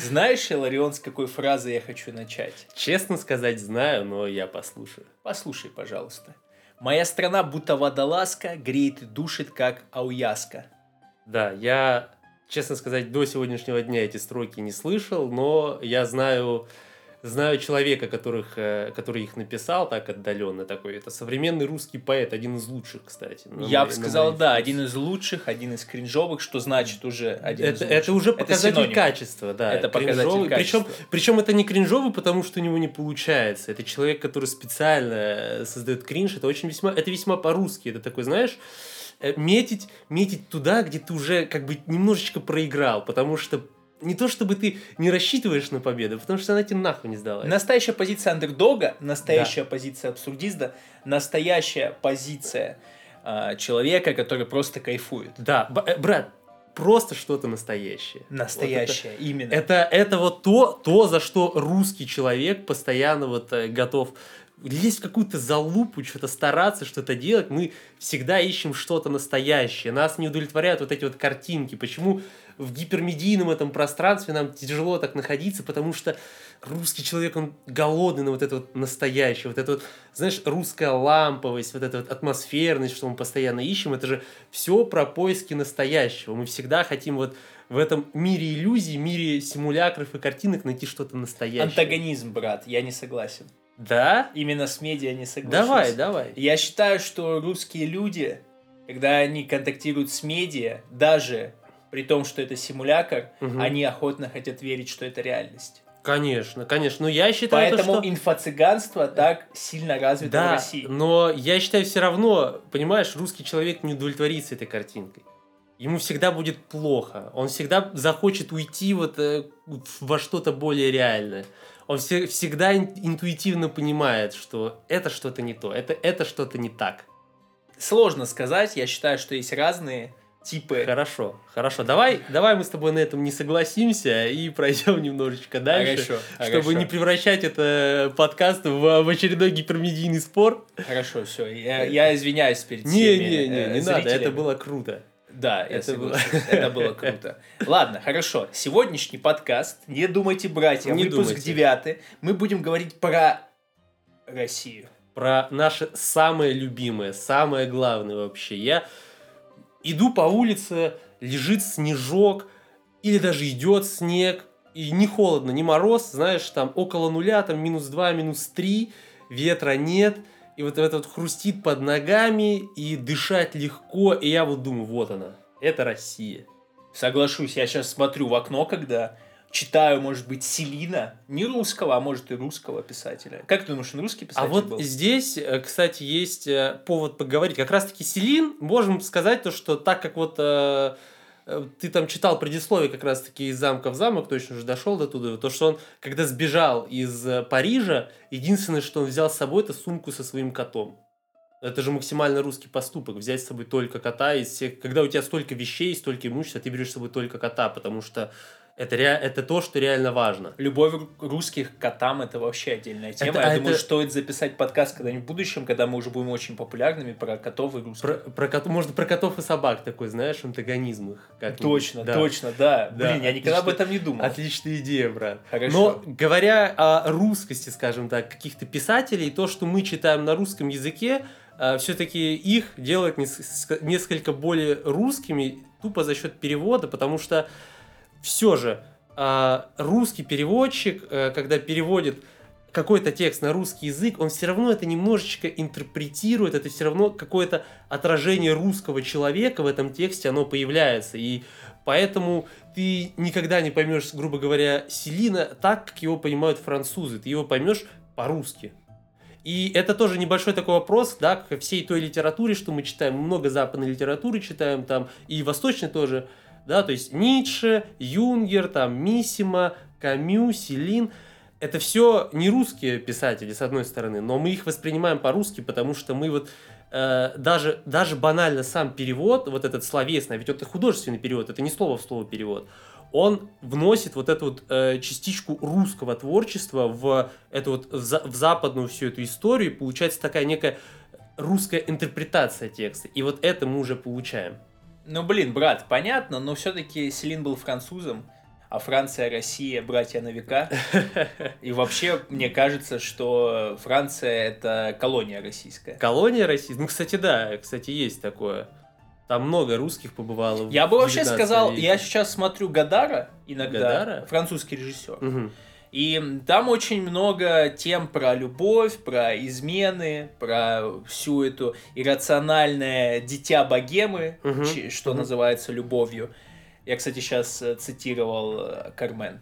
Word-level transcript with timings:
Знаешь, 0.00 0.50
Иларион, 0.50 0.94
с 0.94 0.98
какой 0.98 1.26
фразы 1.26 1.72
я 1.72 1.80
хочу 1.80 2.10
начать? 2.10 2.66
Честно 2.74 3.18
сказать, 3.18 3.60
знаю, 3.60 4.06
но 4.06 4.26
я 4.26 4.46
послушаю. 4.46 5.06
Послушай, 5.22 5.70
пожалуйста. 5.70 6.34
Моя 6.80 7.04
страна 7.04 7.42
будто 7.42 7.76
водолазка, 7.76 8.56
греет 8.56 9.02
и 9.02 9.04
душит, 9.04 9.50
как 9.50 9.82
ауяска. 9.90 10.66
Да, 11.26 11.50
я, 11.52 12.14
честно 12.48 12.76
сказать, 12.76 13.12
до 13.12 13.26
сегодняшнего 13.26 13.82
дня 13.82 14.02
эти 14.02 14.16
строки 14.16 14.60
не 14.60 14.72
слышал, 14.72 15.30
но 15.30 15.78
я 15.82 16.06
знаю 16.06 16.66
знаю 17.22 17.58
человека, 17.58 18.06
которых, 18.06 18.54
э, 18.56 18.92
который 18.94 19.24
их 19.24 19.36
написал 19.36 19.88
так 19.88 20.08
отдаленно 20.08 20.64
такой. 20.64 20.96
Это 20.96 21.10
современный 21.10 21.66
русский 21.66 21.98
поэт, 21.98 22.32
один 22.32 22.56
из 22.56 22.66
лучших, 22.66 23.02
кстати. 23.04 23.48
Я 23.58 23.84
бы 23.84 23.92
сказал, 23.92 24.32
да, 24.32 24.54
один 24.54 24.80
из 24.80 24.94
лучших, 24.94 25.48
один 25.48 25.74
из 25.74 25.84
кринжовых, 25.84 26.40
что 26.40 26.60
значит 26.60 27.04
уже 27.04 27.34
один 27.34 27.66
это, 27.66 27.74
из 27.74 27.80
лучших. 27.80 27.98
Это 27.98 28.12
уже 28.12 28.32
показатель 28.32 28.82
это 28.82 28.94
качества, 28.94 29.54
да. 29.54 29.74
Это 29.74 29.88
показатель 29.88 30.48
качества. 30.48 30.80
Причем, 30.80 30.86
причем 31.10 31.38
это 31.38 31.52
не 31.52 31.64
кринжовый, 31.64 32.12
потому 32.12 32.42
что 32.42 32.60
у 32.60 32.62
него 32.62 32.78
не 32.78 32.88
получается. 32.88 33.70
Это 33.72 33.82
человек, 33.82 34.20
который 34.20 34.46
специально 34.46 35.14
э, 35.14 35.64
создает 35.66 36.04
кринж. 36.04 36.36
Это 36.36 36.46
очень 36.46 36.68
весьма, 36.68 36.92
это 36.92 37.10
весьма 37.10 37.36
по-русски. 37.36 37.90
Это 37.90 38.00
такой, 38.00 38.24
знаешь, 38.24 38.56
э, 39.20 39.34
метить, 39.36 39.88
метить 40.08 40.48
туда, 40.48 40.82
где 40.82 40.98
ты 40.98 41.12
уже 41.12 41.44
как 41.44 41.66
бы 41.66 41.78
немножечко 41.86 42.40
проиграл, 42.40 43.04
потому 43.04 43.36
что 43.36 43.60
не 44.00 44.14
то 44.14 44.28
чтобы 44.28 44.54
ты 44.54 44.78
не 44.98 45.10
рассчитываешь 45.10 45.70
на 45.70 45.80
победу, 45.80 46.18
потому 46.18 46.38
что 46.38 46.52
она 46.52 46.62
тебе 46.62 46.78
нахуй 46.78 47.10
не 47.10 47.16
сдалась. 47.16 47.48
Настоящая 47.48 47.92
позиция 47.92 48.32
андердога, 48.32 48.96
настоящая 49.00 49.64
да. 49.64 49.70
позиция 49.70 50.10
абсурдиста, 50.10 50.74
настоящая 51.04 51.96
позиция 52.02 52.78
э, 53.24 53.56
человека, 53.56 54.14
который 54.14 54.46
просто 54.46 54.80
кайфует. 54.80 55.32
Да, 55.38 55.70
э, 55.86 55.98
брат, 55.98 56.30
просто 56.74 57.14
что-то 57.14 57.48
настоящее. 57.48 58.22
Настоящее, 58.30 59.12
вот 59.12 59.20
это, 59.20 59.28
именно. 59.28 59.52
Это, 59.52 59.88
это 59.90 60.18
вот 60.18 60.42
то, 60.42 60.72
то, 60.72 61.06
за 61.06 61.20
что 61.20 61.52
русский 61.54 62.06
человек 62.06 62.66
постоянно 62.66 63.26
вот 63.26 63.52
э, 63.52 63.68
готов 63.68 64.14
лезть 64.62 64.98
в 64.98 65.02
какую-то 65.02 65.38
залупу, 65.38 66.04
что-то 66.04 66.28
стараться, 66.28 66.84
что-то 66.84 67.14
делать, 67.14 67.50
мы 67.50 67.72
всегда 67.98 68.38
ищем 68.40 68.74
что-то 68.74 69.08
настоящее. 69.08 69.92
Нас 69.92 70.18
не 70.18 70.28
удовлетворяют 70.28 70.80
вот 70.80 70.92
эти 70.92 71.04
вот 71.04 71.16
картинки. 71.16 71.76
Почему 71.76 72.20
в 72.60 72.74
гипермедийном 72.74 73.48
этом 73.48 73.70
пространстве 73.70 74.34
нам 74.34 74.52
тяжело 74.52 74.98
так 74.98 75.14
находиться, 75.14 75.62
потому 75.62 75.94
что 75.94 76.16
русский 76.62 77.02
человек, 77.02 77.34
он 77.36 77.54
голодный 77.66 78.22
на 78.22 78.30
вот 78.32 78.42
это 78.42 78.56
вот 78.56 78.74
настоящее, 78.74 79.48
вот 79.48 79.56
это 79.58 79.72
вот, 79.72 79.82
знаешь, 80.12 80.42
русская 80.44 80.90
ламповость, 80.90 81.72
вот 81.72 81.82
эта 81.82 81.98
вот 81.98 82.10
атмосферность, 82.10 82.94
что 82.94 83.08
мы 83.08 83.16
постоянно 83.16 83.60
ищем, 83.60 83.94
это 83.94 84.06
же 84.06 84.22
все 84.50 84.84
про 84.84 85.06
поиски 85.06 85.54
настоящего. 85.54 86.34
Мы 86.34 86.44
всегда 86.44 86.84
хотим 86.84 87.16
вот 87.16 87.34
в 87.70 87.78
этом 87.78 88.10
мире 88.12 88.52
иллюзий, 88.52 88.98
мире 88.98 89.40
симулякров 89.40 90.14
и 90.14 90.18
картинок 90.18 90.64
найти 90.64 90.84
что-то 90.84 91.16
настоящее. 91.16 91.62
Антагонизм, 91.62 92.32
брат, 92.32 92.66
я 92.66 92.82
не 92.82 92.92
согласен. 92.92 93.46
Да? 93.78 94.30
Именно 94.34 94.66
с 94.66 94.82
медиа 94.82 95.14
не 95.14 95.24
согласен. 95.24 95.50
Давай, 95.50 95.94
давай. 95.94 96.32
Я 96.36 96.58
считаю, 96.58 97.00
что 97.00 97.40
русские 97.40 97.86
люди, 97.86 98.42
когда 98.86 99.16
они 99.16 99.44
контактируют 99.44 100.12
с 100.12 100.22
медиа, 100.22 100.82
даже 100.90 101.54
при 101.90 102.02
том, 102.02 102.24
что 102.24 102.42
это 102.42 102.56
симулятор, 102.56 103.30
угу. 103.40 103.60
они 103.60 103.84
охотно 103.84 104.28
хотят 104.28 104.62
верить, 104.62 104.88
что 104.88 105.04
это 105.04 105.20
реальность. 105.20 105.82
Конечно, 106.02 106.64
конечно. 106.64 107.04
Но 107.04 107.08
я 107.08 107.32
считаю, 107.32 107.70
Поэтому 107.70 107.94
то, 107.94 107.98
что... 108.00 108.08
инфо-цыганство 108.08 109.06
так 109.06 109.46
сильно 109.52 109.98
развито 109.98 110.32
да, 110.32 110.48
в 110.48 110.52
России. 110.52 110.86
но 110.86 111.30
я 111.30 111.60
считаю 111.60 111.84
все 111.84 112.00
равно, 112.00 112.62
понимаешь, 112.70 113.14
русский 113.16 113.44
человек 113.44 113.82
не 113.82 113.92
удовлетворится 113.92 114.54
этой 114.54 114.66
картинкой. 114.66 115.24
Ему 115.78 115.98
всегда 115.98 116.30
будет 116.30 116.58
плохо. 116.58 117.30
Он 117.34 117.48
всегда 117.48 117.90
захочет 117.94 118.52
уйти 118.52 118.92
вот 118.92 119.18
э, 119.18 119.44
во 120.00 120.18
что-то 120.18 120.52
более 120.52 120.90
реальное. 120.90 121.44
Он 121.86 121.98
все, 121.98 122.26
всегда 122.26 122.74
интуитивно 122.74 123.68
понимает, 123.68 124.34
что 124.34 124.82
это 124.88 125.10
что-то 125.10 125.42
не 125.42 125.54
то, 125.54 125.72
это, 125.72 125.94
это 126.02 126.24
что-то 126.24 126.58
не 126.58 126.68
так. 126.68 127.04
Сложно 127.78 128.26
сказать. 128.26 128.76
Я 128.76 128.86
считаю, 128.86 129.18
что 129.18 129.34
есть 129.34 129.52
разные 129.54 130.14
типы. 130.42 130.84
Хорошо, 130.84 131.40
хорошо. 131.54 131.84
Давай, 131.84 132.20
давай 132.28 132.56
мы 132.56 132.64
с 132.64 132.68
тобой 132.68 132.92
на 132.92 132.98
этом 132.98 133.22
не 133.22 133.30
согласимся 133.30 134.26
и 134.26 134.48
пройдем 134.48 135.02
немножечко 135.02 135.60
дальше, 135.60 136.04
хорошо, 136.04 136.22
чтобы 136.38 136.62
хорошо. 136.62 136.72
не 136.72 136.86
превращать 136.86 137.44
это 137.44 138.12
подкаст 138.16 138.64
в, 138.64 139.02
в 139.02 139.08
очередной 139.08 139.50
гипермедийный 139.50 140.20
спор. 140.20 140.66
Хорошо, 140.86 141.24
все. 141.24 141.46
Я, 141.46 141.84
я 141.84 142.14
извиняюсь 142.14 142.62
перед 142.64 142.84
не, 142.84 142.90
всеми 142.90 143.24
Не, 143.24 143.48
не, 143.48 143.48
не, 143.48 143.66
не 143.74 143.80
надо, 143.82 144.08
это 144.08 144.30
было 144.30 144.54
круто. 144.54 145.02
Да, 145.32 145.64
это 145.64 145.94
было, 145.94 146.18
это 146.50 146.70
было 146.70 146.92
круто. 146.92 147.38
Ладно, 147.66 148.00
хорошо. 148.00 148.48
Сегодняшний 148.52 149.18
подкаст 149.18 149.78
«Не 149.86 150.06
думайте, 150.06 150.48
братья», 150.48 150.92
не 150.92 151.04
выпуск 151.04 151.38
девятый. 151.38 151.98
Мы 152.20 152.34
будем 152.34 152.62
говорить 152.62 152.98
про 152.98 153.42
Россию. 154.26 154.88
Про 155.14 155.48
наше 155.50 155.90
самое 155.94 156.52
любимое, 156.52 157.12
самое 157.12 157.66
главное 157.66 158.16
вообще. 158.16 158.56
Я 158.56 158.84
иду 159.82 160.12
по 160.12 160.22
улице, 160.22 160.94
лежит 161.20 161.62
снежок, 161.62 162.46
или 163.02 163.18
даже 163.18 163.48
идет 163.48 163.86
снег, 163.86 164.44
и 164.74 164.90
не 164.90 165.06
холодно, 165.06 165.50
не 165.50 165.62
мороз, 165.62 166.12
знаешь, 166.12 166.48
там 166.50 166.72
около 166.74 167.10
нуля, 167.10 167.42
там 167.42 167.58
минус 167.58 167.86
2, 167.86 168.12
минус 168.12 168.46
3, 168.48 168.92
ветра 169.30 169.76
нет, 169.76 170.18
и 170.56 170.62
вот 170.62 170.78
это 170.78 170.98
вот 170.98 171.06
хрустит 171.06 171.62
под 171.62 171.80
ногами, 171.80 172.62
и 172.76 172.96
дышать 172.96 173.54
легко, 173.54 174.14
и 174.14 174.28
я 174.28 174.44
вот 174.44 174.62
думаю, 174.62 174.84
вот 174.84 175.10
она, 175.10 175.36
это 175.60 175.84
Россия. 175.84 176.46
Соглашусь, 176.92 177.56
я 177.56 177.66
сейчас 177.66 177.90
смотрю 177.90 178.28
в 178.28 178.34
окно, 178.34 178.64
когда 178.66 179.16
читаю, 179.50 180.00
может 180.00 180.28
быть, 180.28 180.44
Селина, 180.44 181.14
не 181.28 181.44
русского, 181.44 181.96
а 181.96 182.00
может 182.00 182.30
и 182.30 182.34
русского 182.34 182.82
писателя. 182.82 183.42
Как 183.46 183.62
ты 183.62 183.68
думаешь, 183.68 183.90
он 183.94 184.00
русский 184.00 184.24
писатель 184.24 184.46
А 184.46 184.48
вот 184.48 184.66
был? 184.66 184.80
здесь, 184.80 185.36
э, 185.36 185.60
кстати, 185.60 186.02
есть 186.04 186.46
э, 186.46 186.80
повод 186.86 187.18
поговорить. 187.18 187.56
Как 187.56 187.70
раз-таки 187.70 188.04
Селин, 188.04 188.54
можем 188.60 189.00
сказать 189.00 189.42
то, 189.42 189.50
что 189.50 189.76
так 189.76 190.00
как 190.02 190.16
вот 190.16 190.36
э, 190.38 190.94
ты 191.80 191.88
там 191.88 192.06
читал 192.06 192.38
предисловие 192.38 192.88
как 192.88 193.02
раз-таки 193.02 193.48
из 193.48 193.58
замка 193.58 193.90
в 193.90 193.96
замок, 193.96 194.28
точно 194.28 194.56
уже 194.56 194.64
дошел 194.64 194.96
до 194.96 195.08
туда, 195.08 195.36
то, 195.36 195.50
что 195.50 195.68
он, 195.68 195.78
когда 195.98 196.26
сбежал 196.26 196.82
из 196.84 197.26
Парижа, 197.50 198.08
единственное, 198.30 198.80
что 198.80 199.00
он 199.00 199.06
взял 199.06 199.28
с 199.28 199.36
собой, 199.36 199.64
это 199.64 199.72
сумку 199.72 200.12
со 200.12 200.22
своим 200.22 200.52
котом. 200.52 201.00
Это 201.60 201.82
же 201.82 201.90
максимально 201.90 202.42
русский 202.42 202.68
поступок, 202.68 203.16
взять 203.16 203.42
с 203.42 203.46
собой 203.46 203.66
только 203.66 203.98
кота 203.98 204.34
из 204.34 204.48
всех. 204.48 204.80
Когда 204.80 205.02
у 205.02 205.08
тебя 205.08 205.20
столько 205.20 205.54
вещей, 205.54 205.94
столько 205.94 206.28
имущества, 206.28 206.60
ты 206.60 206.70
берешь 206.70 206.88
с 206.88 206.94
собой 206.94 207.10
только 207.10 207.38
кота, 207.38 207.68
потому 207.68 208.00
что 208.00 208.32
это, 208.80 208.96
ре... 208.96 209.04
это 209.04 209.42
то, 209.42 209.60
что 209.60 209.78
реально 209.78 210.10
важно. 210.10 210.54
Любовь 210.56 210.94
русских 211.18 211.76
к 211.76 211.78
котам– 211.78 212.22
это 212.22 212.38
вообще 212.38 212.72
отдельная 212.72 213.12
тема. 213.12 213.32
Это, 213.32 213.40
Я 213.40 213.48
это... 213.48 213.56
думаю, 213.58 213.76
стоит 213.76 214.10
записать 214.10 214.56
подкаст 214.56 214.96
когда-нибудь 214.96 215.24
в 215.24 215.26
будущем, 215.26 215.66
когда 215.66 215.86
мы 215.86 215.98
уже 215.98 216.08
будем 216.08 216.30
очень 216.30 216.56
популярными 216.56 217.12
про 217.12 217.36
котов 217.36 217.74
и 217.74 217.80
русских. 217.80 218.22
Про, 218.22 218.30
про 218.30 218.48
кот... 218.48 218.66
Можно 218.66 218.94
про 218.94 219.04
котов 219.04 219.38
и 219.38 219.42
собак 219.42 219.84
такой, 219.84 220.08
знаешь, 220.08 220.42
антагонизм 220.44 221.12
их. 221.12 221.28
Как 221.38 221.58
точно, 221.58 222.04
да. 222.04 222.14
точно, 222.14 222.52
да. 222.56 222.88
да. 222.90 223.12
Блин, 223.12 223.22
я 223.22 223.32
никогда 223.34 223.58
об 223.58 223.68
этом 223.68 223.90
не 223.90 223.98
думал. 223.98 224.24
Отличная 224.24 224.76
идея, 224.76 225.10
брат. 225.10 225.40
Хорошо. 225.50 225.76
Но 225.76 226.02
говоря 226.06 226.72
о 226.74 227.10
русскости, 227.10 227.68
скажем 227.68 228.08
так, 228.08 228.30
каких-то 228.30 228.64
писателей, 228.64 229.30
то, 229.30 229.46
что 229.46 229.66
мы 229.66 229.82
читаем 229.82 230.24
на 230.24 230.34
русском 230.34 230.68
языке, 230.68 231.26
а, 231.58 231.76
все-таки 231.76 232.34
их 232.34 232.72
делает 232.78 233.18
несколько 233.18 234.32
более 234.32 234.78
русскими 234.82 235.66
тупо 235.82 236.02
за 236.02 236.14
счет 236.14 236.40
перевода, 236.40 236.88
потому 236.88 237.18
что 237.18 237.46
все 238.22 238.56
же 238.56 238.84
а, 239.16 239.70
русский 239.76 240.22
переводчик, 240.22 241.04
э, 241.10 241.30
когда 241.34 241.58
переводит 241.58 242.24
какой-то 242.72 243.10
текст 243.12 243.42
на 243.42 243.52
русский 243.52 243.86
язык, 243.86 244.20
он 244.20 244.28
все 244.28 244.46
равно 244.46 244.70
это 244.70 244.86
немножечко 244.86 245.48
интерпретирует, 245.48 246.54
это 246.54 246.68
все 246.68 246.84
равно 246.84 247.10
какое-то 247.10 247.64
отражение 247.88 248.52
русского 248.52 249.02
человека 249.02 249.62
в 249.62 249.66
этом 249.66 249.92
тексте, 249.92 250.28
оно 250.28 250.44
появляется. 250.44 251.18
И 251.18 251.42
поэтому 251.84 252.46
ты 252.74 253.12
никогда 253.16 253.60
не 253.60 253.70
поймешь, 253.70 254.14
грубо 254.14 254.38
говоря, 254.38 254.84
Селина 254.88 255.46
так, 255.46 255.86
как 255.86 256.02
его 256.02 256.16
понимают 256.16 256.58
французы. 256.58 257.18
Ты 257.18 257.28
его 257.28 257.44
поймешь 257.44 257.84
по-русски. 258.14 258.72
И 259.42 259.72
это 259.74 259.94
тоже 259.94 260.18
небольшой 260.18 260.52
такой 260.52 260.74
вопрос, 260.74 261.16
да, 261.18 261.36
к 261.36 261.58
всей 261.58 261.84
той 261.84 262.00
литературе, 262.00 262.54
что 262.54 262.72
мы 262.72 262.82
читаем. 262.82 263.14
Много 263.14 263.48
западной 263.48 263.88
литературы 263.88 264.40
читаем 264.40 264.84
там, 264.84 265.08
и 265.28 265.42
восточной 265.42 265.88
тоже 265.88 266.28
да, 266.66 266.82
то 266.82 266.92
есть 266.92 267.12
Ницше, 267.12 267.84
Юнгер, 267.98 268.68
там, 268.68 268.94
Миссима, 268.94 269.74
Камю, 269.98 270.52
Селин, 270.52 271.10
это 271.60 271.78
все 271.78 272.30
не 272.32 272.48
русские 272.48 272.98
писатели, 272.98 273.52
с 273.52 273.62
одной 273.62 273.84
стороны, 273.84 274.20
но 274.20 274.38
мы 274.38 274.50
их 274.50 274.66
воспринимаем 274.66 275.18
по-русски, 275.18 275.60
потому 275.60 275.94
что 275.94 276.14
мы 276.14 276.30
вот 276.30 276.48
э, 276.90 277.32
даже, 277.36 277.82
даже 277.84 278.16
банально 278.16 278.62
сам 278.62 278.92
перевод, 278.92 279.48
вот 279.48 279.64
этот 279.64 279.84
словесный, 279.84 280.38
ведь 280.38 280.48
это 280.48 280.64
художественный 280.64 281.18
перевод, 281.18 281.50
это 281.50 281.60
не 281.60 281.70
слово 281.70 281.98
в 281.98 282.02
слово 282.02 282.24
перевод, 282.24 282.68
он 283.12 283.50
вносит 283.60 284.14
вот 284.14 284.28
эту 284.28 284.46
вот 284.46 284.64
э, 284.68 285.00
частичку 285.00 285.58
русского 285.60 286.14
творчества 286.14 286.86
в 286.88 287.30
эту 287.50 287.72
вот 287.72 287.92
в, 287.92 287.98
за, 287.98 288.20
в 288.24 288.34
западную 288.34 288.88
всю 288.88 289.06
эту 289.06 289.22
историю, 289.22 289.76
получается 289.76 290.20
такая 290.20 290.44
некая 290.44 290.78
русская 291.36 291.78
интерпретация 291.78 292.68
текста, 292.68 293.08
и 293.08 293.22
вот 293.22 293.44
это 293.44 293.66
мы 293.66 293.80
уже 293.80 293.96
получаем. 293.96 294.56
Ну, 295.10 295.24
блин, 295.24 295.52
брат, 295.52 295.86
понятно, 295.88 296.38
но 296.38 296.54
все-таки 296.54 297.10
Селин 297.10 297.42
был 297.42 297.56
французом. 297.56 298.30
а 298.68 298.78
Франция 298.78 299.28
Россия 299.28 299.82
братья 299.82 300.20
на 300.20 300.28
века. 300.28 300.70
И 301.62 301.72
вообще, 301.72 302.20
мне 302.28 302.48
кажется, 302.48 303.00
что 303.00 303.76
Франция 303.82 304.44
это 304.44 304.96
колония 305.00 305.42
российская. 305.42 305.94
Колония 305.94 306.46
российская? 306.46 306.80
Ну, 306.80 306.86
кстати, 306.86 307.16
да, 307.16 307.56
кстати, 307.56 307.90
есть 307.90 308.22
такое. 308.22 308.68
Там 309.26 309.48
много 309.48 309.76
русских 309.76 310.12
побывало. 310.12 310.70
Я 310.70 310.86
бы 310.86 310.98
вообще 310.98 311.24
сказал, 311.24 311.72
веке. 311.72 311.82
я 311.82 311.98
сейчас 311.98 312.30
смотрю 312.30 312.68
Гадара 312.68 313.30
иногда, 313.48 313.80
Гадара? 313.80 314.26
французский 314.26 314.76
режиссер. 314.76 315.18
Угу. 315.20 315.50
И 315.92 316.40
там 316.46 316.68
очень 316.68 317.02
много 317.02 317.68
тем 317.68 318.06
про 318.06 318.34
любовь, 318.34 318.98
про 318.98 319.36
измены, 319.36 320.30
про 320.38 321.02
всю 321.06 321.42
эту 321.42 321.74
иррациональное 321.94 323.20
дитя 323.20 323.64
богемы, 323.64 324.38
угу. 324.44 324.64
что 324.88 325.10
угу. 325.10 325.18
называется 325.18 325.72
любовью. 325.72 326.32
Я, 326.86 326.96
кстати, 326.96 327.18
сейчас 327.20 327.60
э, 327.60 327.74
цитировал 327.74 328.60
э, 328.60 328.92
Кармен. 328.96 329.40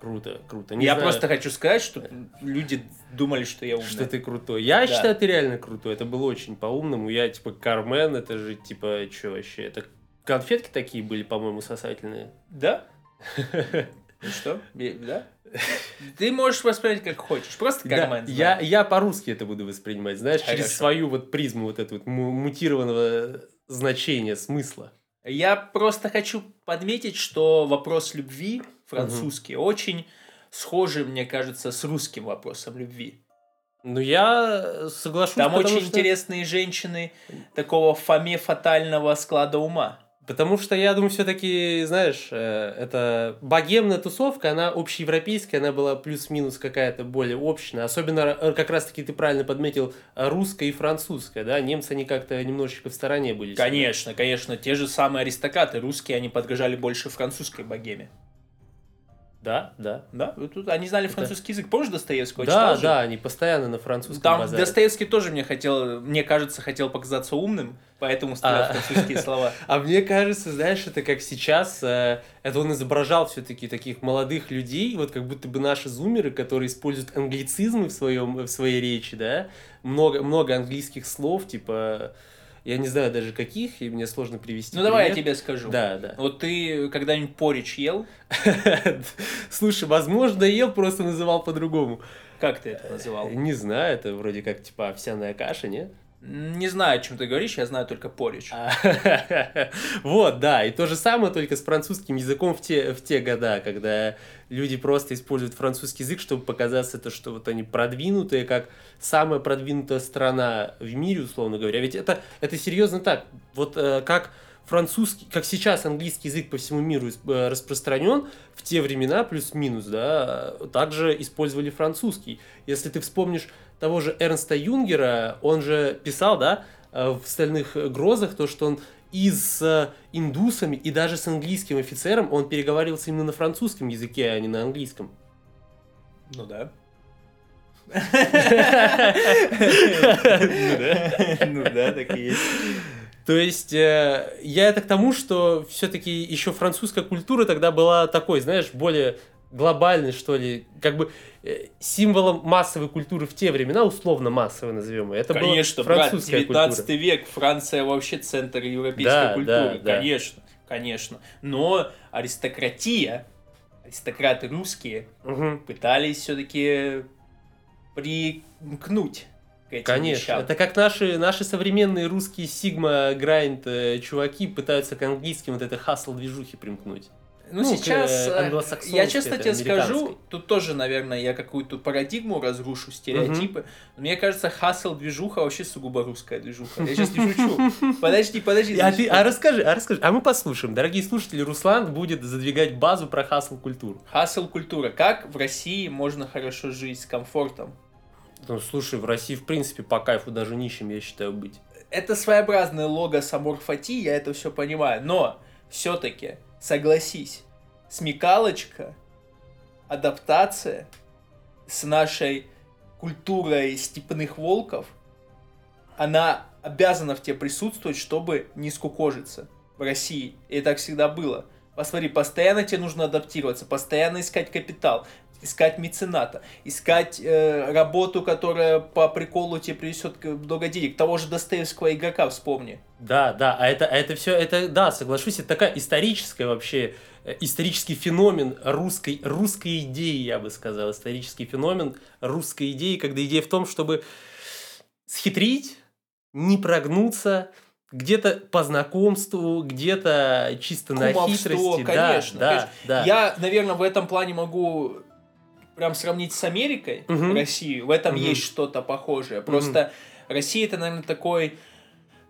Круто, 0.00 0.40
круто. 0.48 0.74
Не 0.74 0.84
я 0.84 0.94
знаю. 0.94 1.08
просто 1.08 1.28
хочу 1.28 1.50
сказать, 1.50 1.80
что 1.80 2.06
люди 2.42 2.82
думали, 3.12 3.44
что 3.44 3.64
я 3.64 3.76
умный. 3.76 3.88
Что 3.88 4.06
ты 4.06 4.18
крутой. 4.18 4.62
Я 4.62 4.80
да. 4.80 4.86
считаю, 4.86 5.14
ты 5.16 5.26
реально 5.26 5.56
крутой. 5.56 5.94
Это 5.94 6.04
было 6.04 6.24
очень 6.24 6.56
по-умному. 6.56 7.08
Я, 7.08 7.28
типа, 7.28 7.52
Кармен, 7.52 8.14
это 8.16 8.36
же, 8.36 8.54
типа, 8.56 9.06
что 9.10 9.30
вообще? 9.30 9.62
Это 9.64 9.84
конфетки 10.24 10.68
такие 10.70 11.02
были, 11.02 11.22
по-моему, 11.22 11.62
сосательные. 11.62 12.32
Да? 12.50 12.84
Что? 14.20 14.60
Да? 14.74 15.26
Ты 16.18 16.32
можешь 16.32 16.64
воспринять 16.64 17.02
как 17.02 17.18
хочешь. 17.18 17.56
Просто 17.56 17.88
Кармен. 17.88 18.26
Да, 18.26 18.32
я, 18.32 18.60
я 18.60 18.84
по-русски 18.84 19.30
это 19.30 19.46
буду 19.46 19.66
воспринимать, 19.66 20.18
знаешь, 20.18 20.42
Хорошо. 20.42 20.56
через 20.58 20.76
свою 20.76 21.08
вот 21.08 21.30
призму 21.30 21.66
вот 21.66 21.78
этого 21.78 21.98
вот 21.98 22.06
мутированного 22.06 23.40
значения, 23.68 24.36
смысла. 24.36 24.92
Я 25.24 25.56
просто 25.56 26.10
хочу 26.10 26.42
подметить, 26.64 27.16
что 27.16 27.66
вопрос 27.66 28.14
любви 28.14 28.62
французский 28.86 29.56
угу. 29.56 29.64
очень 29.64 30.06
схожий, 30.50 31.04
мне 31.04 31.24
кажется, 31.24 31.72
с 31.72 31.82
русским 31.84 32.24
вопросом 32.24 32.76
любви. 32.76 33.24
Ну, 33.82 34.00
я 34.00 34.88
соглашусь. 34.88 35.34
Там 35.34 35.54
очень 35.54 35.80
что... 35.80 35.86
интересные 35.86 36.44
женщины 36.44 37.12
такого 37.54 37.94
фаме 37.94 38.38
фатального 38.38 39.14
склада 39.14 39.58
ума. 39.58 40.03
Потому 40.26 40.56
что 40.56 40.74
я 40.74 40.94
думаю, 40.94 41.10
все-таки, 41.10 41.84
знаешь, 41.86 42.28
э, 42.30 42.74
это 42.78 43.36
богемная 43.42 43.98
тусовка, 43.98 44.52
она 44.52 44.68
общеевропейская, 44.70 45.60
она 45.60 45.70
была 45.70 45.96
плюс-минус 45.96 46.56
какая-то 46.56 47.04
более 47.04 47.36
общная. 47.36 47.84
Особенно, 47.84 48.36
э, 48.40 48.52
как 48.52 48.70
раз-таки 48.70 49.02
ты 49.02 49.12
правильно 49.12 49.44
подметил, 49.44 49.94
русская 50.14 50.66
и 50.66 50.72
французская, 50.72 51.44
да? 51.44 51.60
Немцы, 51.60 51.92
они 51.92 52.06
как-то 52.06 52.42
немножечко 52.42 52.88
в 52.88 52.94
стороне 52.94 53.34
были. 53.34 53.54
Конечно, 53.54 54.14
конечно. 54.14 54.56
Те 54.56 54.74
же 54.74 54.88
самые 54.88 55.22
аристократы 55.22 55.80
русские, 55.80 56.16
они 56.16 56.30
подражали 56.30 56.74
больше 56.74 57.10
французской 57.10 57.64
богеме. 57.64 58.08
Да, 59.44 59.74
да. 59.76 60.04
Да, 60.12 60.34
тут 60.54 60.70
они 60.70 60.88
знали 60.88 61.06
французский 61.06 61.52
язык. 61.52 61.68
Помнишь 61.68 61.90
Достоевского? 61.90 62.46
Да, 62.46 62.78
да, 62.78 63.00
они 63.00 63.18
постоянно 63.18 63.68
на 63.68 63.78
французском 63.78 64.22
Там 64.22 64.40
базаре. 64.40 64.64
Достоевский 64.64 65.04
тоже 65.04 65.30
мне 65.30 65.44
хотел, 65.44 66.00
мне 66.00 66.22
кажется, 66.22 66.62
хотел 66.62 66.88
показаться 66.88 67.36
умным, 67.36 67.76
поэтому 67.98 68.36
стал 68.36 68.54
а, 68.54 68.72
французские 68.72 69.18
слова. 69.18 69.52
А 69.66 69.78
мне 69.80 70.00
кажется, 70.00 70.50
знаешь, 70.50 70.86
это 70.86 71.02
как 71.02 71.20
сейчас, 71.20 71.82
э, 71.82 72.22
это 72.42 72.58
он 72.58 72.72
изображал 72.72 73.26
все-таки 73.26 73.68
таких 73.68 74.00
молодых 74.00 74.50
людей, 74.50 74.96
вот 74.96 75.10
как 75.10 75.26
будто 75.26 75.46
бы 75.46 75.60
наши 75.60 75.90
зумеры, 75.90 76.30
которые 76.30 76.68
используют 76.68 77.14
англицизмы 77.14 77.88
в, 77.88 77.92
своем, 77.92 78.36
в 78.36 78.46
своей 78.46 78.80
речи, 78.80 79.14
да, 79.14 79.48
много, 79.82 80.22
много 80.22 80.56
английских 80.56 81.04
слов, 81.04 81.46
типа 81.46 82.12
я 82.64 82.78
не 82.78 82.88
знаю 82.88 83.12
даже 83.12 83.32
каких, 83.32 83.82
и 83.82 83.90
мне 83.90 84.06
сложно 84.06 84.38
привести. 84.38 84.76
Ну 84.76 84.82
пример. 84.82 84.92
давай 84.92 85.08
я 85.10 85.14
тебе 85.14 85.34
скажу. 85.34 85.70
Да, 85.70 85.98
да. 85.98 86.14
Вот 86.16 86.38
ты 86.38 86.88
когда-нибудь 86.88 87.36
порич 87.36 87.74
ел? 87.78 88.06
Слушай, 89.50 89.84
возможно, 89.84 90.44
ел, 90.44 90.72
просто 90.72 91.02
называл 91.02 91.42
по-другому. 91.42 92.00
Как 92.40 92.60
ты 92.60 92.70
это 92.70 92.90
называл? 92.90 93.28
Не 93.30 93.52
знаю, 93.52 93.94
это 93.94 94.14
вроде 94.14 94.42
как 94.42 94.62
типа 94.62 94.88
овсяная 94.88 95.34
каша, 95.34 95.68
нет? 95.68 95.92
Не 96.26 96.68
знаю, 96.68 97.00
о 97.00 97.02
чем 97.02 97.18
ты 97.18 97.26
говоришь, 97.26 97.58
я 97.58 97.66
знаю 97.66 97.86
только 97.86 98.08
порич. 98.08 98.50
А, 98.50 98.70
вот, 100.02 100.40
да, 100.40 100.64
и 100.64 100.70
то 100.70 100.86
же 100.86 100.96
самое, 100.96 101.30
только 101.30 101.54
с 101.54 101.62
французским 101.62 102.16
языком 102.16 102.54
в 102.54 102.62
те, 102.62 102.94
в 102.94 103.04
те 103.04 103.20
года, 103.20 103.60
когда 103.62 104.16
люди 104.48 104.78
просто 104.78 105.12
используют 105.12 105.52
французский 105.52 106.02
язык, 106.02 106.20
чтобы 106.20 106.42
показаться 106.42 106.98
то, 106.98 107.10
что 107.10 107.32
вот 107.32 107.46
они 107.48 107.62
продвинутые, 107.62 108.46
как 108.46 108.70
самая 108.98 109.38
продвинутая 109.38 110.00
страна 110.00 110.74
в 110.80 110.94
мире, 110.94 111.22
условно 111.22 111.58
говоря. 111.58 111.80
Ведь 111.80 111.94
это, 111.94 112.22
это 112.40 112.56
серьезно 112.56 113.00
так. 113.00 113.26
Вот 113.52 113.76
э, 113.76 114.00
как 114.00 114.30
французский, 114.66 115.26
как 115.30 115.44
сейчас 115.44 115.86
английский 115.86 116.28
язык 116.28 116.50
по 116.50 116.56
всему 116.56 116.80
миру 116.80 117.08
э, 117.08 117.48
распространен, 117.48 118.28
в 118.54 118.62
те 118.62 118.80
времена, 118.80 119.24
плюс-минус, 119.24 119.86
да, 119.86 120.54
также 120.72 121.20
использовали 121.20 121.70
французский. 121.70 122.40
Если 122.66 122.88
ты 122.88 123.00
вспомнишь 123.00 123.48
того 123.78 124.00
же 124.00 124.16
Эрнста 124.18 124.54
Юнгера, 124.54 125.38
он 125.42 125.62
же 125.62 126.00
писал, 126.02 126.38
да, 126.38 126.64
э, 126.92 127.10
в 127.10 127.22
«Стальных 127.26 127.76
грозах», 127.92 128.34
то, 128.34 128.46
что 128.46 128.66
он 128.66 128.78
и 129.12 129.30
с 129.30 129.92
индусами, 130.12 130.76
и 130.76 130.90
даже 130.90 131.16
с 131.16 131.28
английским 131.28 131.78
офицером 131.78 132.32
он 132.32 132.48
переговаривался 132.48 133.10
именно 133.10 133.24
на 133.24 133.32
французском 133.32 133.88
языке, 133.88 134.30
а 134.30 134.40
не 134.40 134.48
на 134.48 134.62
английском. 134.62 135.10
Ну 136.34 136.46
да. 136.46 136.72
Ну 141.46 141.64
да, 141.64 141.92
так 141.92 142.16
и 142.16 142.22
есть. 142.22 142.40
То 143.26 143.32
есть 143.36 143.72
э, 143.72 144.38
я 144.42 144.68
это 144.68 144.82
к 144.82 144.86
тому, 144.86 145.12
что 145.12 145.66
все-таки 145.68 146.10
еще 146.10 146.52
французская 146.52 147.02
культура 147.02 147.46
тогда 147.46 147.72
была 147.72 148.06
такой, 148.06 148.40
знаешь, 148.40 148.70
более 148.72 149.16
глобальный, 149.50 150.12
что 150.12 150.36
ли, 150.36 150.66
как 150.82 150.96
бы 150.96 151.10
э, 151.42 151.68
символом 151.78 152.42
массовой 152.44 152.88
культуры 152.88 153.26
в 153.26 153.34
те 153.34 153.50
времена, 153.50 153.84
условно 153.84 154.28
массовой 154.28 154.74
назовем 154.74 155.12
ее. 155.12 155.20
Это 155.20 155.32
Конечно, 155.32 155.84
была 155.84 155.94
французская 155.94 156.44
брат, 156.44 156.70
19 156.70 156.76
культура. 156.76 156.96
век, 156.96 157.26
Франция 157.28 157.84
вообще 157.84 158.18
центр 158.18 158.62
европейской 158.62 159.04
да, 159.04 159.34
культуры, 159.34 159.78
да, 159.78 159.96
конечно, 159.96 160.42
да. 160.42 160.52
конечно. 160.68 161.18
Но 161.40 161.88
аристократия, 162.10 163.26
аристократы 163.84 164.48
русские 164.48 165.08
угу. 165.24 165.60
пытались 165.66 166.18
все-таки 166.18 167.04
примкнуть 167.94 169.26
этим 169.74 169.84
Конечно. 169.84 170.20
Вещам. 170.20 170.40
Это 170.40 170.54
как 170.54 170.76
наши, 170.76 171.18
наши 171.18 171.44
современные 171.44 172.06
русские 172.06 172.46
сигма 172.46 173.14
грайнд 173.14 173.66
э, 173.66 173.98
чуваки 174.00 174.46
пытаются 174.46 174.96
к 174.96 175.02
английским 175.02 175.54
вот 175.54 175.62
это 175.62 175.76
хасл 175.76 176.14
движухи 176.14 176.56
примкнуть. 176.56 177.10
Ну, 177.50 177.62
ну 177.62 177.76
сейчас, 177.76 178.10
э, 178.26 178.62
я 178.86 179.06
честно 179.06 179.36
тебе 179.36 179.54
скажу, 179.54 180.18
тут 180.30 180.46
тоже, 180.46 180.74
наверное, 180.74 181.20
я 181.20 181.34
какую-то 181.34 181.78
парадигму 181.78 182.40
разрушу, 182.40 182.90
стереотипы. 182.90 183.60
Угу. 183.60 183.68
Но 183.96 184.00
мне 184.00 184.16
кажется, 184.16 184.48
хасл 184.48 184.94
движуха 184.94 185.40
вообще 185.40 185.64
сугубо 185.64 186.02
русская 186.04 186.40
движуха. 186.40 186.82
Я 186.82 186.94
сейчас 186.94 187.14
не 187.14 187.32
шучу. 187.32 187.94
Подожди, 188.00 188.40
подожди. 188.40 188.78
А, 188.78 188.90
ты, 188.90 189.06
а 189.08 189.22
расскажи, 189.22 189.62
а 189.62 189.74
расскажи, 189.74 190.00
а 190.02 190.10
мы 190.10 190.22
послушаем. 190.22 190.74
Дорогие 190.74 191.02
слушатели, 191.02 191.42
Руслан 191.42 191.92
будет 191.92 192.22
задвигать 192.22 192.76
базу 192.76 193.06
про 193.06 193.24
хасл 193.24 193.58
культуру. 193.58 194.02
Хасл 194.10 194.48
культура. 194.48 194.88
Как 194.88 195.32
в 195.32 195.36
России 195.36 195.86
можно 195.88 196.26
хорошо 196.26 196.70
жить 196.70 197.00
с 197.00 197.06
комфортом? 197.06 197.74
Ну, 198.48 198.60
слушай, 198.60 198.98
в 198.98 199.04
России, 199.04 199.34
в 199.34 199.46
принципе, 199.46 199.82
по 199.82 200.00
кайфу 200.00 200.30
даже 200.30 200.56
нищим, 200.56 200.90
я 200.90 201.00
считаю, 201.00 201.32
быть. 201.32 201.60
Это 201.90 202.14
своеобразное 202.16 202.86
логос 202.86 203.20
amor 203.20 203.56
fati, 203.56 204.00
я 204.00 204.16
это 204.16 204.32
все 204.32 204.50
понимаю, 204.50 205.02
но 205.04 205.40
все-таки, 205.70 206.36
согласись, 206.60 207.44
смекалочка, 207.88 208.94
адаптация 209.88 210.88
с 211.66 211.84
нашей 211.84 212.46
культурой 212.98 213.76
степных 213.76 214.38
волков, 214.38 214.86
она 215.96 216.46
обязана 216.62 217.14
в 217.14 217.22
тебе 217.22 217.36
присутствовать, 217.36 217.96
чтобы 217.96 218.48
не 218.54 218.70
скукожиться 218.70 219.48
в 219.76 219.82
России. 219.82 220.34
И 220.48 220.60
так 220.60 220.78
всегда 220.78 221.08
было. 221.08 221.46
Посмотри, 221.76 222.08
постоянно 222.08 222.62
тебе 222.64 222.78
нужно 222.78 223.04
адаптироваться, 223.04 223.66
постоянно 223.66 224.20
искать 224.20 224.50
капитал 224.50 225.06
искать 225.44 225.78
мецената, 225.78 226.42
искать 226.64 227.20
э, 227.20 227.70
работу, 227.72 228.22
которая 228.22 228.80
по 228.80 229.08
приколу 229.08 229.58
тебе 229.58 229.76
принесет 229.76 230.22
много 230.24 230.68
денег. 230.68 230.96
Того 230.96 231.18
же 231.18 231.28
Достоевского 231.28 231.92
игрока 231.92 232.28
вспомни. 232.28 232.80
Да, 232.98 233.32
да, 233.34 233.56
а 233.58 233.68
это, 233.68 233.86
а 233.86 233.94
это 233.94 234.14
все, 234.16 234.32
это, 234.34 234.68
да, 234.68 234.90
соглашусь, 234.90 235.38
это 235.38 235.48
такая 235.48 235.72
историческая 235.74 236.46
вообще, 236.46 236.94
э, 237.24 237.36
исторический 237.40 237.94
феномен 237.94 238.56
русской, 238.64 239.20
русской 239.22 239.80
идеи, 239.80 240.22
я 240.22 240.38
бы 240.38 240.50
сказал, 240.50 240.90
исторический 240.90 241.44
феномен 241.44 241.94
русской 242.20 242.72
идеи, 242.72 242.96
когда 242.96 243.22
идея 243.22 243.42
в 243.42 243.48
том, 243.48 243.66
чтобы 243.66 244.02
схитрить, 245.06 245.78
не 246.32 246.56
прогнуться, 246.56 247.50
где-то 247.94 248.42
по 248.50 248.64
знакомству, 248.64 249.62
где-то 249.62 250.58
чисто 250.60 250.94
Кумовство, 250.94 251.20
на 251.20 251.28
хитрости. 251.28 251.82
Конечно, 251.84 252.40
да, 252.40 252.48
конечно. 252.48 252.70
Да, 252.86 253.04
Я, 253.04 253.34
наверное, 253.38 253.74
в 253.74 253.82
этом 253.82 254.08
плане 254.08 254.34
могу 254.34 254.96
прям 255.76 255.94
сравнить 255.94 256.32
с 256.32 256.44
Америкой, 256.44 257.04
угу. 257.08 257.34
Россию, 257.34 257.86
в 257.86 257.90
этом 257.90 258.14
угу. 258.14 258.22
есть 258.22 258.42
что-то 258.42 258.82
похожее. 258.82 259.42
Просто 259.42 259.92
угу. 260.28 260.34
Россия 260.34 260.66
это, 260.66 260.78
наверное, 260.78 261.02
такой 261.02 261.58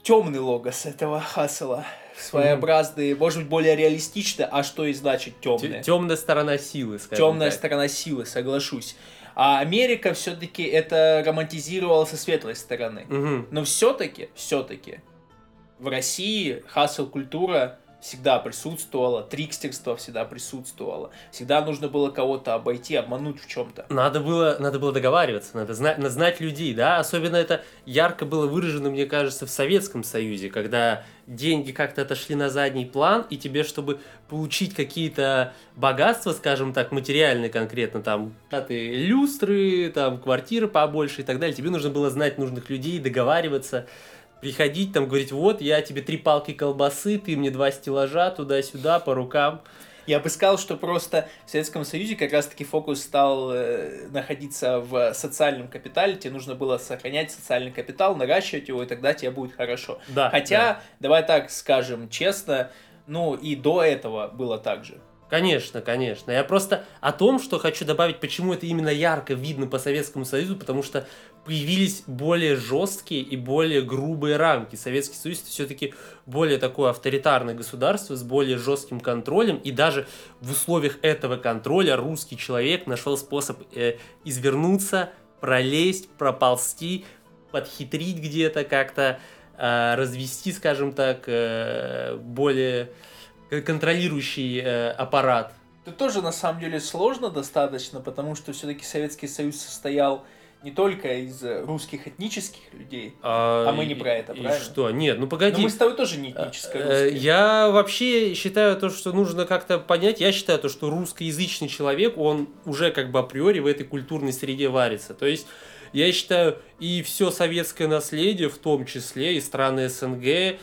темный 0.03 0.39
логос 0.39 0.87
этого 0.87 1.21
хасла. 1.21 1.85
своеобразные, 2.17 3.17
может 3.17 3.41
быть, 3.41 3.49
более 3.49 3.77
реалистично, 3.77 4.47
а 4.47 4.63
что 4.63 4.85
и 4.87 4.93
значит 4.93 5.41
темные. 5.41 5.83
Темная 5.83 6.17
сторона 6.17 6.59
силы, 6.59 6.99
скажем 6.99 7.33
Темная 7.33 7.51
так. 7.51 7.59
сторона 7.59 7.89
силы, 7.89 8.27
соглашусь. 8.27 8.97
А 9.35 9.59
Америка 9.59 10.15
все-таки 10.15 10.63
это 10.63 11.23
романтизировала 11.27 12.05
со 12.05 12.17
светлой 12.17 12.55
стороны. 12.55 13.05
Мгм. 13.09 13.49
Но 13.51 13.65
все-таки, 13.65 14.29
все-таки 14.35 15.01
в 15.79 15.89
России 15.89 16.63
хасл 16.69 17.09
культура 17.09 17.79
всегда 18.05 18.39
присутствовала, 18.39 19.23
трикстерство 19.23 19.97
всегда 19.97 20.27
присутствовало. 20.27 21.11
Всегда 21.31 21.65
нужно 21.65 21.89
было 21.89 22.11
кого-то 22.11 22.53
обойти, 22.53 22.97
обмануть 22.97 23.41
в 23.41 23.49
чем-то. 23.49 23.87
Надо 23.89 24.21
было, 24.21 24.59
надо 24.61 24.79
было 24.79 24.93
договариваться, 24.93 25.57
надо 25.57 25.73
знать, 25.73 25.97
надо 25.97 26.11
знать 26.11 26.39
людей, 26.39 26.75
да, 26.75 26.99
особенно 26.99 27.37
это 27.37 27.63
ярко 27.87 28.27
было 28.27 28.47
выражено, 28.47 28.91
мне 28.91 29.07
кажется, 29.07 29.47
в 29.47 29.51
Советском 29.51 30.05
Союзе, 30.05 30.51
когда 30.51 31.05
деньги 31.27 31.73
как-то 31.73 32.03
отошли 32.03 32.35
на 32.35 32.51
задний 32.51 32.85
план, 32.85 33.25
и 33.31 33.39
тебе, 33.39 33.63
чтобы 33.63 34.01
получить 34.29 34.75
какие-то 34.75 35.55
богатства, 35.75 36.33
скажем 36.33 36.75
так, 36.75 36.93
материальные 36.93 37.49
конкретно, 37.49 38.03
там, 38.03 38.35
да, 38.51 38.61
ты 38.61 38.95
люстры, 39.07 39.91
там, 39.95 40.19
квартиры 40.19 40.69
побольше 40.69 41.23
и 41.23 41.25
так 41.25 41.39
далее, 41.39 41.57
тебе 41.57 41.71
нужно 41.71 41.89
было 41.89 42.11
знать 42.11 42.37
нужных 42.37 42.69
людей, 42.69 42.99
договариваться, 42.99 43.87
приходить, 44.45 44.93
там, 44.93 45.09
говорить, 45.09 45.33
вот, 45.33 45.63
я 45.63 45.81
тебе 45.81 46.03
три 46.03 46.19
палки 46.19 46.53
колбасы, 46.53 47.17
ты 47.17 47.35
мне 47.35 47.51
два 47.51 47.71
стеллажа, 47.71 48.31
туда-сюда, 48.31 49.01
по 49.01 49.15
рукам. 49.15 49.63
Я 50.07 50.21
бы 50.21 50.29
сказал, 50.29 50.59
что 50.59 50.77
просто 50.77 51.31
в 51.47 51.51
Советском 51.51 51.83
Союзе 51.83 52.15
как 52.15 52.31
раз-таки 52.31 52.63
фокус 52.63 53.01
стал 53.01 53.51
э, 53.55 54.07
находиться 54.11 54.81
в 54.81 55.15
социальном 55.15 55.69
капитале. 55.69 56.17
Тебе 56.17 56.35
нужно 56.35 56.55
было 56.55 56.77
сохранять 56.77 57.31
социальный 57.31 57.71
капитал, 57.71 58.17
наращивать 58.17 58.69
его, 58.69 58.83
и 58.83 58.87
тогда 58.87 59.15
тебе 59.15 59.31
будет 59.31 59.57
хорошо. 59.57 59.99
Да, 60.09 60.29
Хотя, 60.29 60.83
давай 61.01 61.27
так 61.27 61.51
скажем 61.51 62.11
честно, 62.11 62.71
ну 63.07 63.37
и 63.37 63.57
до 63.57 63.83
этого 63.83 64.29
было 64.29 64.59
так 64.59 64.85
же. 64.85 65.01
Конечно, 65.31 65.81
конечно. 65.81 66.31
Я 66.31 66.45
просто 66.45 66.85
о 67.01 67.13
том, 67.13 67.41
что 67.41 67.59
хочу 67.59 67.87
добавить, 67.87 68.21
почему 68.21 68.53
это 68.53 68.67
именно 68.67 68.91
ярко 68.91 69.33
видно 69.33 69.67
по 69.67 69.79
Советскому 69.79 70.27
Союзу, 70.27 70.55
потому 70.55 70.83
что 70.83 71.09
появились 71.45 72.05
более 72.07 72.57
жесткие 72.57 73.23
и 73.23 73.37
более 73.37 73.83
грубые 73.83 74.37
рамки. 74.37 74.77
Советский 74.77 75.17
Союз 75.17 75.43
все-таки 75.43 75.95
более 76.27 76.59
такое 76.59 76.91
авторитарное 76.91 77.55
государство 77.55 78.17
с 78.17 78.23
более 78.23 78.59
жестким 78.59 79.01
контролем, 79.01 79.57
и 79.59 79.71
даже 79.71 80.07
в 80.41 80.51
условиях 80.51 80.99
этого 81.03 81.37
контроля 81.37 81.97
русский 81.97 82.37
человек 82.37 82.87
нашел 82.87 83.17
способ 83.17 83.59
э, 83.75 83.99
извернуться, 84.25 85.11
пролезть, 85.41 86.09
проползти, 86.11 87.05
подхитрить 87.51 88.17
где-то 88.17 88.65
как-то, 88.65 89.21
э, 89.59 89.95
развести, 89.97 90.53
скажем 90.53 90.93
так, 90.93 91.25
э, 91.27 92.17
более 92.17 92.91
контролирующий 93.65 94.61
э, 94.61 94.91
аппарат. 94.91 95.53
Это 95.85 95.95
тоже 95.95 96.23
на 96.23 96.33
самом 96.33 96.61
деле 96.61 96.81
сложно 96.81 97.29
достаточно, 97.29 98.01
потому 98.01 98.35
что 98.35 98.53
все-таки 98.53 98.85
Советский 98.85 99.29
Союз 99.29 99.57
состоял 99.57 100.25
не 100.65 100.71
только 100.71 101.13
из 101.19 101.43
э, 101.45 101.63
русских 101.63 102.09
этнических 102.09 102.61
людей. 102.73 103.15
А, 103.21 103.67
А 103.69 103.73
мы 103.73 103.85
не 103.85 103.95
про 103.95 104.15
это, 104.15 104.33
и 104.33 104.41
правильно? 104.41 104.65
что? 104.65 104.91
Нет, 104.91 105.17
ну 105.19 105.25
Но 105.25 105.29
погоди. 105.29 105.63
мы 105.63 105.69
с 105.69 105.75
тобой 105.75 105.95
тоже 105.95 106.17
не 106.17 106.31
этническая 106.31 106.83
Э, 106.83 107.03
русские. 107.05 107.23
Я 107.23 107.69
вообще 107.69 108.35
считаю 108.35 108.77
то, 108.79 108.89
что 108.89 109.13
нужно 109.13 109.45
как-то 109.45 109.79
понять. 109.79 110.21
Я 110.21 110.33
считаю 110.33 110.59
то, 110.59 110.71
что 110.71 110.89
русскоязычный 110.89 111.69
человек, 111.69 112.17
он 112.17 112.49
уже 112.65 112.91
как 112.91 113.11
бы 113.11 113.19
априори 113.19 113.59
в 113.61 113.67
этой 113.67 113.85
культурной 113.85 114.33
среде 114.33 114.71
варится. 114.71 115.13
То 115.13 115.27
есть 115.27 115.47
я 115.93 116.11
считаю, 116.13 116.59
и 116.81 117.03
все 117.03 117.31
советское 117.31 117.87
наследие, 117.87 118.49
в 118.49 118.57
том 118.57 118.87
числе 118.87 119.37
и 119.37 119.41
страны 119.43 119.91
СНГ, 119.91 120.25
э, 120.25 120.57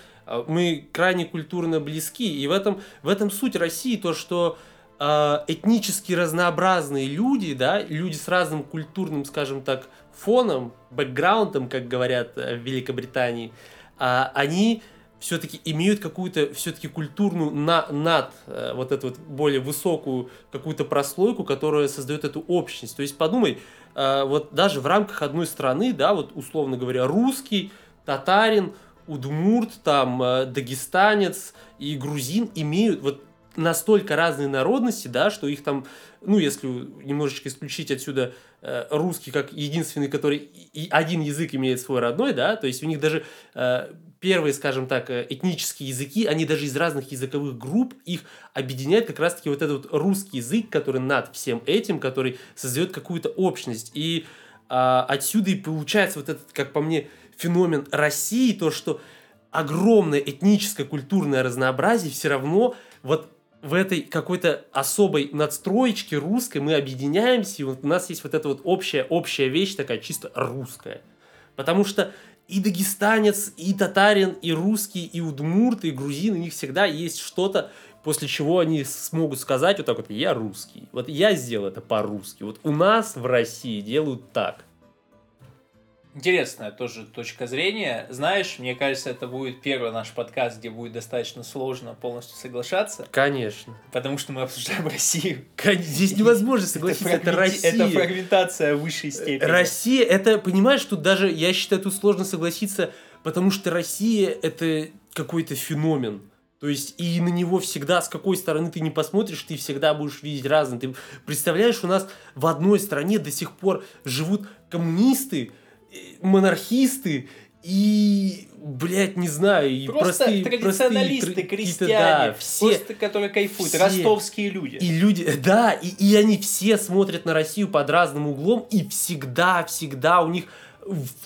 мы 0.48 0.88
крайне 0.92 1.26
культурно 1.26 1.80
близки. 1.80 2.42
И 2.42 2.48
в 2.48 2.52
этом, 2.52 2.82
в 3.04 3.08
этом 3.08 3.30
суть 3.30 3.56
России, 3.56 3.98
то, 3.98 4.16
что 4.16 4.58
этнически 5.02 6.14
разнообразные 6.14 7.08
люди, 7.08 7.56
да, 7.56 7.82
люди 7.82 8.16
с 8.16 8.28
разным 8.28 8.64
культурным, 8.64 9.26
скажем 9.26 9.64
так, 9.64 9.88
фоном, 10.22 10.74
бэкграундом, 10.92 11.70
как 11.70 11.88
говорят 11.88 12.38
э, 12.38 12.56
в 12.56 12.60
Великобритании, 12.60 13.52
а, 13.98 14.32
они 14.36 14.84
все-таки 15.20 15.62
имеют 15.66 16.00
какую-то 16.00 16.54
все-таки 16.54 16.88
культурную 16.88 17.52
на, 17.52 17.88
над 17.92 18.32
э, 18.48 18.74
вот 18.74 18.92
эту 18.92 19.10
вот 19.10 19.20
более 19.20 19.60
высокую 19.60 20.30
какую-то 20.52 20.84
прослойку, 20.86 21.44
которая 21.44 21.88
создает 21.88 22.26
эту 22.26 22.42
общность. 22.48 22.96
То 22.96 23.04
есть 23.04 23.18
подумай, 23.18 23.60
э, 23.96 24.24
вот 24.24 24.54
даже 24.54 24.82
в 24.82 24.88
рамках 24.88 25.22
одной 25.22 25.46
страны, 25.46 25.94
да, 25.94 26.14
вот 26.14 26.32
условно 26.36 26.78
говоря, 26.78 27.06
русский, 27.06 27.72
татарин, 28.06 28.74
удмурт, 29.08 29.82
там, 29.84 30.20
дагестанец 30.54 31.54
и 31.80 31.96
грузин 31.96 32.50
имеют 32.56 33.02
вот 33.02 33.24
настолько 33.56 34.16
разные 34.16 34.48
народности, 34.48 35.08
да, 35.08 35.30
что 35.30 35.48
их 35.48 35.64
там, 35.64 35.86
ну, 36.22 36.38
если 36.38 36.68
немножечко 36.68 37.50
исключить 37.50 37.92
отсюда 37.92 38.34
э, 38.62 38.86
русский 38.90 39.32
как 39.32 39.52
единственный, 39.52 40.08
который 40.08 40.38
и 40.38 40.88
один 40.90 41.22
язык 41.22 41.54
имеет 41.54 41.82
свой 41.82 42.00
родной, 42.00 42.34
да, 42.34 42.56
то 42.56 42.68
есть 42.68 42.82
у 42.84 42.88
них 42.88 43.00
даже 43.00 43.26
э, 43.54 43.94
первые, 44.20 44.54
скажем 44.54 44.88
так, 44.88 45.10
э, 45.10 45.26
этнические 45.30 45.90
языки, 45.90 46.26
они 46.26 46.46
даже 46.46 46.66
из 46.66 46.76
разных 46.78 47.12
языковых 47.12 47.58
групп, 47.58 47.94
их 48.06 48.22
объединяет 48.54 49.08
как 49.08 49.20
раз-таки 49.20 49.50
вот 49.50 49.62
этот 49.62 49.86
вот 49.86 50.00
русский 50.00 50.38
язык, 50.38 50.70
который 50.70 51.02
над 51.02 51.36
всем 51.36 51.62
этим, 51.66 52.00
который 52.00 52.40
создает 52.56 52.94
какую-то 52.94 53.30
общность. 53.30 53.92
И 53.96 54.26
а, 54.70 55.04
отсюда 55.10 55.50
и 55.50 55.56
получается 55.56 56.20
вот 56.20 56.30
этот, 56.30 56.52
как 56.54 56.72
по 56.72 56.82
мне, 56.82 57.10
феномен 57.36 57.86
России, 57.92 58.54
то, 58.54 58.72
что 58.72 59.02
огромное 59.50 60.20
этническое 60.20 60.86
культурное 60.86 61.44
разнообразие 61.44 62.12
все 62.12 62.30
равно 62.30 62.76
вот 63.04 63.30
в 63.62 63.74
этой 63.74 64.02
какой-то 64.02 64.66
особой 64.72 65.30
надстроечке 65.32 66.18
русской 66.18 66.58
мы 66.60 66.76
объединяемся, 66.76 67.62
и 67.62 67.64
вот 67.64 67.80
у 67.84 67.88
нас 67.88 68.10
есть 68.10 68.24
вот 68.24 68.34
эта 68.34 68.48
вот 68.48 68.62
общая, 68.64 69.04
общая 69.04 69.50
вещь 69.50 69.76
такая 69.76 70.00
чисто 70.00 70.32
русская. 70.34 71.02
Потому 71.56 71.86
что 71.86 72.12
и 72.48 72.60
дагестанец, 72.60 73.54
и 73.58 73.74
татарин, 73.74 74.32
и 74.42 74.52
русский, 74.52 75.06
и 75.06 75.22
удмурт, 75.22 75.86
и 75.86 75.92
грузин, 75.92 76.34
у 76.34 76.38
них 76.38 76.54
всегда 76.54 76.86
есть 76.86 77.20
что-то, 77.20 77.72
после 78.04 78.28
чего 78.28 78.60
они 78.60 78.84
смогут 78.84 79.40
сказать 79.40 79.78
вот 79.78 79.86
так 79.86 79.98
вот, 79.98 80.10
я 80.10 80.34
русский. 80.34 80.90
Вот 80.92 81.08
я 81.08 81.36
сделал 81.36 81.68
это 81.68 81.82
по-русски. 81.82 82.44
Вот 82.44 82.60
у 82.64 82.72
нас 82.72 83.16
в 83.16 83.26
России 83.26 83.80
делают 83.82 84.32
так. 84.34 84.66
Интересная 86.14 86.72
тоже 86.72 87.06
точка 87.06 87.48
зрения. 87.48 88.06
Знаешь, 88.10 88.58
мне 88.60 88.76
кажется, 88.76 89.10
это 89.12 89.28
будет 89.28 89.62
первый 89.62 89.92
наш 89.92 90.12
подкаст, 90.12 90.60
где 90.60 90.70
будет 90.70 90.92
достаточно 90.92 91.42
сложно 91.44 91.94
полностью 91.94 92.36
соглашаться, 92.38 93.08
Конечно. 93.12 93.78
потому 93.94 94.18
что 94.18 94.34
мы 94.34 94.42
обсуждаем 94.42 94.88
Россию. 94.88 95.46
Здесь 95.64 96.18
невозможно 96.18 96.68
согласиться, 96.68 97.10
это, 97.10 97.32
фрагменти- 97.32 97.36
Россия. 97.38 97.72
Это 97.74 97.90
фрагментация 97.90 98.76
высшей 98.76 99.12
степени. 99.12 99.48
Россия, 99.50 100.04
это, 100.06 100.38
понимаешь, 100.38 100.84
тут 100.84 101.02
даже, 101.02 101.32
я 101.32 101.54
считаю, 101.54 101.82
тут 101.82 101.94
сложно 101.94 102.26
согласиться, 102.26 102.92
потому 103.24 103.50
что 103.50 103.72
Россия 103.72 104.30
это 104.30 104.90
какой-то 105.14 105.56
феномен. 105.56 106.24
То 106.60 106.68
есть, 106.68 106.94
и 107.00 107.20
на 107.22 107.30
него 107.30 107.58
всегда, 107.60 108.02
с 108.02 108.10
какой 108.10 108.38
стороны 108.38 108.70
ты 108.70 108.82
не 108.82 108.92
посмотришь, 108.92 109.42
ты 109.44 109.56
всегда 109.58 109.94
будешь 109.96 110.22
видеть 110.22 110.46
разное. 110.46 110.78
Ты 110.78 110.94
представляешь, 111.26 111.84
у 111.84 111.88
нас 111.88 112.08
в 112.36 112.46
одной 112.46 112.80
стране 112.80 113.18
до 113.18 113.32
сих 113.32 113.54
пор 113.54 113.84
живут 114.06 114.48
коммунисты, 114.70 115.54
монархисты 116.22 117.30
и, 117.64 118.48
блядь, 118.58 119.18
не 119.18 119.28
знаю, 119.28 119.70
и 119.70 119.86
Просто 119.86 120.24
простые, 120.26 120.44
традиционалисты, 120.44 121.26
простые, 121.28 121.48
крестьяне, 121.48 121.94
да, 121.94 122.36
все, 122.40 122.70
просто 122.70 122.94
которые 122.96 123.30
кайфуют, 123.30 123.70
все. 123.70 123.78
ростовские 123.84 124.50
люди. 124.50 124.78
и 124.78 124.90
люди, 124.92 125.32
да, 125.44 125.72
и, 125.74 125.90
и 125.90 126.16
они 126.16 126.38
все 126.40 126.78
смотрят 126.78 127.26
на 127.26 127.34
Россию 127.34 127.68
под 127.68 127.90
разным 127.90 128.28
углом, 128.28 128.66
и 128.72 128.88
всегда, 128.90 129.64
всегда 129.66 130.22
у 130.22 130.30
них, 130.30 130.46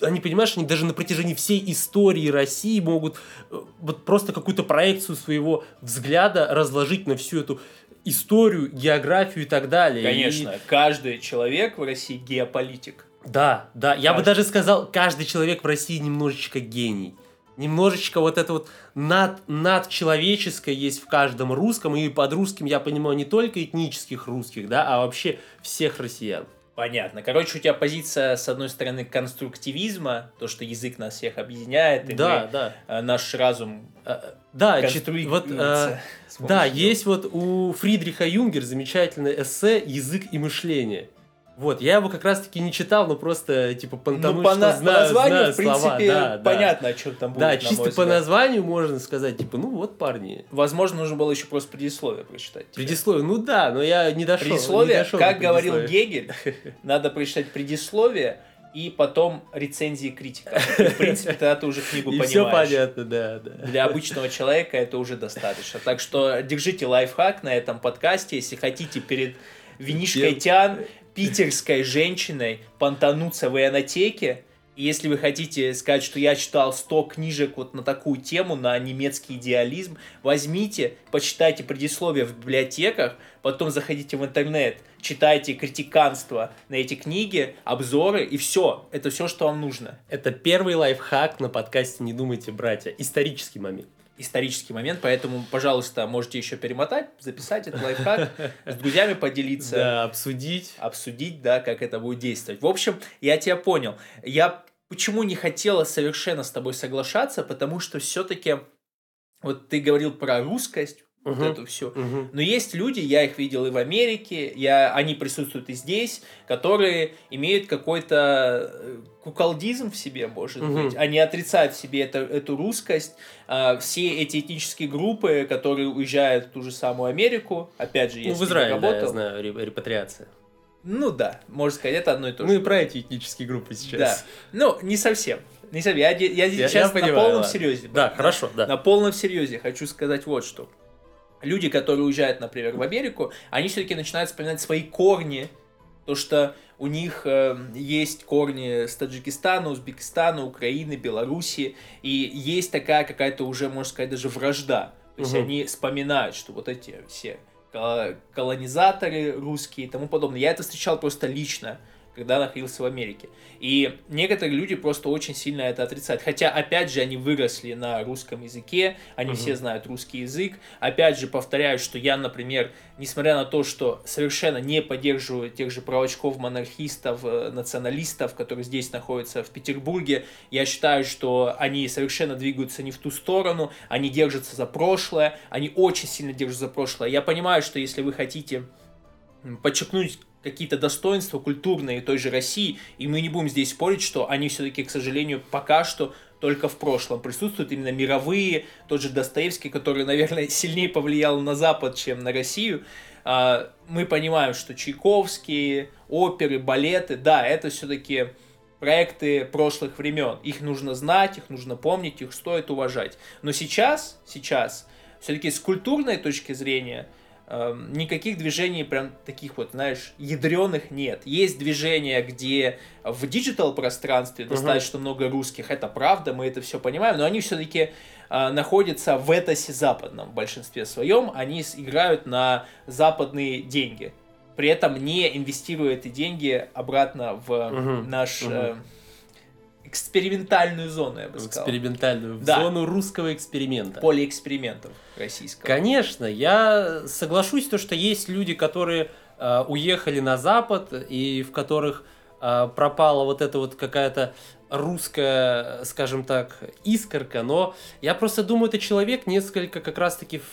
они, 0.01 0.19
понимаешь, 0.19 0.57
они 0.57 0.65
даже 0.65 0.85
на 0.85 0.93
протяжении 0.93 1.33
всей 1.35 1.63
истории 1.71 2.27
России 2.27 2.81
могут 2.81 3.15
э, 3.51 3.61
вот 3.79 4.03
просто 4.03 4.33
какую-то 4.33 4.63
проекцию 4.63 5.15
своего 5.15 5.63
взгляда 5.79 6.47
разложить 6.51 7.07
на 7.07 7.15
всю 7.15 7.39
эту 7.39 7.61
историю, 8.03 8.69
географию 8.69 9.45
и 9.45 9.47
так 9.47 9.69
далее. 9.69 10.01
И- 10.01 10.05
Конечно, 10.05 10.55
каждый 10.67 11.19
человек 11.19 11.77
в 11.77 11.83
России 11.83 12.17
геополитик. 12.17 13.05
Да, 13.25 13.69
да, 13.73 13.93
я 13.95 14.11
бы 14.13 14.17
Каждый. 14.19 14.25
даже 14.25 14.43
сказал, 14.43 14.85
каждый 14.91 15.25
человек 15.25 15.63
в 15.63 15.67
России 15.67 15.97
немножечко 15.97 16.59
гений. 16.59 17.15
Немножечко 17.57 18.19
вот 18.19 18.37
это 18.37 18.51
вот 18.53 18.69
над, 18.95 19.39
надчеловеческое 19.47 20.75
есть 20.75 21.01
в 21.01 21.07
каждом 21.07 21.53
русском, 21.53 21.95
и 21.95 22.09
под 22.09 22.33
русским 22.33 22.65
я 22.65 22.79
понимаю 22.79 23.15
не 23.15 23.23
только 23.25 23.63
этнических 23.63 24.27
русских, 24.27 24.67
да, 24.67 24.85
а 24.87 25.05
вообще 25.05 25.39
всех 25.61 25.99
россиян. 25.99 26.45
Понятно. 26.75 27.21
Короче, 27.21 27.57
у 27.57 27.61
тебя 27.61 27.73
позиция, 27.73 28.35
с 28.35 28.49
одной 28.49 28.67
стороны, 28.67 29.05
конструктивизма, 29.05 30.31
то, 30.39 30.49
что 30.49 30.65
язык 30.65 30.97
нас 30.97 31.15
всех 31.15 31.37
объединяет, 31.37 32.09
и 32.09 32.13
Да, 32.13 32.41
мы, 32.45 32.51
да. 32.51 32.73
э, 32.87 33.01
наш 33.01 33.33
разум 33.33 33.89
Э, 34.03 34.33
Да, 34.51 34.81
конструируется. 34.81 35.29
вот, 35.49 35.59
э, 35.59 35.99
да, 36.47 36.65
есть 36.65 37.05
вот 37.05 37.25
у 37.31 37.71
Фридриха 37.73 38.27
Юнгер 38.27 38.63
замечательное 38.63 39.41
эссе 39.41 39.81
«Язык 39.85 40.23
и 40.33 40.37
мышление». 40.37 41.09
Вот, 41.57 41.79
я 41.79 41.95
его 41.95 42.09
как 42.09 42.25
раз-таки 42.25 42.59
не 42.59 42.71
читал, 42.73 43.07
но 43.07 43.15
просто, 43.15 43.73
типа, 43.75 43.95
потому 43.95 44.33
ну, 44.33 44.43
по, 44.43 44.55
на- 44.55 44.71
по 44.71 44.77
знаю, 44.77 44.99
названию, 44.99 45.37
знаю 45.37 45.53
в 45.53 45.55
принципе, 45.55 45.79
слова. 45.79 45.99
Да, 45.99 46.37
да. 46.37 46.43
понятно, 46.43 46.87
о 46.89 46.93
чем 46.93 47.15
там 47.15 47.31
будет. 47.31 47.39
Да, 47.39 47.57
чисто 47.57 47.83
по 47.83 47.89
взгляд. 47.89 48.07
названию 48.07 48.63
можно 48.63 48.99
сказать, 48.99 49.37
типа, 49.37 49.57
ну 49.57 49.69
вот, 49.69 49.97
парни. 49.97 50.45
Возможно, 50.51 50.97
нужно 50.97 51.15
было 51.15 51.31
еще 51.31 51.45
просто 51.45 51.71
предисловие 51.71 52.25
прочитать. 52.25 52.71
тебе. 52.71 52.83
Предисловие, 52.83 53.23
ну 53.23 53.37
да, 53.37 53.71
но 53.71 53.81
я 53.81 54.11
не 54.11 54.25
дошел. 54.25 54.47
Предисловие, 54.49 54.97
не 54.97 55.03
дошел 55.03 55.19
как 55.19 55.39
говорил. 55.39 55.81
Гегель, 55.85 56.31
надо 56.83 57.09
прочитать 57.09 57.49
предисловие 57.51 58.41
и 58.73 58.89
потом 58.89 59.41
рецензии 59.53 60.09
критика. 60.09 60.61
И, 60.77 60.87
в 60.89 60.97
принципе, 60.97 61.31
тогда 61.31 61.55
ты 61.55 61.67
уже 61.67 61.79
книгу 61.79 62.09
И 62.11 62.19
понимаешь. 62.19 62.29
все 62.29 62.51
понятно, 62.51 63.05
да, 63.05 63.39
да. 63.39 63.65
Для 63.65 63.85
обычного 63.85 64.27
человека 64.27 64.75
это 64.75 64.97
уже 64.97 65.15
достаточно. 65.15 65.79
Так 65.79 66.01
что 66.01 66.41
держите 66.41 66.85
лайфхак 66.85 67.43
на 67.43 67.55
этом 67.55 67.79
подкасте, 67.79 68.35
если 68.35 68.57
хотите 68.57 68.99
перед 68.99 69.37
винишкой 69.79 70.35
тян 70.35 70.79
питерской 71.15 71.83
женщиной 71.83 72.59
понтануться 72.77 73.49
в 73.49 73.57
ионотеке. 73.59 74.43
И 74.75 74.83
если 74.83 75.07
вы 75.07 75.17
хотите 75.17 75.73
сказать, 75.73 76.03
что 76.03 76.19
я 76.19 76.35
читал 76.35 76.73
100 76.73 77.03
книжек 77.03 77.55
вот 77.55 77.73
на 77.73 77.81
такую 77.81 78.19
тему, 78.19 78.57
на 78.57 78.77
немецкий 78.77 79.35
идеализм, 79.35 79.97
возьмите, 80.21 80.95
почитайте 81.11 81.63
предисловие 81.63 82.25
в 82.25 82.37
библиотеках, 82.37 83.15
потом 83.41 83.71
заходите 83.71 84.17
в 84.17 84.25
интернет, 84.25 84.77
читайте 84.99 85.53
критиканство 85.53 86.51
на 86.67 86.75
эти 86.75 86.95
книги, 86.95 87.55
обзоры, 87.63 88.25
и 88.25 88.35
все. 88.35 88.85
Это 88.91 89.09
все, 89.09 89.29
что 89.29 89.45
вам 89.45 89.61
нужно. 89.61 89.97
Это 90.09 90.31
первый 90.31 90.75
лайфхак 90.75 91.39
на 91.39 91.47
подкасте 91.47 92.03
«Не 92.03 92.11
думайте, 92.11 92.51
братья». 92.51 92.93
Исторический 92.97 93.59
момент. 93.59 93.87
Исторический 94.17 94.73
момент, 94.73 94.99
поэтому, 95.01 95.43
пожалуйста, 95.51 96.07
можете 96.07 96.37
еще 96.37 96.57
перемотать, 96.57 97.09
записать 97.19 97.67
этот 97.67 97.81
лайфхак, 97.81 98.31
с 98.65 98.75
друзьями 98.75 99.13
поделиться, 99.13 99.75
Да, 99.75 100.03
обсудить. 100.03 100.73
обсудить, 100.77 101.41
да, 101.41 101.59
как 101.59 101.81
это 101.81 101.99
будет 101.99 102.19
действовать. 102.19 102.61
В 102.61 102.67
общем, 102.67 102.99
я 103.21 103.37
тебя 103.37 103.55
понял. 103.55 103.95
Я 104.23 104.63
почему 104.89 105.23
не 105.23 105.35
хотела 105.35 105.83
совершенно 105.83 106.43
с 106.43 106.51
тобой 106.51 106.73
соглашаться, 106.73 107.43
потому 107.43 107.79
что 107.79 107.99
все-таки 107.99 108.57
вот 109.41 109.69
ты 109.69 109.79
говорил 109.79 110.11
про 110.11 110.41
русскость, 110.41 111.04
вот 111.25 111.37
Мгм. 111.37 111.43
эту 111.51 111.65
всю. 111.65 111.87
Мгм. 111.95 112.29
Но 112.33 112.39
есть 112.41 112.75
люди, 112.75 112.99
я 112.99 113.23
их 113.23 113.37
видел 113.39 113.65
и 113.65 113.71
в 113.71 113.77
Америке, 113.77 114.53
я, 114.55 114.93
они 114.93 115.15
присутствуют 115.15 115.67
и 115.69 115.73
здесь, 115.73 116.21
которые 116.47 117.15
имеют 117.31 117.65
какой-то 117.67 118.71
э, 118.73 118.97
куколдизм 119.23 119.91
в 119.91 119.97
себе, 119.97 120.27
может 120.27 120.61
Мгм. 120.61 120.83
быть. 120.89 120.95
Они 120.95 121.17
отрицают 121.19 121.73
в 121.73 121.77
себе 121.77 122.01
это, 122.01 122.19
эту 122.19 122.55
русскость. 122.55 123.15
А, 123.47 123.77
все 123.79 124.07
эти 124.21 124.39
этнические 124.39 124.87
группы, 124.87 125.47
которые 125.49 125.87
уезжают 125.89 126.45
в 126.45 126.49
ту 126.51 126.61
же 126.61 126.71
самую 126.71 127.09
Америку, 127.09 127.71
опять 127.77 128.13
же, 128.13 128.19
Ну, 128.19 128.25
если 128.29 128.43
в 128.43 128.47
Израиле, 128.47 128.79
да, 128.79 128.95
я 128.95 129.07
знаю, 129.07 129.41
ре- 129.43 129.65
репатриация. 129.65 130.27
Ну 130.83 131.09
да, 131.09 131.41
можно 131.47 131.75
сказать, 131.79 131.97
это 131.97 132.11
одно 132.11 132.29
и 132.29 132.31
то 132.33 132.45
же. 132.45 132.53
Ну 132.53 132.59
и 132.59 132.63
про 132.63 132.77
эти 132.81 132.99
этнические 132.99 133.47
группы 133.47 133.69
Да. 133.71 133.75
сейчас. 133.75 134.25
Ну, 134.53 134.77
не 134.83 134.95
совсем. 134.97 135.39
Не 135.71 135.81
совсем. 135.81 135.97
Я, 135.99 136.11
я, 136.11 136.45
Я- 136.45 136.51
сейчас 136.51 136.73
я 136.75 136.89
понимаю, 136.89 137.13
на 137.15 137.19
полном 137.21 137.35
ладно. 137.37 137.51
серьезе. 137.51 137.87
Да, 137.91 138.13
хорошо, 138.15 138.51
да. 138.55 138.67
На 138.67 138.77
полном 138.77 139.11
серьезе 139.11 139.57
хочу 139.57 139.87
сказать 139.87 140.27
вот 140.27 140.45
что. 140.45 140.69
Люди, 141.41 141.69
которые 141.69 142.05
уезжают, 142.05 142.39
например, 142.39 142.75
в 142.75 142.81
Америку, 142.81 143.31
они 143.51 143.67
все-таки 143.67 143.95
начинают 143.95 144.29
вспоминать 144.29 144.61
свои 144.61 144.81
корни, 144.83 145.49
то 146.05 146.15
что 146.15 146.55
у 146.77 146.87
них 146.87 147.21
э, 147.25 147.57
есть 147.73 148.23
корни 148.25 148.85
с 148.85 148.95
Таджикистана, 148.95 149.69
Узбекистана, 149.69 150.45
Украины, 150.45 150.95
Белоруссии, 150.95 151.75
и 152.01 152.09
есть 152.09 152.71
такая 152.71 153.03
какая-то 153.05 153.45
уже, 153.45 153.69
можно 153.69 153.89
сказать, 153.91 154.09
даже 154.09 154.29
вражда. 154.29 154.93
То 155.15 155.21
есть 155.21 155.33
Мгм. 155.33 155.43
они 155.43 155.63
вспоминают, 155.65 156.35
что 156.35 156.51
вот 156.51 156.67
эти 156.67 156.95
все 157.07 157.37
ко- 157.71 158.17
колонизаторы 158.33 159.31
русские 159.31 159.87
и 159.87 159.89
тому 159.89 160.07
подобное. 160.07 160.39
Я 160.39 160.51
это 160.51 160.63
встречал 160.63 160.99
просто 160.99 161.27
лично, 161.27 161.79
когда 162.15 162.39
находился 162.39 162.81
в 162.83 162.85
Америке. 162.85 163.29
И 163.59 163.99
некоторые 164.09 164.55
люди 164.55 164.75
просто 164.75 165.09
очень 165.09 165.35
сильно 165.35 165.61
это 165.61 165.83
отрицают. 165.83 166.21
Хотя, 166.21 166.49
опять 166.49 166.91
же, 166.91 167.01
они 167.01 167.17
выросли 167.17 167.73
на 167.73 168.03
русском 168.03 168.41
языке, 168.43 168.97
они 169.15 169.31
Мгм. 169.31 169.37
все 169.37 169.55
знают 169.55 169.85
русский 169.87 170.19
язык. 170.19 170.53
Опять 170.79 171.19
же, 171.19 171.27
повторяю, 171.27 171.77
что 171.79 171.97
я, 171.97 172.17
например, 172.17 172.71
несмотря 172.97 173.35
на 173.35 173.45
то, 173.45 173.63
что 173.63 174.01
совершенно 174.05 174.57
не 174.57 174.81
поддерживаю 174.81 175.49
тех 175.49 175.71
же 175.71 175.81
правочков, 175.81 176.37
монархистов, 176.37 177.21
э, 177.23 177.51
националистов, 177.51 178.33
которые 178.35 178.63
здесь 178.63 178.91
находятся 178.91 179.43
в 179.43 179.49
Петербурге, 179.49 180.25
я 180.51 180.65
считаю, 180.65 181.03
что 181.03 181.55
они 181.59 181.87
совершенно 181.87 182.35
двигаются 182.35 182.81
не 182.83 182.91
в 182.91 182.97
ту 182.97 183.11
сторону, 183.11 183.71
они 183.89 184.09
держатся 184.09 184.55
за 184.55 184.65
прошлое, 184.65 185.37
они 185.49 185.71
очень 185.75 186.07
сильно 186.07 186.33
держатся 186.33 186.65
за 186.65 186.69
прошлое. 186.71 187.09
Я 187.09 187.21
понимаю, 187.21 187.61
что 187.61 187.79
если 187.79 188.01
вы 188.01 188.13
хотите 188.13 188.63
подчеркнуть 189.61 190.19
какие-то 190.45 190.77
достоинства 190.77 191.39
культурные 191.39 192.01
той 192.01 192.19
же 192.19 192.29
России, 192.29 192.77
и 192.99 193.07
мы 193.07 193.21
не 193.21 193.29
будем 193.29 193.49
здесь 193.49 193.71
спорить, 193.71 194.03
что 194.03 194.29
они 194.29 194.47
все-таки, 194.47 194.83
к 194.83 194.91
сожалению, 194.91 195.41
пока 195.49 195.83
что 195.83 196.13
только 196.39 196.69
в 196.69 196.77
прошлом 196.77 197.19
присутствуют 197.19 197.71
именно 197.71 197.91
мировые, 197.91 198.65
тот 198.87 199.01
же 199.01 199.09
Достоевский, 199.09 199.69
который, 199.69 200.05
наверное, 200.05 200.47
сильнее 200.49 200.87
повлиял 200.87 201.41
на 201.41 201.55
Запад, 201.55 201.95
чем 201.95 202.23
на 202.23 202.31
Россию. 202.31 202.85
А, 203.23 203.71
Мы 203.87 204.05
понимаем, 204.05 204.53
что 204.53 204.75
Чайковские, 204.75 205.89
оперы, 206.09 206.59
балеты, 206.59 207.17
да, 207.17 207.45
это 207.45 207.71
все-таки 207.71 208.27
проекты 208.79 209.45
прошлых 209.45 209.97
времен. 209.97 210.37
Их 210.43 210.61
нужно 210.61 210.93
знать, 210.93 211.39
их 211.39 211.49
нужно 211.49 211.75
помнить, 211.75 212.21
их 212.21 212.33
стоит 212.33 212.69
уважать. 212.69 213.17
Но 213.41 213.51
сейчас, 213.51 214.21
сейчас, 214.27 214.87
все-таки 215.19 215.49
с 215.49 215.59
культурной 215.59 216.17
точки 216.17 216.53
зрения, 216.53 217.07
никаких 217.47 218.37
движений 218.37 218.83
прям 218.83 219.11
таких 219.25 219.57
вот, 219.57 219.71
знаешь, 219.71 220.13
ядреных 220.17 220.89
нет. 220.91 221.21
Есть 221.25 221.59
движения, 221.59 222.21
где 222.21 222.79
в 223.03 223.27
digital 223.27 223.73
пространстве 223.75 224.45
достаточно 224.45 224.99
много 224.99 225.29
русских, 225.29 225.69
это 225.69 225.87
правда, 225.87 226.33
мы 226.33 226.47
это 226.47 226.61
все 226.61 226.79
понимаем, 226.79 227.17
но 227.17 227.25
они 227.25 227.41
все-таки 227.41 227.91
находятся 228.29 229.17
в 229.17 229.29
этосе 229.31 229.73
западном 229.73 230.29
в 230.29 230.33
большинстве 230.33 230.85
своем, 230.85 231.31
они 231.35 231.63
играют 231.77 232.25
на 232.25 232.65
западные 232.87 233.61
деньги. 233.61 234.11
При 234.55 234.69
этом 234.69 235.03
не 235.03 235.37
инвестируя 235.37 235.93
эти 235.93 236.07
деньги 236.07 236.67
обратно 236.73 237.35
в 237.45 237.69
Мгм, 237.69 238.09
наш 238.09 238.41
мгм. 238.41 238.81
Экспериментальную 239.85 240.89
зону, 240.89 241.19
я 241.19 241.29
бы 241.29 241.39
сказал. 241.39 241.63
экспериментальную, 241.63 242.37
в 242.37 242.43
Да. 242.43 242.61
зону 242.61 242.85
русского 242.85 243.33
эксперимента. 243.33 243.99
Поле 244.01 244.25
экспериментов 244.25 244.91
российского. 245.17 245.65
Конечно, 245.67 246.25
я 246.25 247.03
соглашусь, 247.07 247.67
то, 247.67 247.77
что 247.77 247.95
есть 247.95 248.29
люди, 248.29 248.53
которые 248.53 249.11
э, 249.37 249.63
уехали 249.67 250.19
на 250.19 250.37
Запад 250.37 250.93
и 251.09 251.43
в 251.43 251.51
которых 251.51 252.03
э, 252.41 252.69
пропала 252.75 253.23
вот 253.25 253.41
эта 253.41 253.59
вот 253.59 253.75
какая-то 253.75 254.33
русская, 254.69 255.83
скажем 255.83 256.23
так, 256.23 256.57
искорка, 256.83 257.43
но 257.43 257.75
я 258.01 258.15
просто 258.15 258.43
думаю, 258.43 258.69
это 258.69 258.79
человек 258.79 259.27
несколько 259.27 259.79
как 259.81 259.97
раз-таки 259.97 260.39
в, 260.39 260.43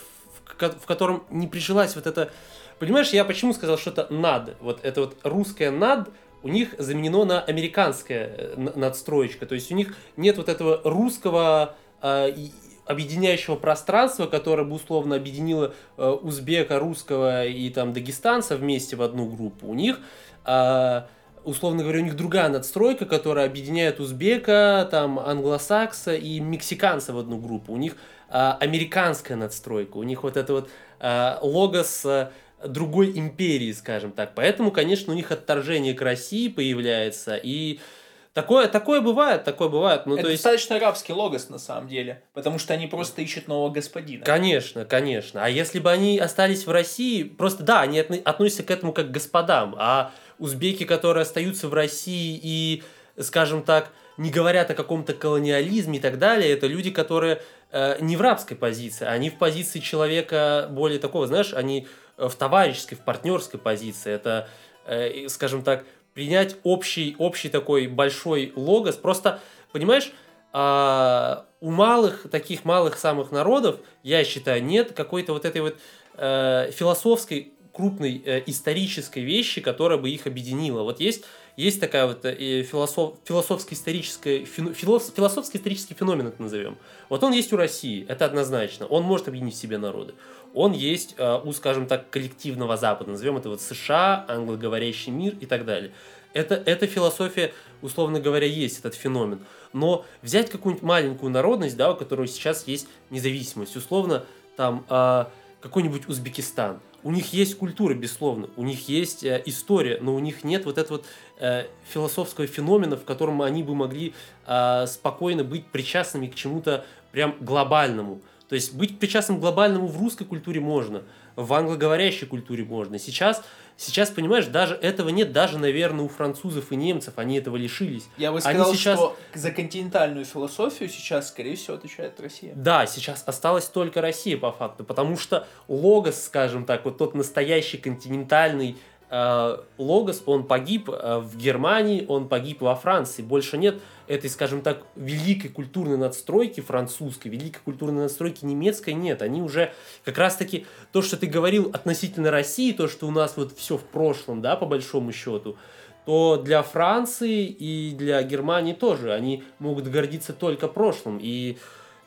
в 0.45 0.57
ко- 0.57 0.71
в 0.73 0.87
котором 0.87 1.25
не 1.31 1.47
прижилась 1.47 1.95
вот 1.95 2.07
это... 2.07 2.31
Понимаешь, 2.79 3.11
я 3.11 3.25
почему 3.25 3.53
сказал, 3.53 3.79
что 3.79 3.91
это 3.91 4.13
над? 4.13 4.57
Вот 4.61 4.81
это 4.83 5.03
вот 5.03 5.17
русское 5.23 5.71
над 5.71 6.09
у 6.43 6.49
них 6.49 6.75
заменено 6.79 7.25
на 7.25 7.41
американское 7.41 8.35
э, 8.37 8.71
надстроечка. 8.75 9.47
То 9.47 9.55
есть 9.55 9.71
у 9.73 9.75
них 9.75 9.95
нет 10.17 10.37
вот 10.37 10.49
этого 10.49 10.81
русского 10.85 11.75
э, 12.01 12.33
объединяющего 12.87 13.57
пространства, 13.57 14.27
которое 14.27 14.65
бы 14.65 14.75
условно 14.75 15.17
объединило 15.17 15.75
э, 15.97 16.09
узбека, 16.09 16.79
русского 16.79 17.47
и 17.47 17.71
там 17.71 17.93
дагестанца 17.93 18.57
вместе 18.57 18.97
в 18.97 19.03
одну 19.03 19.27
группу. 19.27 19.67
У 19.69 19.75
них 19.75 19.99
э, 20.45 21.03
условно 21.45 21.83
говоря, 21.83 22.01
у 22.01 22.05
них 22.05 22.17
другая 22.17 22.49
надстройка, 22.49 23.07
которая 23.07 23.47
объединяет 23.47 24.01
узбека, 24.01 24.87
там, 24.91 25.19
англосакса 25.19 26.15
и 26.15 26.41
мексиканца 26.41 27.13
в 27.13 27.19
одну 27.19 27.39
группу. 27.39 27.73
У 27.73 27.77
них 27.77 27.97
а, 28.29 28.57
американская 28.61 29.37
надстройка, 29.37 29.97
у 29.97 30.03
них 30.03 30.23
вот 30.23 30.37
это 30.37 30.53
вот 30.53 30.71
а, 31.01 31.39
лого 31.43 31.83
с 31.83 32.33
другой 32.67 33.17
империи, 33.19 33.73
скажем 33.73 34.13
так. 34.13 34.35
Поэтому, 34.35 34.71
конечно, 34.71 35.13
у 35.13 35.17
них 35.17 35.31
отторжение 35.31 35.95
к 35.95 36.03
России 36.03 36.49
появляется, 36.49 37.37
и 37.37 37.81
такое, 38.33 38.69
такое 38.69 39.01
бывает, 39.01 39.45
такое 39.45 39.69
бывает. 39.69 40.07
Ну, 40.07 40.15
это 40.15 40.25
то 40.25 40.31
есть... 40.31 40.43
достаточно 40.43 40.77
арабский 40.77 41.13
логос 41.13 41.49
на 41.49 41.59
самом 41.59 41.89
деле, 41.89 42.23
потому 42.35 42.59
что 42.59 42.75
они 42.75 42.87
просто 42.87 43.23
ищут 43.23 43.49
нового 43.49 43.71
господина. 43.71 44.25
Конечно, 44.25 44.85
конечно. 44.85 45.45
А 45.45 45.49
если 45.49 45.79
бы 45.79 45.91
они 45.91 46.19
остались 46.19 46.67
в 46.67 46.71
России, 46.71 47.23
просто 47.23 47.63
да, 47.63 47.81
они 47.81 47.99
отно- 47.99 48.23
относятся 48.23 48.63
к 48.63 48.71
этому 48.71 48.93
как 48.93 49.09
к 49.09 49.11
господам, 49.11 49.75
а 49.79 50.13
узбеки, 50.39 50.85
которые 50.85 51.23
остаются 51.23 51.69
в 51.69 51.75
России 51.75 52.39
и, 52.43 52.83
скажем 53.19 53.63
так, 53.63 53.91
не 54.17 54.31
говорят 54.31 54.71
о 54.71 54.75
каком-то 54.75 55.15
колониализме 55.15 55.99
и 55.99 56.01
так 56.01 56.19
далее, 56.19 56.53
это 56.53 56.67
люди, 56.67 56.91
которые 56.91 57.41
э, 57.71 57.97
не 58.01 58.17
в 58.17 58.21
рабской 58.21 58.57
позиции, 58.57 59.07
они 59.07 59.31
в 59.31 59.39
позиции 59.39 59.79
человека 59.79 60.69
более 60.71 60.99
такого, 60.99 61.27
знаешь, 61.27 61.55
они 61.55 61.87
в 62.29 62.35
товарищеской, 62.35 62.99
в 62.99 63.01
партнерской 63.03 63.59
позиции. 63.59 64.13
Это, 64.13 64.49
э, 64.87 65.29
скажем 65.29 65.63
так, 65.63 65.85
принять 66.15 66.57
общий, 66.63 67.17
общий 67.19 67.49
такой 67.49 67.87
большой 67.87 68.53
логос. 68.55 68.97
Просто, 68.97 69.41
понимаешь, 69.73 70.13
а, 70.53 71.47
у 71.61 71.71
малых, 71.71 72.29
таких 72.31 72.65
малых 72.65 72.99
самых 72.99 73.31
народов, 73.33 73.77
я 74.03 74.23
считаю, 74.25 74.63
нет 74.63 74.93
какой-то 74.93 75.33
вот 75.33 75.45
этой 75.45 75.63
вот 75.63 75.79
э, 76.17 76.71
философской 76.73 77.53
крупной 77.73 78.23
э, 78.25 78.43
исторической 78.47 79.21
вещи, 79.21 79.63
которая 79.63 79.99
бы 79.99 80.11
их 80.11 80.27
объединила. 80.27 80.83
Вот 80.83 81.01
есть, 81.01 81.25
есть 81.57 81.81
такая 81.81 82.07
вот 82.07 82.25
э, 82.25 82.63
философ, 82.63 83.15
философско-историческая, 83.25 84.45
филос, 84.45 85.13
философско-исторический 85.15 85.95
феномен 85.95 86.29
это 86.29 86.41
назовем. 86.41 86.79
Вот 87.09 87.23
он 87.23 87.33
есть 87.33 87.53
у 87.53 87.57
России, 87.57 88.07
это 88.09 88.25
однозначно. 88.25 88.87
Он 88.87 89.03
может 89.03 89.29
объединить 89.29 89.55
в 89.55 89.59
себе 89.59 89.77
народы. 89.79 90.15
Он 90.55 90.73
есть 90.73 91.15
э, 91.19 91.41
у, 91.45 91.53
скажем 91.53 91.87
так, 91.87 92.09
коллективного 92.11 92.77
Запада, 92.77 93.11
назовем 93.11 93.37
это 93.37 93.49
вот 93.49 93.61
США, 93.61 94.25
англоговорящий 94.29 95.13
мир 95.13 95.35
и 95.41 95.47
так 95.47 95.65
далее. 95.65 95.93
Это, 96.33 96.55
эта 96.55 96.87
философия, 96.87 97.53
условно 97.83 98.19
говоря, 98.19 98.47
есть 98.47 98.79
этот 98.79 98.95
феномен. 98.95 99.41
Но 99.75 100.07
взять 100.23 100.51
какую-нибудь 100.51 100.83
маленькую 100.83 101.31
народность, 101.31 101.77
да, 101.77 101.93
у 101.93 101.97
которой 101.97 102.29
сейчас 102.29 102.67
есть 102.67 102.89
независимость, 103.11 103.77
условно, 103.77 104.25
там, 104.57 104.85
э, 104.89 105.27
какой-нибудь 105.63 106.09
Узбекистан. 106.09 106.81
У 107.05 107.11
них 107.11 107.33
есть 107.33 107.57
культура, 107.57 107.95
безусловно, 107.95 108.49
у 108.57 108.65
них 108.65 108.89
есть 108.89 109.25
э, 109.25 109.43
история, 109.47 109.99
но 110.01 110.15
у 110.15 110.19
них 110.19 110.45
нет 110.45 110.65
вот 110.67 110.79
этого 110.79 110.99
вот 110.99 111.07
э, 111.39 111.67
философского 111.93 112.47
феномена, 112.47 112.97
в 112.97 113.05
котором 113.05 113.43
они 113.43 113.63
бы 113.63 113.75
могли 113.75 114.15
э, 114.47 114.87
спокойно 114.87 115.45
быть 115.45 115.67
причастными 115.67 116.27
к 116.27 116.35
чему-то 116.35 116.85
прям 117.13 117.37
глобальному. 117.41 118.21
То 118.49 118.55
есть 118.55 118.75
быть 118.75 118.99
причастным 118.99 119.41
глобальному 119.41 119.87
в 119.87 119.99
русской 119.99 120.25
культуре 120.25 120.61
можно, 120.61 121.03
в 121.37 121.53
англоговорящей 121.55 122.27
культуре 122.27 122.65
можно. 122.65 122.99
Сейчас 122.99 123.43
Сейчас, 123.83 124.11
понимаешь, 124.11 124.47
даже 124.47 124.75
этого 124.77 125.09
нет, 125.09 125.33
даже, 125.33 125.59
наверное, 125.59 126.05
у 126.05 126.09
французов 126.09 126.71
и 126.71 126.77
немцев, 126.77 127.15
они 127.17 127.39
этого 127.39 127.57
лишились. 127.57 128.07
Я 128.17 128.31
бы 128.31 128.41
сказал, 128.41 128.69
они 128.69 128.79
сейчас... 128.79 128.97
что 128.97 129.17
за 129.35 129.51
континентальную 129.51 130.25
философию 130.25 130.89
сейчас, 130.89 131.29
скорее 131.29 131.57
всего, 131.57 131.75
отвечает 131.75 132.21
Россия. 132.21 132.53
Да, 132.55 132.87
сейчас 132.87 133.25
осталась 133.27 133.65
только 133.65 134.01
Россия, 134.01 134.39
по 134.39 134.53
факту, 134.53 134.85
потому 134.85 135.19
что 135.19 135.49
логос, 135.67 136.23
скажем 136.23 136.65
так, 136.65 136.85
вот 136.85 136.99
тот 136.99 137.15
настоящий 137.15 137.77
континентальный 137.77 138.77
логос, 139.77 140.23
он 140.25 140.45
погиб 140.47 140.89
э, 140.89 141.19
в 141.19 141.37
Германии, 141.37 142.07
он 142.09 142.29
погиб 142.29 142.63
во 142.63 142.75
Франции. 142.75 143.23
Больше 143.23 143.59
нет 143.59 143.79
этой, 144.07 144.31
скажем 144.31 144.63
так, 144.63 144.85
великой 144.97 145.49
культурной 145.49 145.99
надстройки 145.99 146.61
французской, 146.61 147.29
великой 147.29 147.61
культурной 147.61 148.03
надстройки 148.05 148.45
немецкой 148.45 148.95
нет. 148.95 149.21
Они 149.21 149.43
уже 149.43 149.75
как 150.05 150.17
раз-таки 150.17 150.67
то, 150.93 151.03
что 151.03 151.19
ты 151.19 151.27
говорил 151.27 151.71
относительно 151.75 152.31
России, 152.31 152.73
то, 152.73 152.89
что 152.89 153.07
у 153.07 153.11
нас 153.11 153.37
вот 153.37 153.57
все 153.57 153.77
в 153.77 153.85
прошлом, 153.85 154.41
да, 154.41 154.57
по 154.57 154.65
большому 154.65 155.13
счету, 155.13 155.57
то 156.07 156.37
для 156.37 156.63
Франции 156.63 157.45
и 157.45 157.95
для 157.95 158.23
Германии 158.23 158.73
тоже 158.73 159.13
они 159.13 159.45
могут 159.59 159.89
гордиться 159.89 160.33
только 160.33 160.69
прошлым. 160.69 161.19
И 161.21 161.59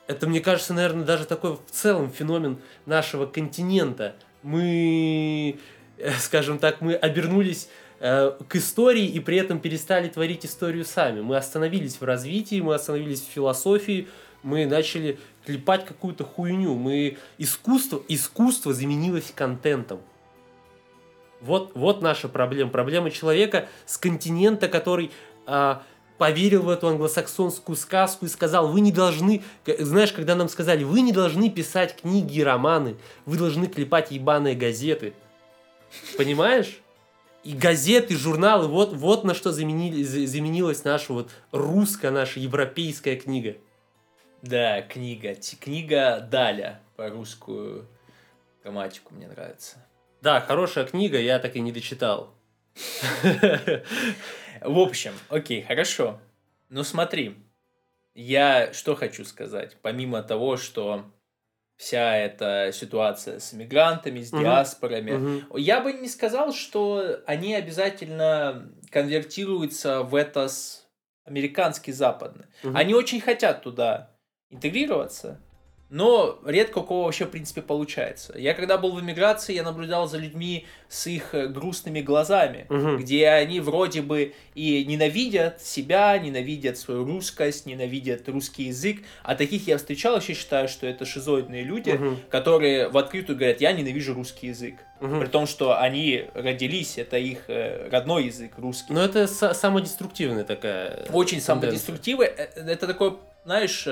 это, 0.06 0.28
мне 0.28 0.40
кажется, 0.40 0.74
наверное, 0.74 1.04
даже 1.04 1.24
такой 1.24 1.52
в 1.52 1.70
целом 1.70 2.10
феномен 2.10 2.58
нашего 2.84 3.26
континента. 3.26 4.16
Мы, 4.42 5.56
э, 5.56 5.58
скажем 6.20 6.58
так, 6.58 6.80
мы 6.80 6.94
обернулись 6.94 7.68
Э, 7.98 8.32
к 8.46 8.56
истории 8.56 9.06
и 9.06 9.20
при 9.20 9.38
этом 9.38 9.58
перестали 9.58 10.08
творить 10.08 10.44
историю 10.44 10.84
сами. 10.84 11.22
Мы 11.22 11.36
остановились 11.36 11.98
в 11.98 12.04
развитии, 12.04 12.60
мы 12.60 12.74
остановились 12.74 13.22
в 13.22 13.32
философии, 13.32 14.08
мы 14.42 14.66
начали 14.66 15.18
клепать 15.46 15.86
какую-то 15.86 16.24
хуйню. 16.24 16.74
Мы 16.74 17.16
искусство, 17.38 18.02
искусство 18.08 18.74
заменилось 18.74 19.32
контентом. 19.34 20.00
Вот, 21.40 21.72
вот 21.74 22.02
наша 22.02 22.28
проблема. 22.28 22.70
Проблема 22.70 23.10
человека 23.10 23.68
с 23.86 23.96
континента, 23.96 24.68
который 24.68 25.10
а, 25.46 25.82
поверил 26.18 26.62
в 26.62 26.68
эту 26.68 26.88
англосаксонскую 26.88 27.76
сказку 27.76 28.26
и 28.26 28.28
сказал, 28.28 28.68
вы 28.68 28.80
не 28.80 28.92
должны, 28.92 29.42
знаешь, 29.78 30.12
когда 30.12 30.34
нам 30.34 30.48
сказали, 30.48 30.84
вы 30.84 31.00
не 31.00 31.12
должны 31.12 31.50
писать 31.50 31.96
книги 32.00 32.38
и 32.38 32.42
романы, 32.42 32.96
вы 33.24 33.38
должны 33.38 33.66
клепать 33.68 34.10
ебаные 34.10 34.54
газеты. 34.54 35.14
Понимаешь? 36.16 36.80
и 37.46 37.52
газеты, 37.52 38.16
журналы, 38.16 38.66
вот, 38.66 38.92
вот 38.92 39.22
на 39.22 39.32
что 39.32 39.52
заменили, 39.52 40.02
заменилась 40.02 40.82
наша 40.82 41.12
вот 41.12 41.30
русская, 41.52 42.10
наша 42.10 42.40
европейская 42.40 43.14
книга. 43.14 43.56
Да, 44.42 44.82
книга. 44.82 45.36
Книга 45.60 46.18
Даля 46.28 46.80
по 46.96 47.08
русскую 47.08 47.86
грамматику 48.64 49.14
мне 49.14 49.28
нравится. 49.28 49.76
Да, 50.22 50.40
хорошая 50.40 50.86
книга, 50.86 51.20
я 51.20 51.38
так 51.38 51.54
и 51.54 51.60
не 51.60 51.70
дочитал. 51.70 52.34
В 53.22 54.78
общем, 54.78 55.12
окей, 55.28 55.62
хорошо. 55.62 56.18
Ну 56.68 56.82
смотри, 56.82 57.36
я 58.16 58.72
что 58.72 58.96
хочу 58.96 59.24
сказать, 59.24 59.76
помимо 59.82 60.20
того, 60.24 60.56
что 60.56 61.04
вся 61.76 62.16
эта 62.16 62.70
ситуация 62.72 63.38
с 63.38 63.52
мигрантами, 63.52 64.20
с 64.20 64.30
диаспорами. 64.30 65.42
Угу. 65.50 65.58
Я 65.58 65.80
бы 65.80 65.92
не 65.92 66.08
сказал, 66.08 66.52
что 66.52 67.20
они 67.26 67.54
обязательно 67.54 68.72
конвертируются 68.90 70.02
в 70.02 70.14
это 70.14 70.48
с 70.48 70.86
американский 71.24 71.92
западный. 71.92 72.46
Угу. 72.64 72.76
Они 72.76 72.94
очень 72.94 73.20
хотят 73.20 73.62
туда 73.62 74.16
интегрироваться, 74.50 75.40
но 75.88 76.40
редко 76.44 76.78
у 76.78 76.82
кого 76.82 77.04
вообще, 77.04 77.26
в 77.26 77.30
принципе, 77.30 77.62
получается. 77.62 78.34
Я 78.36 78.54
когда 78.54 78.76
был 78.76 78.92
в 78.92 79.00
эмиграции, 79.00 79.54
я 79.54 79.62
наблюдал 79.62 80.08
за 80.08 80.18
людьми 80.18 80.66
с 80.88 81.06
их 81.06 81.32
э, 81.32 81.46
грустными 81.46 82.00
глазами, 82.00 82.66
угу. 82.68 82.96
где 82.96 83.28
они 83.28 83.60
вроде 83.60 84.02
бы 84.02 84.34
и 84.54 84.84
ненавидят 84.84 85.62
себя, 85.62 86.18
ненавидят 86.18 86.76
свою 86.76 87.04
русскость, 87.04 87.66
ненавидят 87.66 88.28
русский 88.28 88.64
язык. 88.64 89.02
А 89.22 89.36
таких 89.36 89.68
я 89.68 89.78
встречал, 89.78 90.14
вообще 90.14 90.34
считаю, 90.34 90.68
что 90.68 90.88
это 90.88 91.04
шизоидные 91.04 91.62
люди, 91.62 91.90
угу. 91.90 92.16
которые 92.30 92.88
в 92.88 92.98
открытую 92.98 93.38
говорят, 93.38 93.60
я 93.60 93.70
ненавижу 93.70 94.12
русский 94.12 94.48
язык. 94.48 94.74
Угу. 95.00 95.20
При 95.20 95.26
том, 95.26 95.46
что 95.46 95.78
они 95.78 96.24
родились, 96.34 96.98
это 96.98 97.16
их 97.16 97.44
э, 97.48 97.88
родной 97.90 98.26
язык 98.26 98.52
русский. 98.56 98.92
Но 98.92 99.04
это 99.04 99.28
самодеструктивная 99.28 100.44
такая. 100.44 101.06
Очень 101.12 101.40
самодеструктивный. 101.40 102.26
Э, 102.26 102.48
это 102.56 102.88
такой, 102.88 103.18
знаешь 103.46 103.86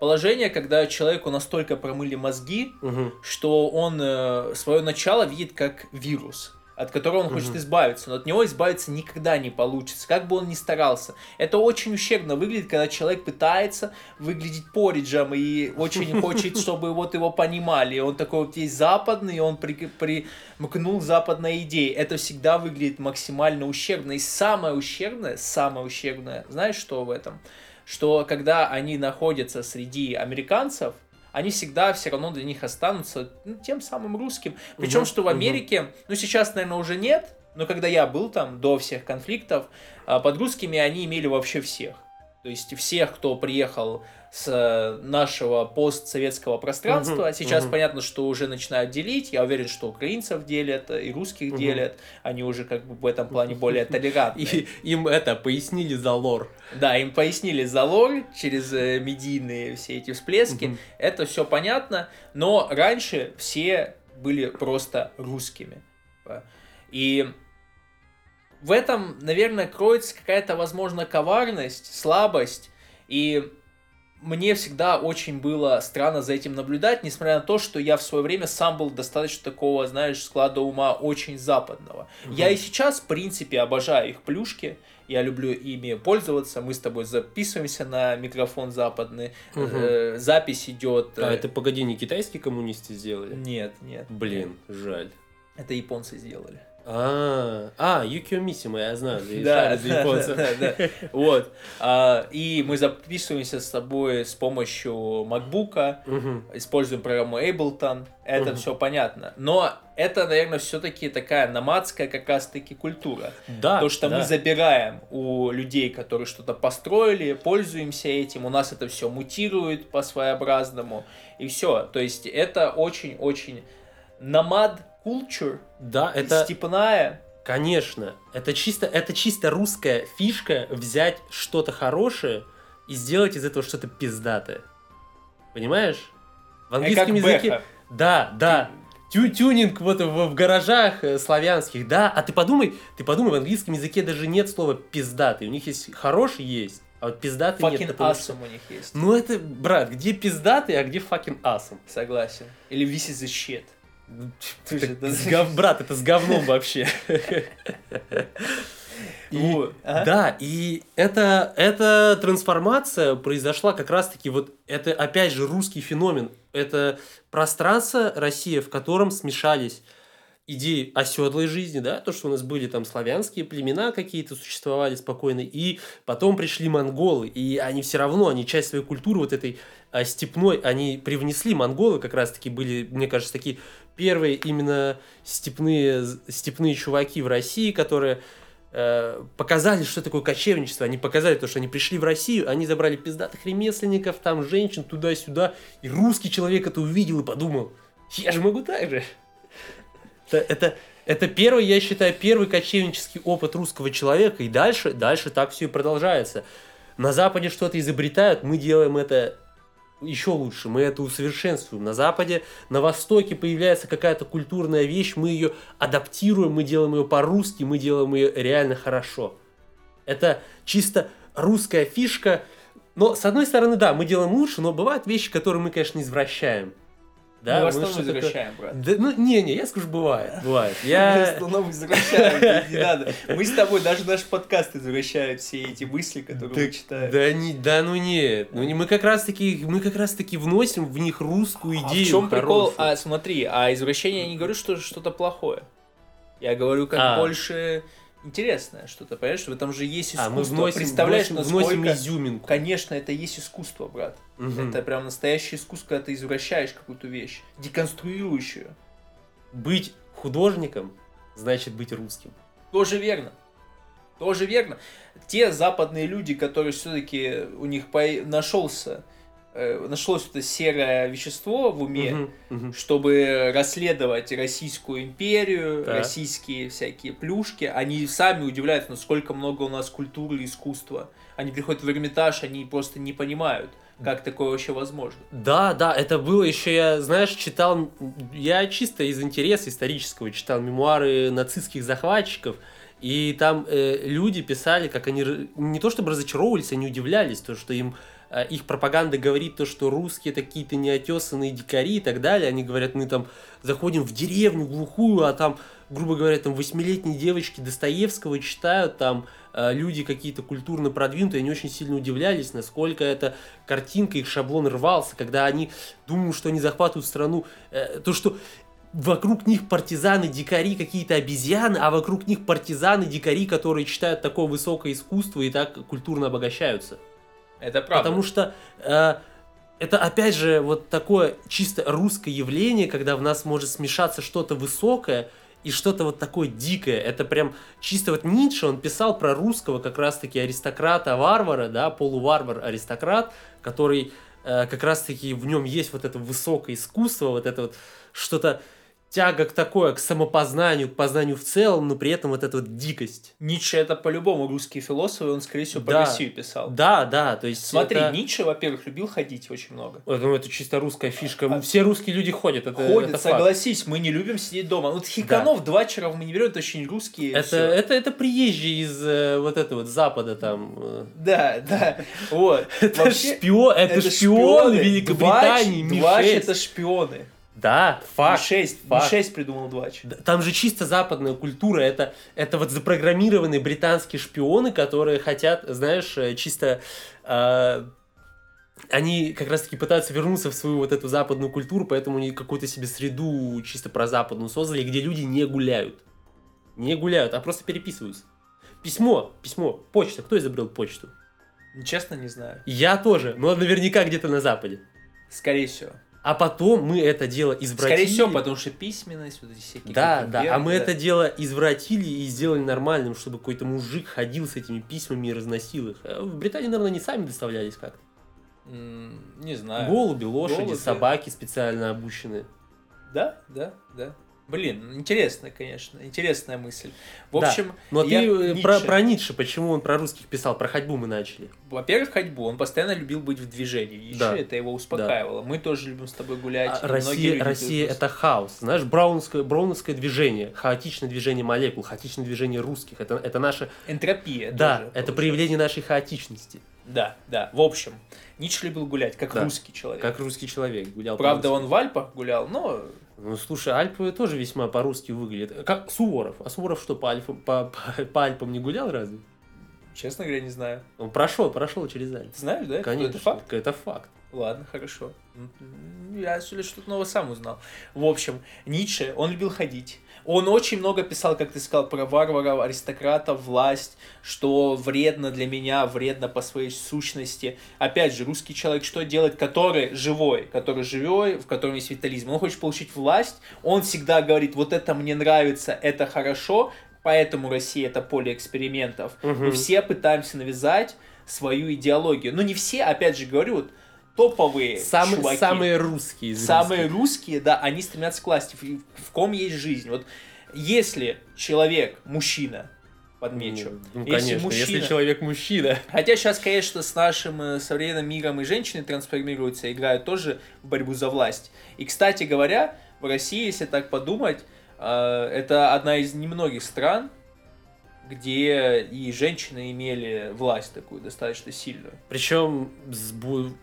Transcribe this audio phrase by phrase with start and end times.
[0.00, 3.12] положение, когда человеку настолько промыли мозги, угу.
[3.22, 8.26] что он э, свое начало видит как вирус от которого он хочет избавиться, но от
[8.26, 11.14] него избавиться никогда не получится, как бы он ни старался.
[11.38, 17.30] Это очень ущербно выглядит, когда человек пытается выглядеть пориджем и очень хочет, чтобы вот его
[17.30, 17.98] понимали.
[17.98, 21.94] Он такой вот есть западный, он при, примкнул западной идее.
[21.94, 24.12] Это всегда выглядит максимально ущербно.
[24.12, 27.40] И самое ущербное, самое ущербное, знаешь, что в этом?
[27.86, 30.94] Что когда они находятся среди американцев,
[31.32, 34.56] они всегда все равно для них останутся ну, тем самым русским.
[34.76, 35.90] Причем, угу, что в Америке, угу.
[36.08, 39.66] ну сейчас, наверное, уже нет, но когда я был там, до всех конфликтов,
[40.04, 41.96] а, под русскими они имели вообще всех.
[42.42, 47.28] То есть всех, кто приехал с э, нашего постсоветского пространства.
[47.28, 47.72] Угу, Сейчас угу.
[47.72, 49.32] понятно, что уже начинают делить.
[49.32, 51.58] Я уверен, что украинцев делят и русских угу.
[51.58, 51.98] делят.
[52.22, 54.42] Они уже как бы в этом плане более толерантны.
[54.42, 56.52] И им это пояснили за лор.
[56.78, 60.66] Да, им пояснили за лор через э, медийные все эти всплески.
[60.66, 60.76] Угу.
[60.98, 62.08] Это все понятно.
[62.34, 65.82] Но раньше все были просто русскими.
[66.90, 67.26] И
[68.66, 72.70] в этом, наверное, кроется какая-то, возможно, коварность, слабость.
[73.06, 73.52] И
[74.20, 78.24] мне всегда очень было странно за этим наблюдать, несмотря на то, что я в свое
[78.24, 82.08] время сам был достаточно такого, знаешь, склада ума очень западного.
[82.24, 82.34] Угу.
[82.34, 84.78] Я и сейчас, в принципе, обожаю их плюшки.
[85.06, 86.60] Я люблю ими пользоваться.
[86.60, 89.30] Мы с тобой записываемся на микрофон западный.
[89.54, 89.64] Угу.
[89.64, 91.16] Э, запись идет.
[91.18, 93.36] А это погоди, не китайские коммунисты сделали?
[93.36, 94.06] Нет, нет.
[94.08, 95.12] Блин, жаль.
[95.54, 96.65] Это японцы сделали.
[96.88, 100.88] А, а, Юкио Мисима, я знаю, Да, да, да.
[101.12, 101.52] Вот.
[101.80, 104.94] А, И мы записываемся с тобой с помощью
[105.28, 106.44] MacBook, Мгм.
[106.54, 109.34] используем программу Ableton, это все понятно.
[109.36, 113.32] Но это, наверное, все-таки такая номадская как раз-таки культура.
[113.48, 114.18] Да, То, что да.
[114.18, 120.02] мы забираем у людей, которые что-то построили, пользуемся этим, у нас это все мутирует по
[120.02, 121.04] своеобразному,
[121.40, 121.82] и все.
[121.92, 123.64] То есть это очень-очень
[124.20, 127.22] номад culture, Да, это, степная.
[127.44, 132.44] конечно, это чисто, это чисто русская фишка взять что-то хорошее
[132.88, 134.62] и сделать из этого что-то пиздатое.
[135.54, 136.10] Понимаешь?
[136.68, 137.50] В э, английском как языке...
[137.50, 137.62] Бэха.
[137.90, 138.70] Да, да.
[139.12, 142.10] Тю тюнинг вот в, в гаражах э, славянских, да.
[142.10, 145.46] А ты подумай, ты подумай, в английском языке даже нет слова пиздатый.
[145.46, 147.80] У них есть хороший есть, а вот пиздатый нет.
[147.80, 148.94] Fucking потому что- awesome у них есть.
[148.96, 151.78] Ну это, брат, где пиздатый, а где fucking awesome?
[151.86, 152.46] Согласен.
[152.68, 153.64] Или this is the shit.
[154.64, 156.86] Слушай, Это да- с гов- Брат, это с говном вообще.
[159.30, 159.74] И- Вот.
[159.82, 160.04] Ага.
[160.04, 166.30] Да, и это, эта трансформация произошла как раз-таки вот, это опять же русский феномен.
[166.52, 166.98] Это
[167.30, 169.82] пространство Россия, в котором смешались
[170.46, 175.40] идеи оседлой жизни, да, то, что у нас были там славянские племена какие-то существовали спокойно,
[175.40, 179.58] и потом пришли монголы, и они все равно, они часть своей культуры вот этой
[179.90, 183.58] а, степной, они привнесли, монголы как раз-таки были, мне кажется, такие
[183.96, 188.20] первые именно степные, степные чуваки в России, которые
[188.72, 190.84] э, показали, что такое кочевничество.
[190.84, 195.54] Они показали то, что они пришли в Россию, они забрали пиздатых ремесленников, там женщин туда-сюда.
[195.82, 197.72] И русский человек это увидел и подумал,
[198.18, 199.02] я же могу так же.
[200.26, 204.42] Это, это, это первый, я считаю, первый кочевнический опыт русского человека.
[204.42, 206.44] И дальше, дальше так все и продолжается.
[206.96, 209.38] На Западе что-то изобретают, мы делаем это
[210.00, 211.84] еще лучше, мы это усовершенствуем.
[211.84, 217.64] На Западе, на Востоке появляется какая-то культурная вещь, мы ее адаптируем, мы делаем ее по-русски,
[217.64, 219.34] мы делаем ее реально хорошо.
[220.04, 222.42] Это чисто русская фишка.
[222.94, 226.72] Но, с одной стороны, да, мы делаем лучше, но бывают вещи, которые мы, конечно, извращаем.
[227.42, 228.80] Да, Мы в мы основном что-то- извращаем, брат.
[228.80, 230.74] Да, ну, не-не, я скажу, бывает, бывает.
[230.82, 231.22] Мы в Я...
[231.34, 233.12] основном извращаем, не- надо.
[233.28, 237.10] Мы с тобой, даже наш подкаст извращает все эти мысли, которые мы читаем.
[237.12, 240.36] Да, не, да ну нет, ну не, мы как раз таки, мы как раз таки
[240.36, 242.74] вносим в них русскую А идею в чем прикол?
[242.78, 245.62] А смотри, а извращение я не говорю, что что-то плохое.
[246.40, 247.16] Я говорю, как А.
[248.26, 249.46] интересное что-то, понимаешь?
[249.46, 250.26] В этом же есть искусство.
[250.26, 251.92] А, мы вносим, Представляешь, вносим, вносим насколько...
[251.98, 252.46] изюминку.
[252.46, 254.18] Конечно, это есть искусство, брат.
[254.36, 254.68] Мгм.
[254.68, 258.74] Это прям настоящее искусство, когда ты извращаешь какую-то вещь, деконструирующую.
[259.52, 260.92] Быть художником
[261.36, 262.32] значит быть русским.
[262.72, 263.32] Тоже верно.
[264.18, 264.78] Тоже верно.
[265.28, 269.04] Те западные люди, которые все-таки у них по- нашелся,
[269.88, 272.72] нашлось это серое вещество в уме, Мгм, мгм.
[272.74, 275.94] чтобы расследовать Российскую империю, Так.
[275.98, 281.10] российские всякие плюшки, они сами удивляются, насколько много у нас культуры и искусства.
[281.36, 283.70] Они приходят в Эрмитаж, они просто не понимают,
[284.02, 285.18] как такое вообще возможно.
[285.30, 287.90] Да, да, это было еще, я, знаешь, читал,
[288.34, 292.56] я чисто из интереса исторического читал мемуары нацистских захватчиков,
[293.00, 295.24] и там э, люди писали, как они
[295.56, 299.90] не то чтобы разочаровывались, они удивлялись, то, что им э, их пропаганда говорит то, что
[299.90, 302.48] русские это какие-то неотесанные дикари и так далее.
[302.48, 303.26] Они говорят, мы там
[303.62, 305.58] заходим в деревню глухую, а там,
[305.90, 311.70] грубо говоря, там восьмилетние девочки Достоевского читают, там э, люди какие-то культурно продвинутые, они очень
[311.70, 313.34] сильно удивлялись, насколько эта
[313.66, 315.70] картинка, их шаблон рвался, когда они
[316.06, 317.46] думают, что они захватывают страну.
[317.70, 318.36] Э, то, что
[318.92, 324.92] вокруг них партизаны, дикари, какие-то обезьяны, а вокруг них партизаны, дикари, которые читают такое высокое
[324.92, 326.98] искусство и так культурно обогащаются.
[327.60, 328.04] Это правда.
[328.04, 329.14] Потому что э,
[329.78, 335.30] это опять же вот такое чисто русское явление, когда в нас может смешаться что-то высокое
[335.64, 337.00] и что-то вот такое дикое.
[337.00, 344.12] Это прям чисто вот Ницше, он писал про русского как раз-таки аристократа-варвара, да, полуварвар-аристократ, который
[344.44, 347.74] э, как раз-таки в нем есть вот это высокое искусство, вот это вот
[348.12, 348.62] что-то
[349.10, 352.76] тяга к такое, к самопознанию, к познанию в целом, но при этом вот эта вот
[352.76, 353.34] дикость.
[353.40, 356.00] Ницше это по-любому русский философ, и он, скорее всего, про Да.
[356.00, 356.68] Россию писал.
[356.70, 360.02] Да, да, то есть Смотри, это- Ницше, во-первых, любил ходить очень много.
[360.04, 361.46] Ой, ну это чисто русская фишка.
[361.46, 362.66] А- Все русские люди ходят.
[362.66, 363.36] Это, Ходит, это факт.
[363.36, 364.90] согласись, мы не любим сидеть дома.
[364.90, 367.32] Вот хиканов, двачеров мы не берем, это очень русские.
[367.32, 370.74] Это, это, это приезжие из э, вот этого вот запада там.
[370.78, 371.04] э.
[371.14, 371.96] Да, да,
[372.30, 372.66] вот.
[372.80, 376.22] Это Вообще, шпион, это, шпионы Великобритании, Ми-6.
[376.36, 377.26] это шпионы.
[377.56, 378.50] Да, факт.
[378.50, 379.12] Ми-6, факт.
[379.12, 380.02] Ми-6 придумал Двач.
[380.24, 386.34] Там же чисто западная культура, это, это вот запрограммированные британские шпионы, которые хотят, знаешь, э,
[386.34, 386.82] чисто...
[387.24, 387.84] э,
[388.90, 392.86] они как раз-таки пытаются вернуться в свою вот эту западную культуру, поэтому они какую-то себе
[392.86, 396.02] среду чисто про западную создали, где люди не гуляют.
[396.76, 398.24] Не гуляют, а просто переписываются.
[398.82, 400.22] Письмо, письмо, почта.
[400.22, 401.08] Кто изобрел почту?
[401.86, 402.62] Честно, не знаю.
[402.66, 404.80] Я тоже, но наверняка где-то на Западе.
[405.30, 405.92] Скорее всего.
[406.26, 407.94] А потом мы это дело извратили.
[407.94, 409.94] Скорее всего, потому что письменность, вот эти всякие...
[409.94, 414.48] Да, да, а мы Гутенберг, это дело извратили и сделали нормальным, чтобы какой-то мужик ходил
[414.48, 415.98] с этими письмами и разносил их.
[416.02, 418.00] А в Британии, наверное, не сами доставлялись как-то.
[418.68, 419.88] Не знаю.
[419.88, 420.76] Голуби, лошади, Голуби.
[420.76, 422.44] собаки специально обученные.
[423.14, 424.16] Да, да, да.
[424.48, 426.90] Блин, интересно, конечно, интересная мысль.
[427.32, 428.86] В Да, общем, Но я ты э, про, Ницше.
[428.86, 431.50] про Ницше, почему он про русских писал, про ходьбу мы начали.
[431.68, 432.44] во-первых, ходьбу.
[432.44, 433.98] Он постоянно любил быть в движении.
[433.98, 434.36] Еще Да.
[434.36, 435.42] это его успокаивало.
[435.42, 436.78] Мы тоже любим с тобой гулять.
[436.80, 438.58] А Россия, Россия это хаос.
[438.60, 443.00] Знаешь, брауновское, брауновское движение, хаотичное движение молекул, хаотичное движение русских.
[443.00, 443.68] Это, это наше...
[443.88, 445.12] Энтропия да, тоже это получается.
[445.12, 446.60] проявление нашей хаотичности.
[446.84, 447.50] Да, да.
[447.52, 447.94] В общем,
[448.38, 449.42] Ницше любил гулять, как Да.
[449.42, 450.00] русский человек.
[450.00, 451.16] Как русский человек гулял.
[451.16, 452.80] Правда, он в Альпах гулял, но
[453.18, 455.64] Ну, слушай, Альпы тоже весьма по-русски выглядят.
[455.66, 456.36] Как Суворов.
[456.44, 459.18] А Суворов что, по, Альфам- по, по, по Альпам не гулял разве?
[459.94, 460.82] честно говоря, не знаю.
[460.98, 462.30] Он прошел, прошел через Альпы.
[462.34, 462.82] Ты знаешь, да?
[462.82, 463.52] Конечно, Это факт?
[463.52, 464.10] Это факт.
[464.36, 465.12] Ладно, хорошо.
[466.14, 467.58] Я ли что-то новое сам узнал.
[467.94, 469.98] В общем, Ницше, он любил ходить.
[470.26, 475.86] Он очень много писал, как ты сказал, про варваров, аристократов, власть, что вредно для меня,
[475.86, 477.58] вредно по своей сущности.
[477.78, 482.30] Опять же, русский человек что делает, который живой, который живой, в котором есть витализм.
[482.30, 486.72] Он хочет получить власть, он всегда говорит, вот это мне нравится, это хорошо,
[487.02, 489.16] поэтому Россия это поле экспериментов.
[489.22, 489.52] Мы Мгм.
[489.52, 492.34] все пытаемся навязать свою идеологию.
[492.34, 493.70] Ну, не все, опять же говорю, вот
[494.16, 495.38] топовые Самые, чуваки.
[495.38, 496.96] самые русские из Самые русских.
[496.98, 498.62] русские, да, они стремятся к власти, в,
[499.06, 499.90] в ком есть жизнь.
[499.90, 500.06] Вот
[500.54, 502.70] если человек, мужчина,
[503.20, 505.78] подмечу, Ну, если конечно, мужчина, если человек мужчина.
[505.88, 510.94] хотя сейчас, конечно, с нашим э, современным миром и женщины трансформируются, играют тоже в борьбу
[510.94, 511.50] за власть.
[511.78, 514.44] И, кстати говоря, в России, если так подумать,
[514.78, 517.10] э, это одна из немногих стран,
[518.08, 521.94] где и женщины имели власть такую достаточно сильную.
[522.08, 522.70] Причем,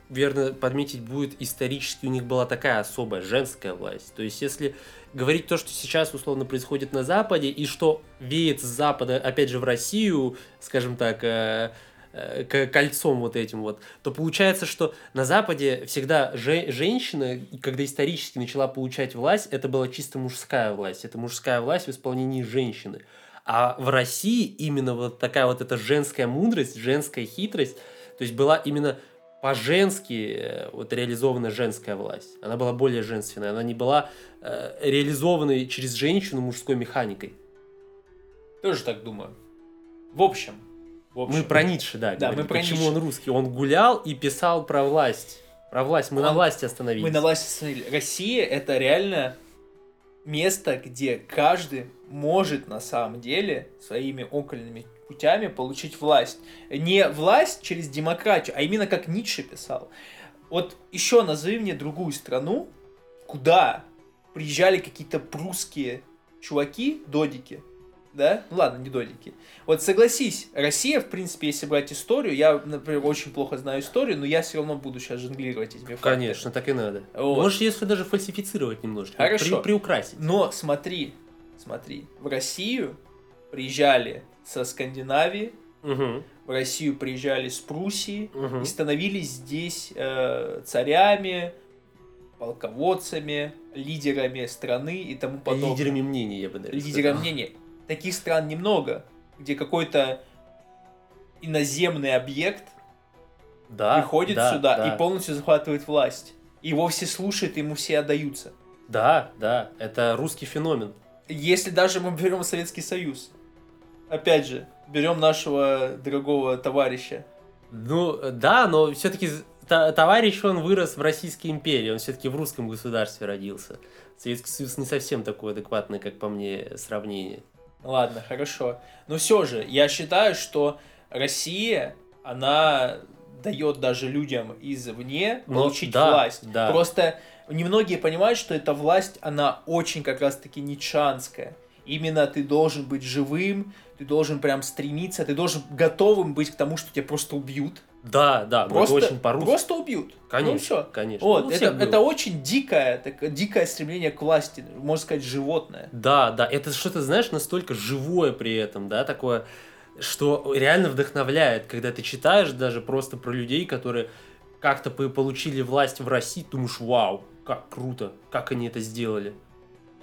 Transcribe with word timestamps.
верно 0.10 0.54
подметить 0.54 1.02
будет, 1.02 1.42
исторически 1.42 2.06
у 2.06 2.10
них 2.10 2.26
была 2.26 2.46
такая 2.46 2.80
особая 2.80 3.22
женская 3.22 3.74
власть. 3.74 4.14
То 4.16 4.24
есть, 4.24 4.42
если 4.42 4.76
говорить 5.14 5.48
то, 5.48 5.58
что 5.58 5.70
сейчас 5.70 6.14
условно 6.14 6.46
происходит 6.46 6.92
на 6.94 7.04
Западе, 7.04 7.50
и 7.50 7.66
что 7.66 8.02
веет 8.20 8.62
с 8.62 8.66
Запада, 8.66 9.18
опять 9.18 9.50
же, 9.50 9.60
в 9.60 9.64
Россию, 9.64 10.38
скажем 10.60 10.98
так, 10.98 11.24
э, 11.24 11.72
э, 12.12 12.68
кольцом 12.68 13.20
вот 13.20 13.36
этим 13.36 13.62
вот, 13.62 13.80
то 14.02 14.12
получается, 14.12 14.66
что 14.66 14.94
на 15.14 15.26
Западе 15.26 15.86
всегда 15.86 16.36
же- 16.36 16.72
женщина, 16.72 17.40
когда 17.62 17.84
исторически 17.86 18.38
начала 18.38 18.68
получать 18.68 19.16
власть, 19.16 19.48
это 19.52 19.68
была 19.68 19.88
чисто 19.88 20.20
мужская 20.20 20.74
власть. 20.74 21.06
Это 21.06 21.18
мужская 21.18 21.62
власть 21.62 21.88
в 21.88 21.92
исполнении 21.92 22.44
женщины. 22.44 23.02
А 23.46 23.76
в 23.78 23.90
России 23.90 24.46
именно 24.46 24.96
вот 24.96 25.20
такая 25.20 25.46
вот 25.46 25.62
эта 25.62 25.78
женская 25.78 26.28
мудрость, 26.28 26.76
женская 26.78 27.26
хитрость, 27.26 27.76
то 28.18 28.22
есть 28.24 28.34
была 28.34 28.56
именно 28.58 28.98
по-женски 29.42 30.38
э, 30.40 30.70
вот 30.72 30.94
реализована 30.94 31.52
женская 31.52 31.96
власть. 31.98 32.38
Она 32.42 32.56
была 32.56 32.72
более 32.72 33.02
женственная, 33.04 33.50
она 33.52 33.62
не 33.62 33.74
была 33.74 34.10
э, 34.42 34.78
реализованной 34.82 35.68
через 35.68 35.94
женщину 35.94 36.40
мужской 36.40 36.76
механикой. 36.76 37.34
Тоже 38.62 38.84
так 38.84 39.04
думаю. 39.04 39.32
В 40.14 40.22
общем, 40.22 40.54
в 41.14 41.20
общем 41.20 41.40
Мы 41.40 41.44
про 41.44 41.64
Ницше, 41.64 41.98
да, 41.98 42.12
Да, 42.16 42.28
говорим. 42.28 42.44
мы 42.44 42.48
про 42.48 42.60
Почему 42.60 42.80
Ницше. 42.80 42.92
он 42.92 42.98
русский? 43.00 43.30
Он 43.30 43.54
гулял 43.54 43.98
и 43.98 44.14
писал 44.16 44.66
про 44.66 44.84
власть. 44.86 45.40
Про 45.70 45.84
власть. 45.84 46.12
Мы 46.12 46.22
на 46.22 46.30
Он- 46.30 46.36
власти 46.36 46.64
остановились. 46.64 47.04
Мы 47.04 47.12
на 47.12 47.20
власти 47.20 47.48
остановили. 47.48 47.90
Россия 47.92 48.46
это 48.46 48.78
реально 48.78 49.36
место, 50.26 50.78
где 50.78 51.18
каждый 51.18 51.88
может 52.10 52.68
на 52.68 52.80
самом 52.80 53.22
деле 53.22 53.70
своими 53.80 54.24
окольными 54.24 54.86
путями 55.08 55.48
получить 55.48 56.00
власть. 56.00 56.40
Не 56.70 57.08
власть 57.10 57.62
через 57.62 57.90
демократию, 57.90 58.56
а 58.58 58.62
именно 58.62 58.88
как 58.88 59.08
Ницше 59.08 59.44
писал. 59.44 59.90
Вот 60.50 60.76
еще 60.92 61.24
назови 61.24 61.60
мне 61.60 61.74
другую 61.74 62.14
страну, 62.14 62.70
куда 63.28 63.84
приезжали 64.34 64.78
какие-то 64.78 65.20
прусские 65.20 66.04
чуваки, 66.42 67.02
додики, 67.08 67.64
да? 68.14 68.44
Ну 68.50 68.58
ладно, 68.58 68.82
не 68.82 68.90
додики. 68.90 69.34
Вот 69.66 69.82
согласись, 69.82 70.50
Россия, 70.54 71.00
в 71.02 71.10
принципе, 71.10 71.48
если 71.48 71.66
брать 71.66 71.92
историю, 71.92 72.36
я, 72.36 72.62
например, 72.64 73.06
очень 73.06 73.32
плохо 73.32 73.58
знаю 73.58 73.82
историю, 73.82 74.18
но 74.18 74.26
я 74.26 74.42
все 74.42 74.58
равно 74.60 74.76
буду 74.76 75.00
сейчас 75.00 75.20
жонглировать 75.20 75.76
этими 75.76 75.96
фактами. 75.96 76.14
Конечно, 76.16 76.52
так 76.52 76.68
и 76.70 76.74
надо. 76.74 77.04
Вот. 77.14 77.36
Можешь, 77.38 77.62
если 77.62 77.86
даже 77.86 78.04
фальсифицировать 78.06 78.84
немножко. 78.84 79.18
Хорошо. 79.18 79.58
при- 79.58 79.64
приукрасить. 79.64 80.20
Но 80.20 80.52
смотри, 80.52 81.14
смотри, 81.58 82.06
в 82.20 82.28
Россию 82.28 82.96
приезжали 83.52 84.24
со 84.46 84.64
Скандинавии, 84.66 85.54
Мгм, 85.84 86.24
в 86.46 86.50
Россию 86.50 86.96
приезжали 86.96 87.50
с 87.50 87.60
Пруссии 87.60 88.32
мгм. 88.34 88.62
и 88.62 88.66
становились 88.66 89.32
здесь 89.32 89.92
э, 89.96 90.62
царями, 90.66 91.54
полководцами, 92.40 93.54
лидерами 93.74 94.46
страны 94.46 95.02
и 95.02 95.16
тому 95.16 95.40
подобное. 95.40 95.72
Лидерами 95.72 96.02
мнений, 96.02 96.40
я 96.42 96.50
бы 96.50 96.60
даже 96.60 96.74
Лидером 96.74 97.18
сказал. 97.18 97.22
Таких 97.94 98.16
стран 98.16 98.48
немного, 98.48 99.06
где 99.38 99.54
какой-то 99.54 100.20
иноземный 101.44 102.16
объект 102.16 102.64
да, 103.70 104.00
приходит 104.00 104.36
да, 104.36 104.52
сюда 104.52 104.78
да. 104.78 104.88
и 104.88 104.98
полностью 104.98 105.36
захватывает 105.36 105.86
власть. 105.86 106.34
Его 106.64 106.88
все 106.88 107.06
слушают, 107.06 107.56
ему 107.56 107.76
все 107.76 108.00
отдаются. 108.00 108.52
Да, 108.88 109.30
да, 109.38 109.70
это 109.78 110.16
русский 110.18 110.48
феномен. 110.48 110.94
Если 111.28 111.70
даже 111.70 112.00
мы 112.00 112.10
берем 112.18 112.44
Советский 112.44 112.82
Союз, 112.82 113.30
опять 114.10 114.48
же, 114.48 114.66
берем 114.88 115.20
нашего 115.20 115.96
дорогого 116.04 116.58
товарища, 116.58 117.28
Ну, 117.70 118.18
да, 118.32 118.66
но 118.66 118.92
все-таки 118.94 119.30
товарищ, 119.68 120.44
он 120.44 120.64
вырос 120.64 120.98
в 120.98 121.02
Российской 121.04 121.52
империи, 121.52 121.92
он 121.92 122.00
все-таки 122.00 122.28
в 122.28 122.36
русском 122.36 122.68
государстве 122.68 123.28
родился. 123.28 123.78
Советский 124.18 124.50
Союз 124.50 124.80
не 124.80 124.86
совсем 124.86 125.22
такое 125.24 125.54
адекватное, 125.54 126.00
как 126.00 126.18
по 126.18 126.28
мне, 126.28 126.72
сравнение. 126.78 127.44
Ладно, 127.84 128.24
хорошо, 128.28 128.80
но 129.08 129.18
все 129.18 129.46
же, 129.46 129.66
я 129.68 129.88
считаю, 129.88 130.36
что 130.36 130.80
Россия, 131.10 131.96
она 132.24 132.98
дает 133.44 133.80
даже 133.80 134.08
людям 134.10 134.56
извне 134.62 135.44
Ну, 135.48 135.56
получить 135.56 135.92
да, 135.92 136.10
власть. 136.12 136.50
да. 136.52 136.72
Просто 136.72 137.20
немногие 137.50 137.98
понимают, 137.98 138.40
что 138.40 138.54
эта 138.56 138.74
власть, 138.74 139.18
она 139.22 139.60
очень 139.66 140.02
как 140.04 140.22
раз-таки 140.22 140.62
нитшанская. 140.62 141.56
Именно 141.86 142.26
ты 142.28 142.44
должен 142.44 142.86
быть 142.86 143.04
живым, 143.04 143.74
ты 143.98 144.06
должен 144.06 144.40
прям 144.40 144.64
стремиться, 144.64 145.26
ты 145.26 145.36
должен 145.36 145.62
готовым 145.70 146.34
быть 146.34 146.52
к 146.52 146.56
тому, 146.56 146.78
что 146.78 146.92
тебя 146.94 147.06
просто 147.06 147.36
убьют. 147.36 147.82
Да, 148.04 148.44
да, 148.44 148.66
Просто, 148.66 148.96
очень 148.96 149.20
по-русски. 149.20 149.46
просто 149.48 149.74
убьют. 149.76 150.14
Конечно, 150.30 150.54
Ну 150.54 150.60
все. 150.60 150.90
конечно. 150.92 151.26
Вот, 151.28 151.46
Ну, 151.46 151.52
это, 151.52 151.66
это 151.66 152.00
очень 152.00 152.44
дикое, 152.44 152.98
так, 152.98 153.34
дикое 153.34 153.66
стремление 153.66 154.12
к 154.12 154.22
власти, 154.22 154.64
можно 154.76 155.02
сказать, 155.02 155.24
животное. 155.24 155.88
Да, 155.94 156.32
да, 156.32 156.46
это 156.46 156.72
что-то, 156.74 157.02
знаешь, 157.02 157.32
настолько 157.32 157.74
живое 157.74 158.34
при 158.34 158.56
этом, 158.56 158.90
да, 158.90 159.06
такое, 159.06 159.46
что 160.00 160.54
реально 160.54 160.90
вдохновляет, 160.90 161.68
когда 161.68 161.92
ты 161.94 162.02
читаешь 162.02 162.52
даже 162.52 162.82
просто 162.82 163.16
про 163.16 163.32
людей, 163.32 163.66
которые 163.66 164.10
как-то 164.60 164.90
по- 164.92 165.08
получили 165.10 165.62
власть 165.62 166.00
в 166.02 166.08
России, 166.08 166.46
думаешь, 166.52 166.80
вау, 166.82 167.24
как 167.46 167.70
круто, 167.70 168.12
как 168.32 168.52
они 168.52 168.68
это 168.68 168.80
сделали. 168.82 169.34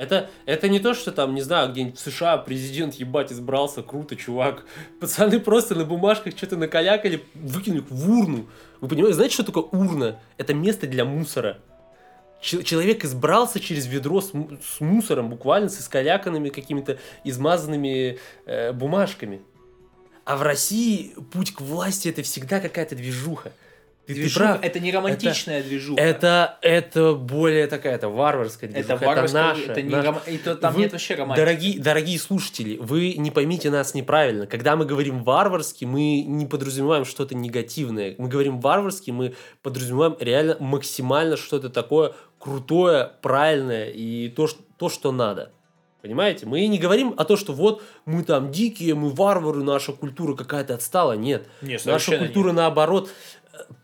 Это, 0.00 0.30
это 0.46 0.70
не 0.70 0.80
то, 0.80 0.94
что 0.94 1.12
там, 1.12 1.34
не 1.34 1.42
знаю, 1.42 1.70
где-нибудь 1.70 1.98
в 1.98 2.00
США 2.00 2.38
президент 2.38 2.94
ебать 2.94 3.30
избрался, 3.32 3.82
круто, 3.82 4.16
чувак. 4.16 4.64
Пацаны 4.98 5.38
просто 5.40 5.74
на 5.74 5.84
бумажках 5.84 6.34
что-то 6.34 6.56
накалякали, 6.56 7.22
выкинули 7.34 7.84
в 7.86 8.10
урну. 8.10 8.46
Вы 8.80 8.88
понимаете, 8.88 9.16
знаете, 9.16 9.34
что 9.34 9.44
такое 9.44 9.64
урна? 9.64 10.18
Это 10.38 10.54
место 10.54 10.86
для 10.86 11.04
мусора. 11.04 11.58
Человек 12.40 13.04
избрался 13.04 13.60
через 13.60 13.86
ведро 13.86 14.22
с, 14.22 14.30
с 14.30 14.80
мусором, 14.80 15.28
буквально 15.28 15.68
с 15.68 15.78
искаляканными 15.78 16.48
какими-то 16.48 16.98
измазанными 17.24 18.18
э, 18.46 18.72
бумажками. 18.72 19.42
А 20.24 20.38
в 20.38 20.42
России 20.42 21.14
путь 21.30 21.52
к 21.52 21.60
власти 21.60 22.08
это 22.08 22.22
всегда 22.22 22.60
какая-то 22.60 22.96
движуха. 22.96 23.52
Ты, 24.06 24.14
ты 24.14 24.20
Движуха- 24.22 24.38
прав. 24.38 24.58
Это 24.64 24.80
не 24.80 24.90
романтичная 24.90 25.62
движуха. 25.62 26.00
Это, 26.00 26.58
это 26.62 27.14
более 27.14 27.66
такая, 27.68 27.94
это 27.94 28.08
варварская 28.08 28.68
движуха. 28.68 28.94
это 28.94 29.06
варварская, 29.06 29.42
наша, 29.42 29.62
это 29.72 29.82
не 29.82 29.90
наша. 29.90 30.08
рома- 30.08 30.22
это 30.26 30.56
там 30.56 30.74
Вы- 30.74 30.80
нет 30.80 30.92
вообще 30.92 31.14
романтики. 31.14 31.40
Дорогие, 31.44 31.80
дорогие 31.80 32.18
слушатели, 32.18 32.76
вы 32.78 33.14
не 33.14 33.30
поймите 33.30 33.70
нас 33.70 33.94
неправильно. 33.94 34.46
Когда 34.46 34.74
мы 34.74 34.84
говорим 34.84 35.22
варварски, 35.22 35.84
мы 35.84 36.22
не 36.22 36.46
подразумеваем 36.46 37.04
что-то 37.04 37.34
негативное. 37.36 38.14
Мы 38.18 38.28
говорим 38.28 38.58
варварски, 38.60 39.10
мы 39.12 39.34
подразумеваем 39.62 40.16
реально 40.18 40.56
максимально 40.58 41.36
что-то 41.36 41.70
такое 41.70 42.12
крутое, 42.40 43.12
правильное 43.22 43.90
и 43.90 44.28
то, 44.28 44.46
что, 44.48 44.60
то, 44.76 44.88
что 44.88 45.12
надо. 45.12 45.52
Понимаете? 46.02 46.46
Мы 46.46 46.66
не 46.66 46.78
говорим 46.78 47.12
о 47.18 47.24
том, 47.26 47.36
что 47.36 47.52
вот 47.52 47.82
мы 48.06 48.24
там 48.24 48.50
дикие, 48.50 48.94
мы 48.94 49.10
варвары, 49.10 49.62
наша 49.62 49.92
культура 49.92 50.34
какая-то 50.34 50.72
отстала. 50.72 51.12
Нет. 51.12 51.46
Не, 51.60 51.78
Наша 51.84 52.16
культура, 52.16 52.46
нет. 52.48 52.56
наоборот, 52.56 53.10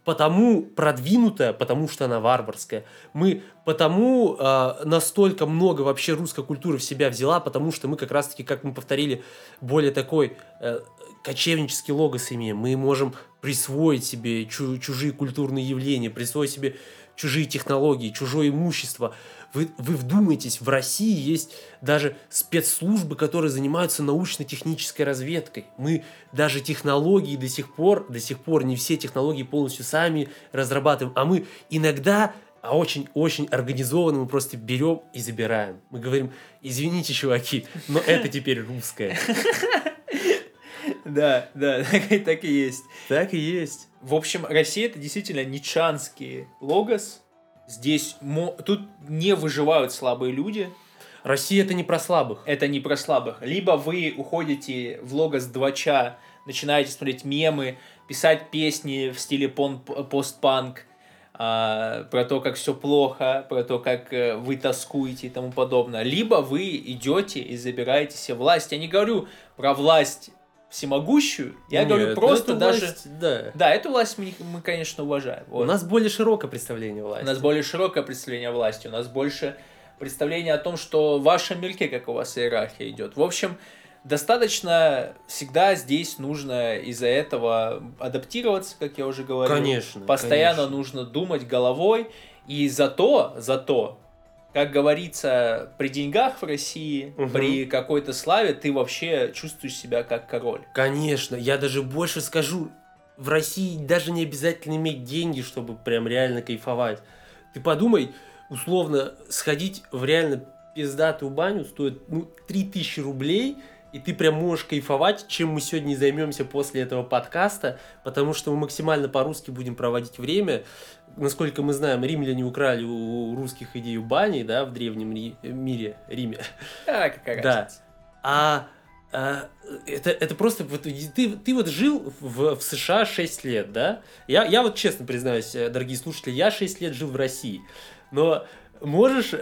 потому 0.05 0.63
продвинутая, 0.63 1.53
потому 1.53 1.89
что 1.89 2.05
она 2.05 2.21
варварская. 2.21 2.85
Мы 3.13 3.43
потому 3.65 4.37
э, 4.39 4.85
настолько 4.85 5.47
много 5.47 5.83
вообще 5.83 6.15
русской 6.15 6.45
культуры 6.45 6.79
в 6.79 6.83
себя 6.83 7.11
взяла, 7.11 7.41
потому 7.41 7.73
что 7.73 7.89
мы 7.89 7.97
как 7.97 8.11
раз-таки, 8.11 8.45
как 8.45 8.65
мы 8.65 8.73
повторили, 8.73 9.23
более 9.61 9.91
такой 9.91 10.37
э, 10.61 10.81
кочевнический 11.23 11.93
логос 11.93 12.31
имеем. 12.31 12.59
Мы 12.59 12.77
можем 12.77 13.15
присвоить 13.41 14.05
себе 14.05 14.45
чу- 14.47 14.79
чужие 14.79 15.13
культурные 15.13 15.69
явления, 15.69 16.11
присвоить 16.11 16.51
себе 16.51 16.77
чужие 17.17 17.47
технологии, 17.47 18.11
чужое 18.11 18.51
имущество. 18.51 19.15
Вы, 19.53 19.71
вы 19.79 19.97
вдумайтесь, 19.97 20.61
в 20.61 20.69
России 20.69 21.19
есть 21.19 21.55
даже 21.81 22.17
спецслужбы, 22.29 23.17
которые 23.17 23.51
занимаются 23.51 24.03
научно-технической 24.03 25.05
разведкой. 25.05 25.65
Мы 25.79 26.05
даже 26.33 26.61
технологии 26.61 27.37
до 27.37 27.49
сих 27.49 27.75
пор, 27.75 28.07
до 28.09 28.21
сих 28.21 28.39
пор 28.39 28.65
не 28.65 28.77
все 28.77 28.97
технологии 28.97 29.43
полностью 29.43 29.85
сами 29.85 30.29
разрабатываем, 30.53 31.15
а 31.17 31.25
мы 31.25 31.47
иногда 31.71 32.35
а 32.63 32.77
очень-очень 32.77 33.47
организованно 33.47 34.19
мы 34.19 34.27
просто 34.27 34.57
берем 34.57 35.03
и 35.13 35.21
забираем. 35.21 35.81
Мы 35.91 36.01
говорим, 36.01 36.33
извините, 36.63 37.13
чуваки, 37.13 37.67
но 37.87 38.01
это 38.01 38.29
теперь 38.29 38.61
русское. 38.61 39.17
Да, 41.07 41.49
да, 41.55 41.85
так 42.25 42.45
и 42.45 42.53
есть. 42.53 42.85
Так 43.09 43.33
и 43.33 43.39
есть. 43.39 43.89
В 44.01 44.15
общем, 44.15 44.45
Россия 44.45 44.87
это 44.87 44.99
действительно 44.99 45.45
ничанский 45.45 46.47
логос. 46.61 47.23
Здесь 47.69 48.17
тут 48.65 48.81
не 49.09 49.35
выживают 49.35 49.93
слабые 49.93 50.33
люди. 50.33 50.69
Россия 51.23 51.65
это 51.65 51.75
не 51.75 51.85
про 51.85 51.99
слабых. 51.99 52.43
Это 52.47 52.69
не 52.69 52.81
про 52.81 52.97
слабых. 52.97 53.39
Либо 53.41 53.73
вы 53.73 54.15
уходите 54.17 55.01
в 55.03 55.15
логос 55.15 55.45
2 55.47 55.73
начинаете 56.47 56.91
смотреть 56.91 57.25
мемы, 57.25 57.79
писать 58.09 58.51
песни 58.51 59.11
в 59.11 59.19
стиле 59.19 59.49
пон- 59.49 60.05
постпанк, 60.05 60.87
а, 61.35 62.05
про 62.05 62.25
то, 62.25 62.41
как 62.41 62.55
все 62.55 62.73
плохо, 62.73 63.45
про 63.49 63.63
то, 63.63 63.79
как 63.79 64.13
э, 64.13 64.37
вы 64.37 64.57
тоскуете 64.57 65.27
и 65.27 65.31
тому 65.31 65.53
подобное. 65.53 66.03
Либо 66.03 66.37
вы 66.37 66.77
идете 66.77 67.41
и 67.41 67.57
забираете 67.57 68.17
себе 68.17 68.37
власть. 68.37 68.73
Я 68.73 68.79
не 68.79 68.89
говорю 68.89 69.29
про 69.57 69.75
власть 69.75 70.31
всемогущую, 70.77 71.57
я 71.71 71.87
говорю 71.87 72.09
Нет, 72.09 72.15
просто 72.15 72.55
даже... 72.55 72.81
власть, 72.81 73.19
да. 73.19 73.51
Да, 73.55 73.71
эту 73.71 73.89
власть 73.89 74.19
мы, 74.19 74.35
мы, 74.41 74.61
конечно, 74.61 75.05
уважаем. 75.05 75.45
У 75.49 75.59
Вот. 75.59 75.67
нас 75.67 75.83
более 75.83 76.11
широкое 76.11 76.51
представление 76.51 77.03
У 77.03 77.07
власти. 77.07 77.25
нас 77.25 77.39
более 77.39 77.63
широкое 77.63 78.03
представление 78.03 78.51
власти, 78.51 78.87
у 78.87 78.91
нас 78.91 79.09
больше 79.09 79.57
представление 79.99 80.53
о 80.53 80.59
том, 80.59 80.77
что 80.77 81.19
в 81.19 81.23
вашем 81.23 81.63
мирке, 81.63 81.89
как 81.89 82.09
у 82.09 82.13
вас 82.13 82.37
иерархия 82.37 82.91
идет. 82.91 83.17
В 83.17 83.23
общем, 83.23 83.57
достаточно 84.05 85.15
всегда 85.27 85.77
здесь 85.77 86.19
нужно 86.19 86.77
из-за 86.77 87.07
этого 87.07 87.83
адаптироваться, 87.99 88.77
как 88.79 88.99
я 88.99 89.07
уже 89.07 89.25
говорил. 89.25 89.57
Конечно. 89.57 90.03
Постоянно 90.03 90.65
конечно. 90.65 90.77
нужно 90.77 91.05
думать 91.05 91.47
головой, 91.47 92.11
и 92.47 92.69
зато, 92.69 93.33
зато, 93.39 93.99
как 94.57 94.71
говорится, 94.71 95.71
при 95.77 95.89
деньгах 95.89 96.41
в 96.41 96.43
России, 96.43 97.13
Мгм. 97.19 97.31
при 97.31 97.67
какой-то 97.67 98.15
славе, 98.15 98.55
ты 98.55 98.73
вообще 98.73 99.31
чувствуешь 99.35 99.75
себя 99.75 100.03
как 100.03 100.31
король. 100.31 100.63
Конечно, 100.73 101.37
я 101.37 101.59
даже 101.59 101.83
больше 101.83 102.23
скажу, 102.23 102.71
в 103.19 103.29
России 103.29 103.77
даже 103.77 104.13
не 104.13 104.23
обязательно 104.23 104.77
иметь 104.77 105.05
деньги, 105.05 105.43
чтобы 105.43 105.75
прям 105.77 106.09
реально 106.09 106.41
кайфовать. 106.41 107.03
Ты 107.53 107.61
подумай, 107.61 108.15
условно, 108.49 109.13
сходить 109.29 109.83
в 109.93 110.07
реально 110.07 110.47
пиздатую 110.75 111.29
баню 111.33 111.67
стоит 111.67 112.09
ну, 112.09 112.27
3000 112.49 113.01
рублей, 113.01 113.59
и 113.93 113.99
ты 113.99 114.15
прям 114.15 114.35
можешь 114.35 114.65
кайфовать, 114.65 115.27
чем 115.29 115.51
мы 115.51 115.61
сегодня 115.61 115.95
займемся 115.97 116.47
после 116.47 116.81
этого 116.83 117.03
подкаста, 117.03 117.79
потому 118.05 118.33
что 118.33 118.53
мы 118.53 118.59
максимально 118.59 119.09
по-русски 119.09 119.51
будем 119.51 119.75
проводить 119.75 120.19
время. 120.19 120.65
Насколько 121.17 121.63
мы 121.63 121.73
знаем, 121.73 122.05
римляне 122.05 122.45
украли 122.45 122.85
у 122.85 123.35
русских 123.35 123.75
идею 123.75 124.03
бани, 124.03 124.43
да, 124.43 124.65
в 124.67 124.73
древнем 124.73 125.15
Ри- 125.15 125.37
мире, 125.43 125.97
Риме. 126.09 126.39
А, 126.87 127.09
какая 127.09 127.43
Да. 127.43 127.55
разница. 127.63 127.83
А, 128.23 128.67
а, 129.13 129.49
это, 129.87 130.11
это 130.11 130.35
просто... 130.35 130.65
Вот, 130.65 130.83
ты, 130.83 131.31
ты 131.37 131.55
вот 131.55 131.69
жил 131.69 132.13
в, 132.21 132.57
в 132.57 132.61
США 132.63 133.07
6 133.07 133.45
лет, 133.45 133.73
да? 133.73 134.03
Я, 134.29 134.45
я 134.45 134.63
вот 134.63 134.75
честно 134.75 135.07
признаюсь, 135.07 135.55
э, 135.55 135.71
дорогие 135.71 135.97
слушатели, 135.97 136.33
я 136.35 136.51
6 136.51 136.81
лет 136.83 136.93
жил 136.93 137.09
в 137.09 137.17
России. 137.17 137.63
Но 138.11 138.47
можешь... 138.83 139.33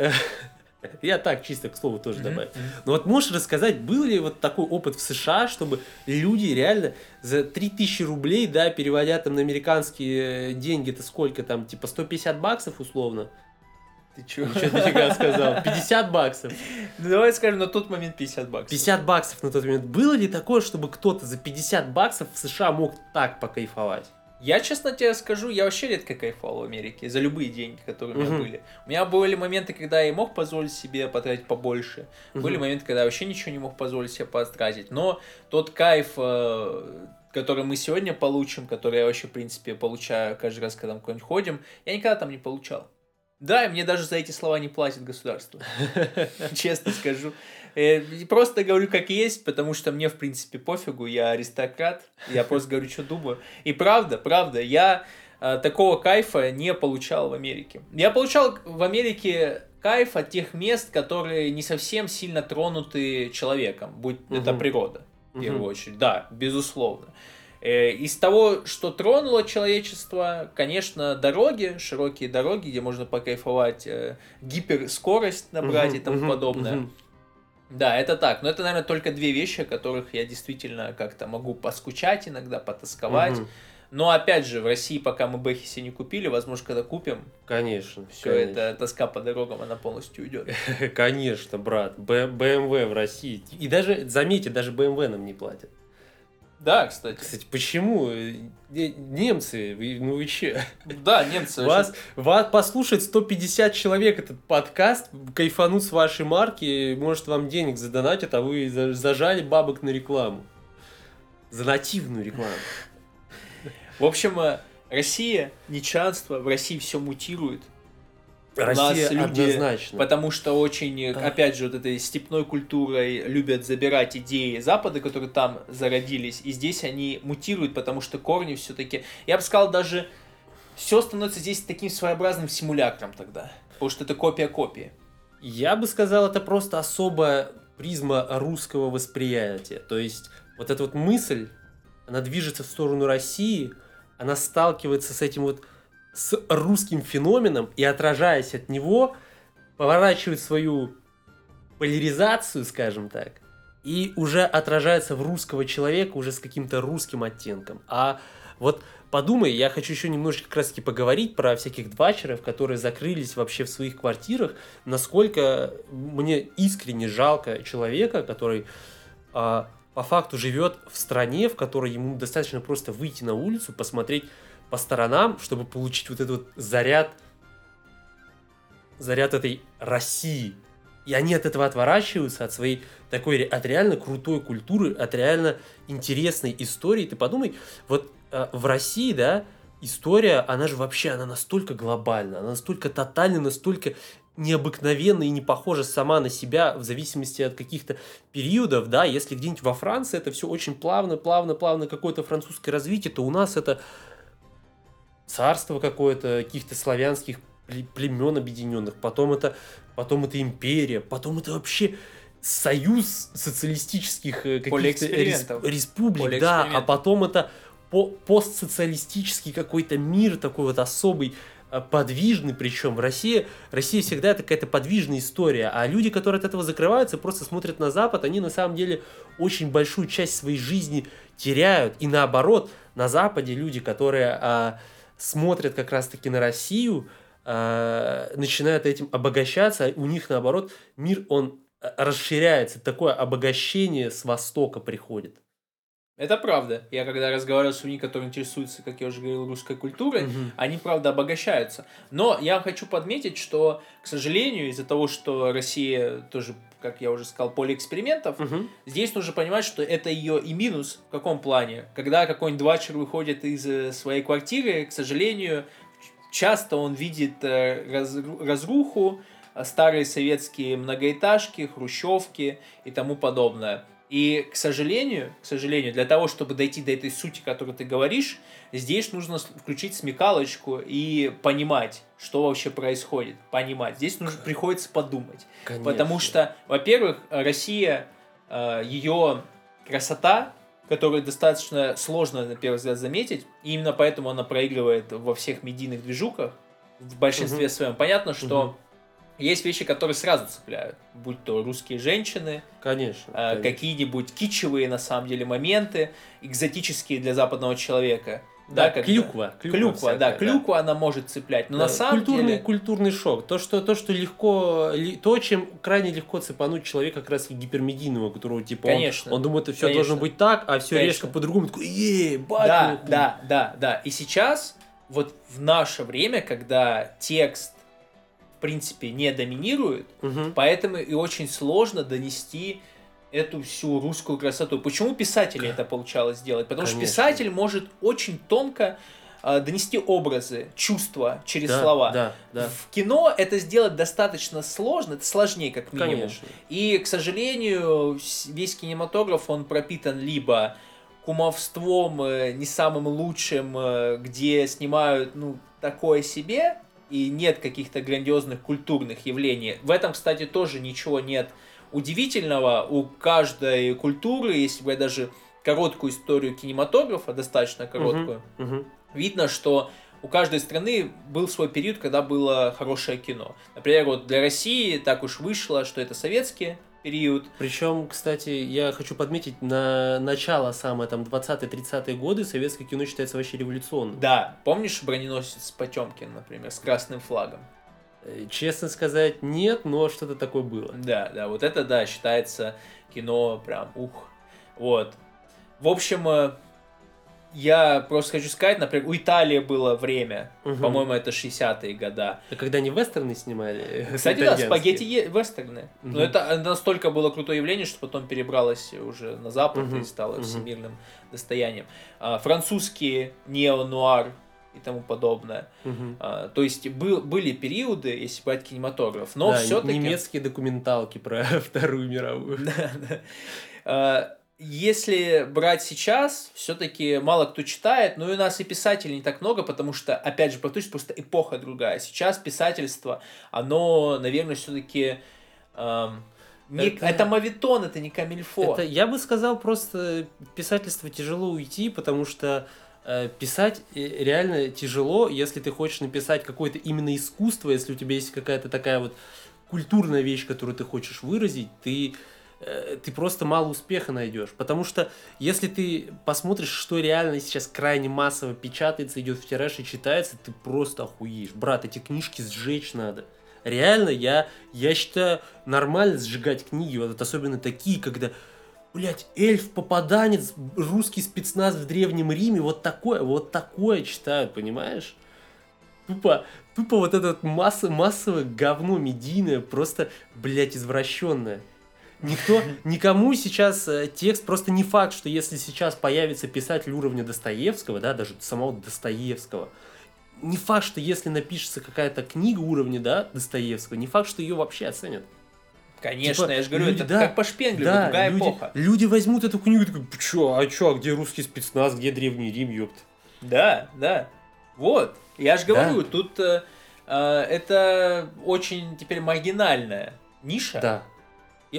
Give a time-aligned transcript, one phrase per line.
[1.03, 2.51] Я так, чисто к слову тоже добавлю.
[2.55, 2.63] мгм.
[2.87, 7.45] Но вот можешь рассказать, был ли вот такой опыт в США, чтобы люди реально за
[7.45, 12.81] 3000 рублей, да, переводя там на американские э, деньги, это сколько там, типа 150 баксов
[12.81, 13.29] условно?
[14.17, 14.49] Ты чё?
[14.49, 15.63] Что дофига сказал?
[15.65, 16.53] 50 баксов.
[16.99, 18.71] Ну, давай скажем, на тот момент 50 баксов.
[18.71, 19.85] 50 баксов на тот момент.
[19.85, 24.07] Было ли такое, чтобы кто-то за 50 баксов в США мог так покайфовать?
[24.41, 28.21] Я, честно тебе скажу, я вообще редко кайфовал в Америке за любые деньги, которые у
[28.21, 28.63] меня были.
[28.85, 32.07] У меня были моменты, когда я мог позволить себе потратить побольше.
[32.35, 32.61] Были Мгм.
[32.61, 34.91] моменты, когда я вообще ничего не мог позволить себе потратить.
[34.91, 35.21] Но
[35.51, 40.75] тот кайф, э, который мы сегодня получим, который я вообще, в принципе, получаю каждый раз,
[40.75, 42.89] когда мы куда-нибудь ходим, я никогда там не получал.
[43.41, 45.61] Да, и мне даже за эти слова не платит государство.
[46.55, 47.33] Честно скажу.
[47.75, 52.71] Э, Просто говорю как есть, потому что мне, в принципе, пофигу, я аристократ, я просто
[52.71, 53.39] говорю, что думаю.
[53.65, 55.05] И правда, правда, я
[55.41, 57.83] э, такого кайфа не получал в Америке.
[57.93, 64.19] Я получал в Америке кайф от тех мест, которые не совсем сильно тронуты человеком, будь
[64.31, 64.59] это Мгм.
[64.59, 65.71] природа, в первую Мгм.
[65.71, 65.99] очередь.
[65.99, 67.09] Да, безусловно.
[67.61, 73.89] Э, Из того, что тронуло человечество, конечно, дороги, широкие дороги, где можно покайфовать,
[74.43, 76.77] гиперскорость набрать и Мгм, тому мгм, подобное.
[76.77, 76.93] мгм.
[77.75, 78.43] Да, это так.
[78.43, 83.39] Но это, наверное, только две вещи, о которых я действительно как-то могу поскучать иногда, потасковать.
[83.39, 83.49] Мгм.
[83.91, 88.07] Но опять же, в России, пока мы Бэхи себе не купили, возможно, когда купим, Конечно.
[88.11, 88.61] все конечно.
[88.61, 90.49] это тоска по дорогам, она полностью уйдет.
[90.97, 91.97] Конечно, брат.
[91.99, 93.45] Б- BMW в России.
[93.59, 95.71] И даже, заметьте, даже BMW нам не платят.
[96.65, 97.17] Да, кстати.
[97.17, 98.09] Кстати, почему?
[98.11, 98.33] Э,
[98.71, 100.65] немцы, ну вы че?
[100.87, 101.63] Да, немцы.
[101.63, 108.33] Вас, вас послушает 150 человек этот подкаст, кайфанут с вашей марки, может вам денег задонатят,
[108.33, 110.47] а вы зажали бабок на рекламу.
[111.51, 112.55] За нативную рекламу.
[113.99, 114.61] В общем, э,
[114.91, 117.61] Россия, не чанство, в России все мутирует.
[118.57, 119.99] Россия люди, однозначно.
[119.99, 125.61] Потому что очень, опять же, вот этой степной культурой любят забирать идеи Запада, которые там
[125.69, 130.09] зародились, и здесь они мутируют, потому что корни все-таки, я бы сказал, даже
[130.77, 134.93] все становится здесь таким своеобразным симулякром тогда, потому что это копия копии.
[135.41, 139.79] Я бы сказал, это просто особая призма русского восприятия.
[139.79, 141.49] То есть вот эта вот мысль,
[142.07, 143.73] она движется в сторону России,
[144.17, 145.63] она сталкивается с этим вот
[146.15, 149.17] с русским феноменом и, отражаясь от него,
[149.77, 150.95] поворачивает свою
[151.79, 153.41] поляризацию, скажем так,
[153.83, 157.83] и уже отражается в русского человека уже с каким-то русским оттенком.
[157.89, 158.21] А
[158.59, 163.69] вот подумай, я хочу еще немножечко таки поговорить про всяких двачеров, которые закрылись вообще в
[163.69, 164.55] своих квартирах,
[164.85, 168.67] насколько мне искренне жалко человека, который
[169.33, 174.25] а, по факту живет в стране, в которой ему достаточно просто выйти на улицу, посмотреть
[174.71, 177.11] по сторонам, чтобы получить вот этот вот заряд,
[178.99, 180.55] заряд этой России.
[181.07, 185.57] И они от этого отворачиваются, от своей такой, от реально крутой культуры, от реально
[185.87, 187.05] интересной истории.
[187.05, 187.55] Ты подумай,
[187.89, 189.45] вот э, в России, да,
[189.83, 193.95] история, она же вообще, она настолько глобальна, она настолько тотальна, настолько
[194.37, 197.97] необыкновенна и не похожа сама на себя в зависимости от каких-то
[198.33, 203.13] периодов, да, если где-нибудь во Франции это все очень плавно, плавно, плавно какое-то французское развитие,
[203.13, 203.81] то у нас это
[205.27, 207.39] царство какое-то каких-то славянских
[207.95, 209.57] племен объединенных, потом это,
[209.97, 211.97] потом это империя, потом это вообще
[212.41, 215.07] союз социалистических э, каких-то
[215.63, 217.51] республик, да, а потом это
[217.91, 221.35] по постсоциалистический какой-то мир такой вот особый,
[221.71, 226.45] э, подвижный, причем в России, Россия всегда это какая-то подвижная история, а люди, которые от
[226.45, 229.03] этого закрываются, просто смотрят на Запад, они на самом деле
[229.39, 231.07] очень большую часть своей жизни
[231.39, 234.81] теряют, и наоборот, на Западе люди, которые а,
[235.17, 237.09] смотрят как раз-таки на Россию,
[237.45, 244.25] э, начинают этим обогащаться, а у них наоборот мир, он э, расширяется, такое обогащение с
[244.25, 245.44] Востока приходит.
[246.17, 246.85] Это правда.
[246.93, 250.53] Я когда разговаривал с людьми, которые интересуются, как я уже говорил, русской культурой, угу.
[250.57, 251.87] они, правда, обогащаются.
[252.13, 257.25] Но я хочу подметить, что, к сожалению, из-за того, что Россия тоже, как я уже
[257.25, 258.69] сказал, поле экспериментов, угу.
[258.87, 261.03] здесь нужно понимать, что это ее и минус.
[261.09, 261.87] В каком плане?
[261.97, 265.65] Когда какой-нибудь двачер выходит из э, своей квартиры, к сожалению,
[266.31, 269.21] часто он видит э, раз, разруху,
[269.57, 273.85] э, старые советские многоэтажки, хрущевки и тому подобное.
[274.11, 278.39] И, к сожалению, к сожалению, для того, чтобы дойти до этой сути, которую ты говоришь,
[278.73, 283.37] здесь нужно включить смекалочку и понимать, что вообще происходит.
[283.51, 283.97] Понимать.
[283.97, 285.47] Здесь нужно, приходится подумать.
[285.65, 285.91] Конечно.
[285.91, 288.07] Потому что, во-первых, Россия,
[288.51, 289.43] э, ее
[289.87, 290.53] красота,
[290.89, 296.03] которую достаточно сложно, на первый взгляд, заметить, и именно поэтому она проигрывает во всех медийных
[296.03, 296.53] движухах,
[297.01, 297.73] в большинстве угу.
[297.73, 297.95] своем.
[297.97, 298.77] Понятно, что угу
[299.39, 303.63] есть вещи, которые сразу цепляют, будь то русские женщины, конечно, э, конечно.
[303.63, 306.11] какие-нибудь кичевые на самом деле моменты,
[306.43, 308.43] экзотические для западного человека.
[308.69, 310.81] Да, да клюква, клюква, клюква всякая, да, клюква да.
[310.81, 314.11] она может цеплять, но да, на самом культурный, деле культурный шок, то что то что
[314.15, 319.43] легко, то чем крайне легко цепануть человека как раз гипермедийного, которого типа конечно, он, он
[319.43, 320.03] думает, это все конечно.
[320.03, 321.13] должно быть так, а все конечно.
[321.13, 324.79] резко по-другому, такой, е, да, да, да, да, и сейчас
[325.11, 327.74] вот в наше время, когда текст
[328.65, 330.53] принципе не доминирует, угу.
[330.55, 332.81] поэтому и очень сложно донести
[333.31, 334.79] эту всю русскую красоту.
[334.79, 336.67] Почему писателю это получалось сделать?
[336.67, 337.07] Потому Конечно.
[337.07, 338.99] что писатель может очень тонко
[339.43, 342.11] э, донести образы, чувства через да, слова.
[342.11, 342.69] Да, да.
[342.71, 346.21] В кино это сделать достаточно сложно, это сложнее как минимум.
[346.21, 346.49] Конечно.
[346.71, 350.75] И, к сожалению, весь кинематограф, он пропитан либо
[351.27, 356.79] кумовством э, не самым лучшим, э, где снимают, ну, такое себе,
[357.15, 359.77] и нет каких-то грандиозных культурных явлений.
[359.85, 361.49] В этом, кстати, тоже ничего нет
[361.93, 362.85] удивительного.
[362.91, 365.31] У каждой культуры, если брать даже
[365.63, 368.87] короткую историю кинематографа, достаточно короткую, uh-huh, uh-huh.
[369.15, 369.93] видно, что
[370.23, 373.55] у каждой страны был свой период, когда было хорошее кино.
[373.77, 377.45] Например, вот для России так уж вышло, что это советские период.
[377.59, 383.59] Причем, кстати, я хочу подметить, на начало самое там 20-30-е годы советское кино считается вообще
[383.59, 384.19] революционным.
[384.19, 387.61] Да, помнишь броненосец Потемкин, например, с красным флагом?
[388.23, 390.93] Э, честно сказать, нет, но что-то такое было.
[390.95, 392.75] Да, да, вот это, да, считается
[393.15, 394.31] кино прям, ух,
[394.77, 395.15] вот.
[395.81, 396.53] В общем, э,
[397.55, 400.83] я просто хочу сказать, например, у Италии было время, Мгм.
[400.83, 402.41] по-моему, это 60-е года.
[402.51, 403.81] А когда они вестерны снимали?
[403.83, 405.89] э, Кстати, да, спагетти вестерны.
[406.03, 406.15] Мгм.
[406.17, 410.01] Но это настолько было крутое явление, что потом перебралось уже на Запад Мгм.
[410.01, 410.43] и стало Мгм.
[410.43, 410.97] всемирным
[411.33, 411.87] достоянием.
[412.21, 414.33] А, французские нео-нуар
[414.75, 415.69] и тому подобное.
[415.85, 416.17] Мгм.
[416.19, 419.97] А, то есть был, были периоды, если брать кинематограф, но Да, все-таки...
[419.97, 422.59] немецкие документалки про Вторую мировую.
[422.65, 422.91] Да,
[423.85, 424.39] да.
[424.59, 429.41] Если брать сейчас, все-таки мало кто читает, но и у нас и писателей не так
[429.41, 431.99] много, потому что, опять же, повторюсь, просто эпоха другая.
[431.99, 435.19] Сейчас писательство, оно, наверное, все-таки...
[435.77, 437.27] не, Это- это...
[437.27, 438.75] мавитон, это не камильфо.
[438.75, 442.69] Это, я бы сказал, просто писательство тяжело уйти, потому что
[443.05, 448.15] э, писать э, реально тяжело, если ты хочешь написать какое-то именно искусство, если у тебя
[448.15, 449.17] есть какая-то такая вот
[449.69, 452.15] культурная вещь, которую ты хочешь выразить, ты
[453.03, 454.51] ты просто мало успеха найдешь.
[454.57, 459.85] Потому что если ты посмотришь, что реально сейчас крайне массово печатается, идет в тираж и
[459.85, 461.53] читается, ты просто охуеешь.
[461.53, 463.25] Брат, эти книжки сжечь надо.
[463.65, 468.31] Реально, я, я считаю нормально сжигать книги, вот особенно такие, когда,
[468.93, 475.17] блядь, эльф-попаданец, русский спецназ в Древнем Риме, вот такое, вот такое читают, понимаешь?
[476.07, 476.45] Тупо,
[476.77, 481.63] тупо вот это вот масса, массовое говно медийное, просто, блядь, извращенное.
[482.25, 488.01] Никто, никому сейчас э, текст, просто не факт, что если сейчас появится писатель уровня Достоевского,
[488.01, 489.69] да, даже самого Достоевского,
[490.43, 494.87] не факт, что если напишется какая-то книга уровня, да, Достоевского, не факт, что ее вообще
[494.87, 495.23] оценят.
[496.01, 498.71] Конечно, типа, я же говорю, люди- это да, как по Шпенглю, Да, другая люди, эпоха.
[498.75, 502.53] люди возьмут эту книгу и такой, чё, а чё, а где русский спецназ, где Древний
[502.53, 502.95] Рим, ёпт.
[503.41, 504.29] Да, да.
[504.77, 505.17] Вот.
[505.39, 505.73] Я же Да.
[505.75, 506.63] говорю, тут э,
[507.07, 510.13] э, это очень теперь маргинальная
[510.43, 510.81] ниша.
[510.81, 511.03] Да.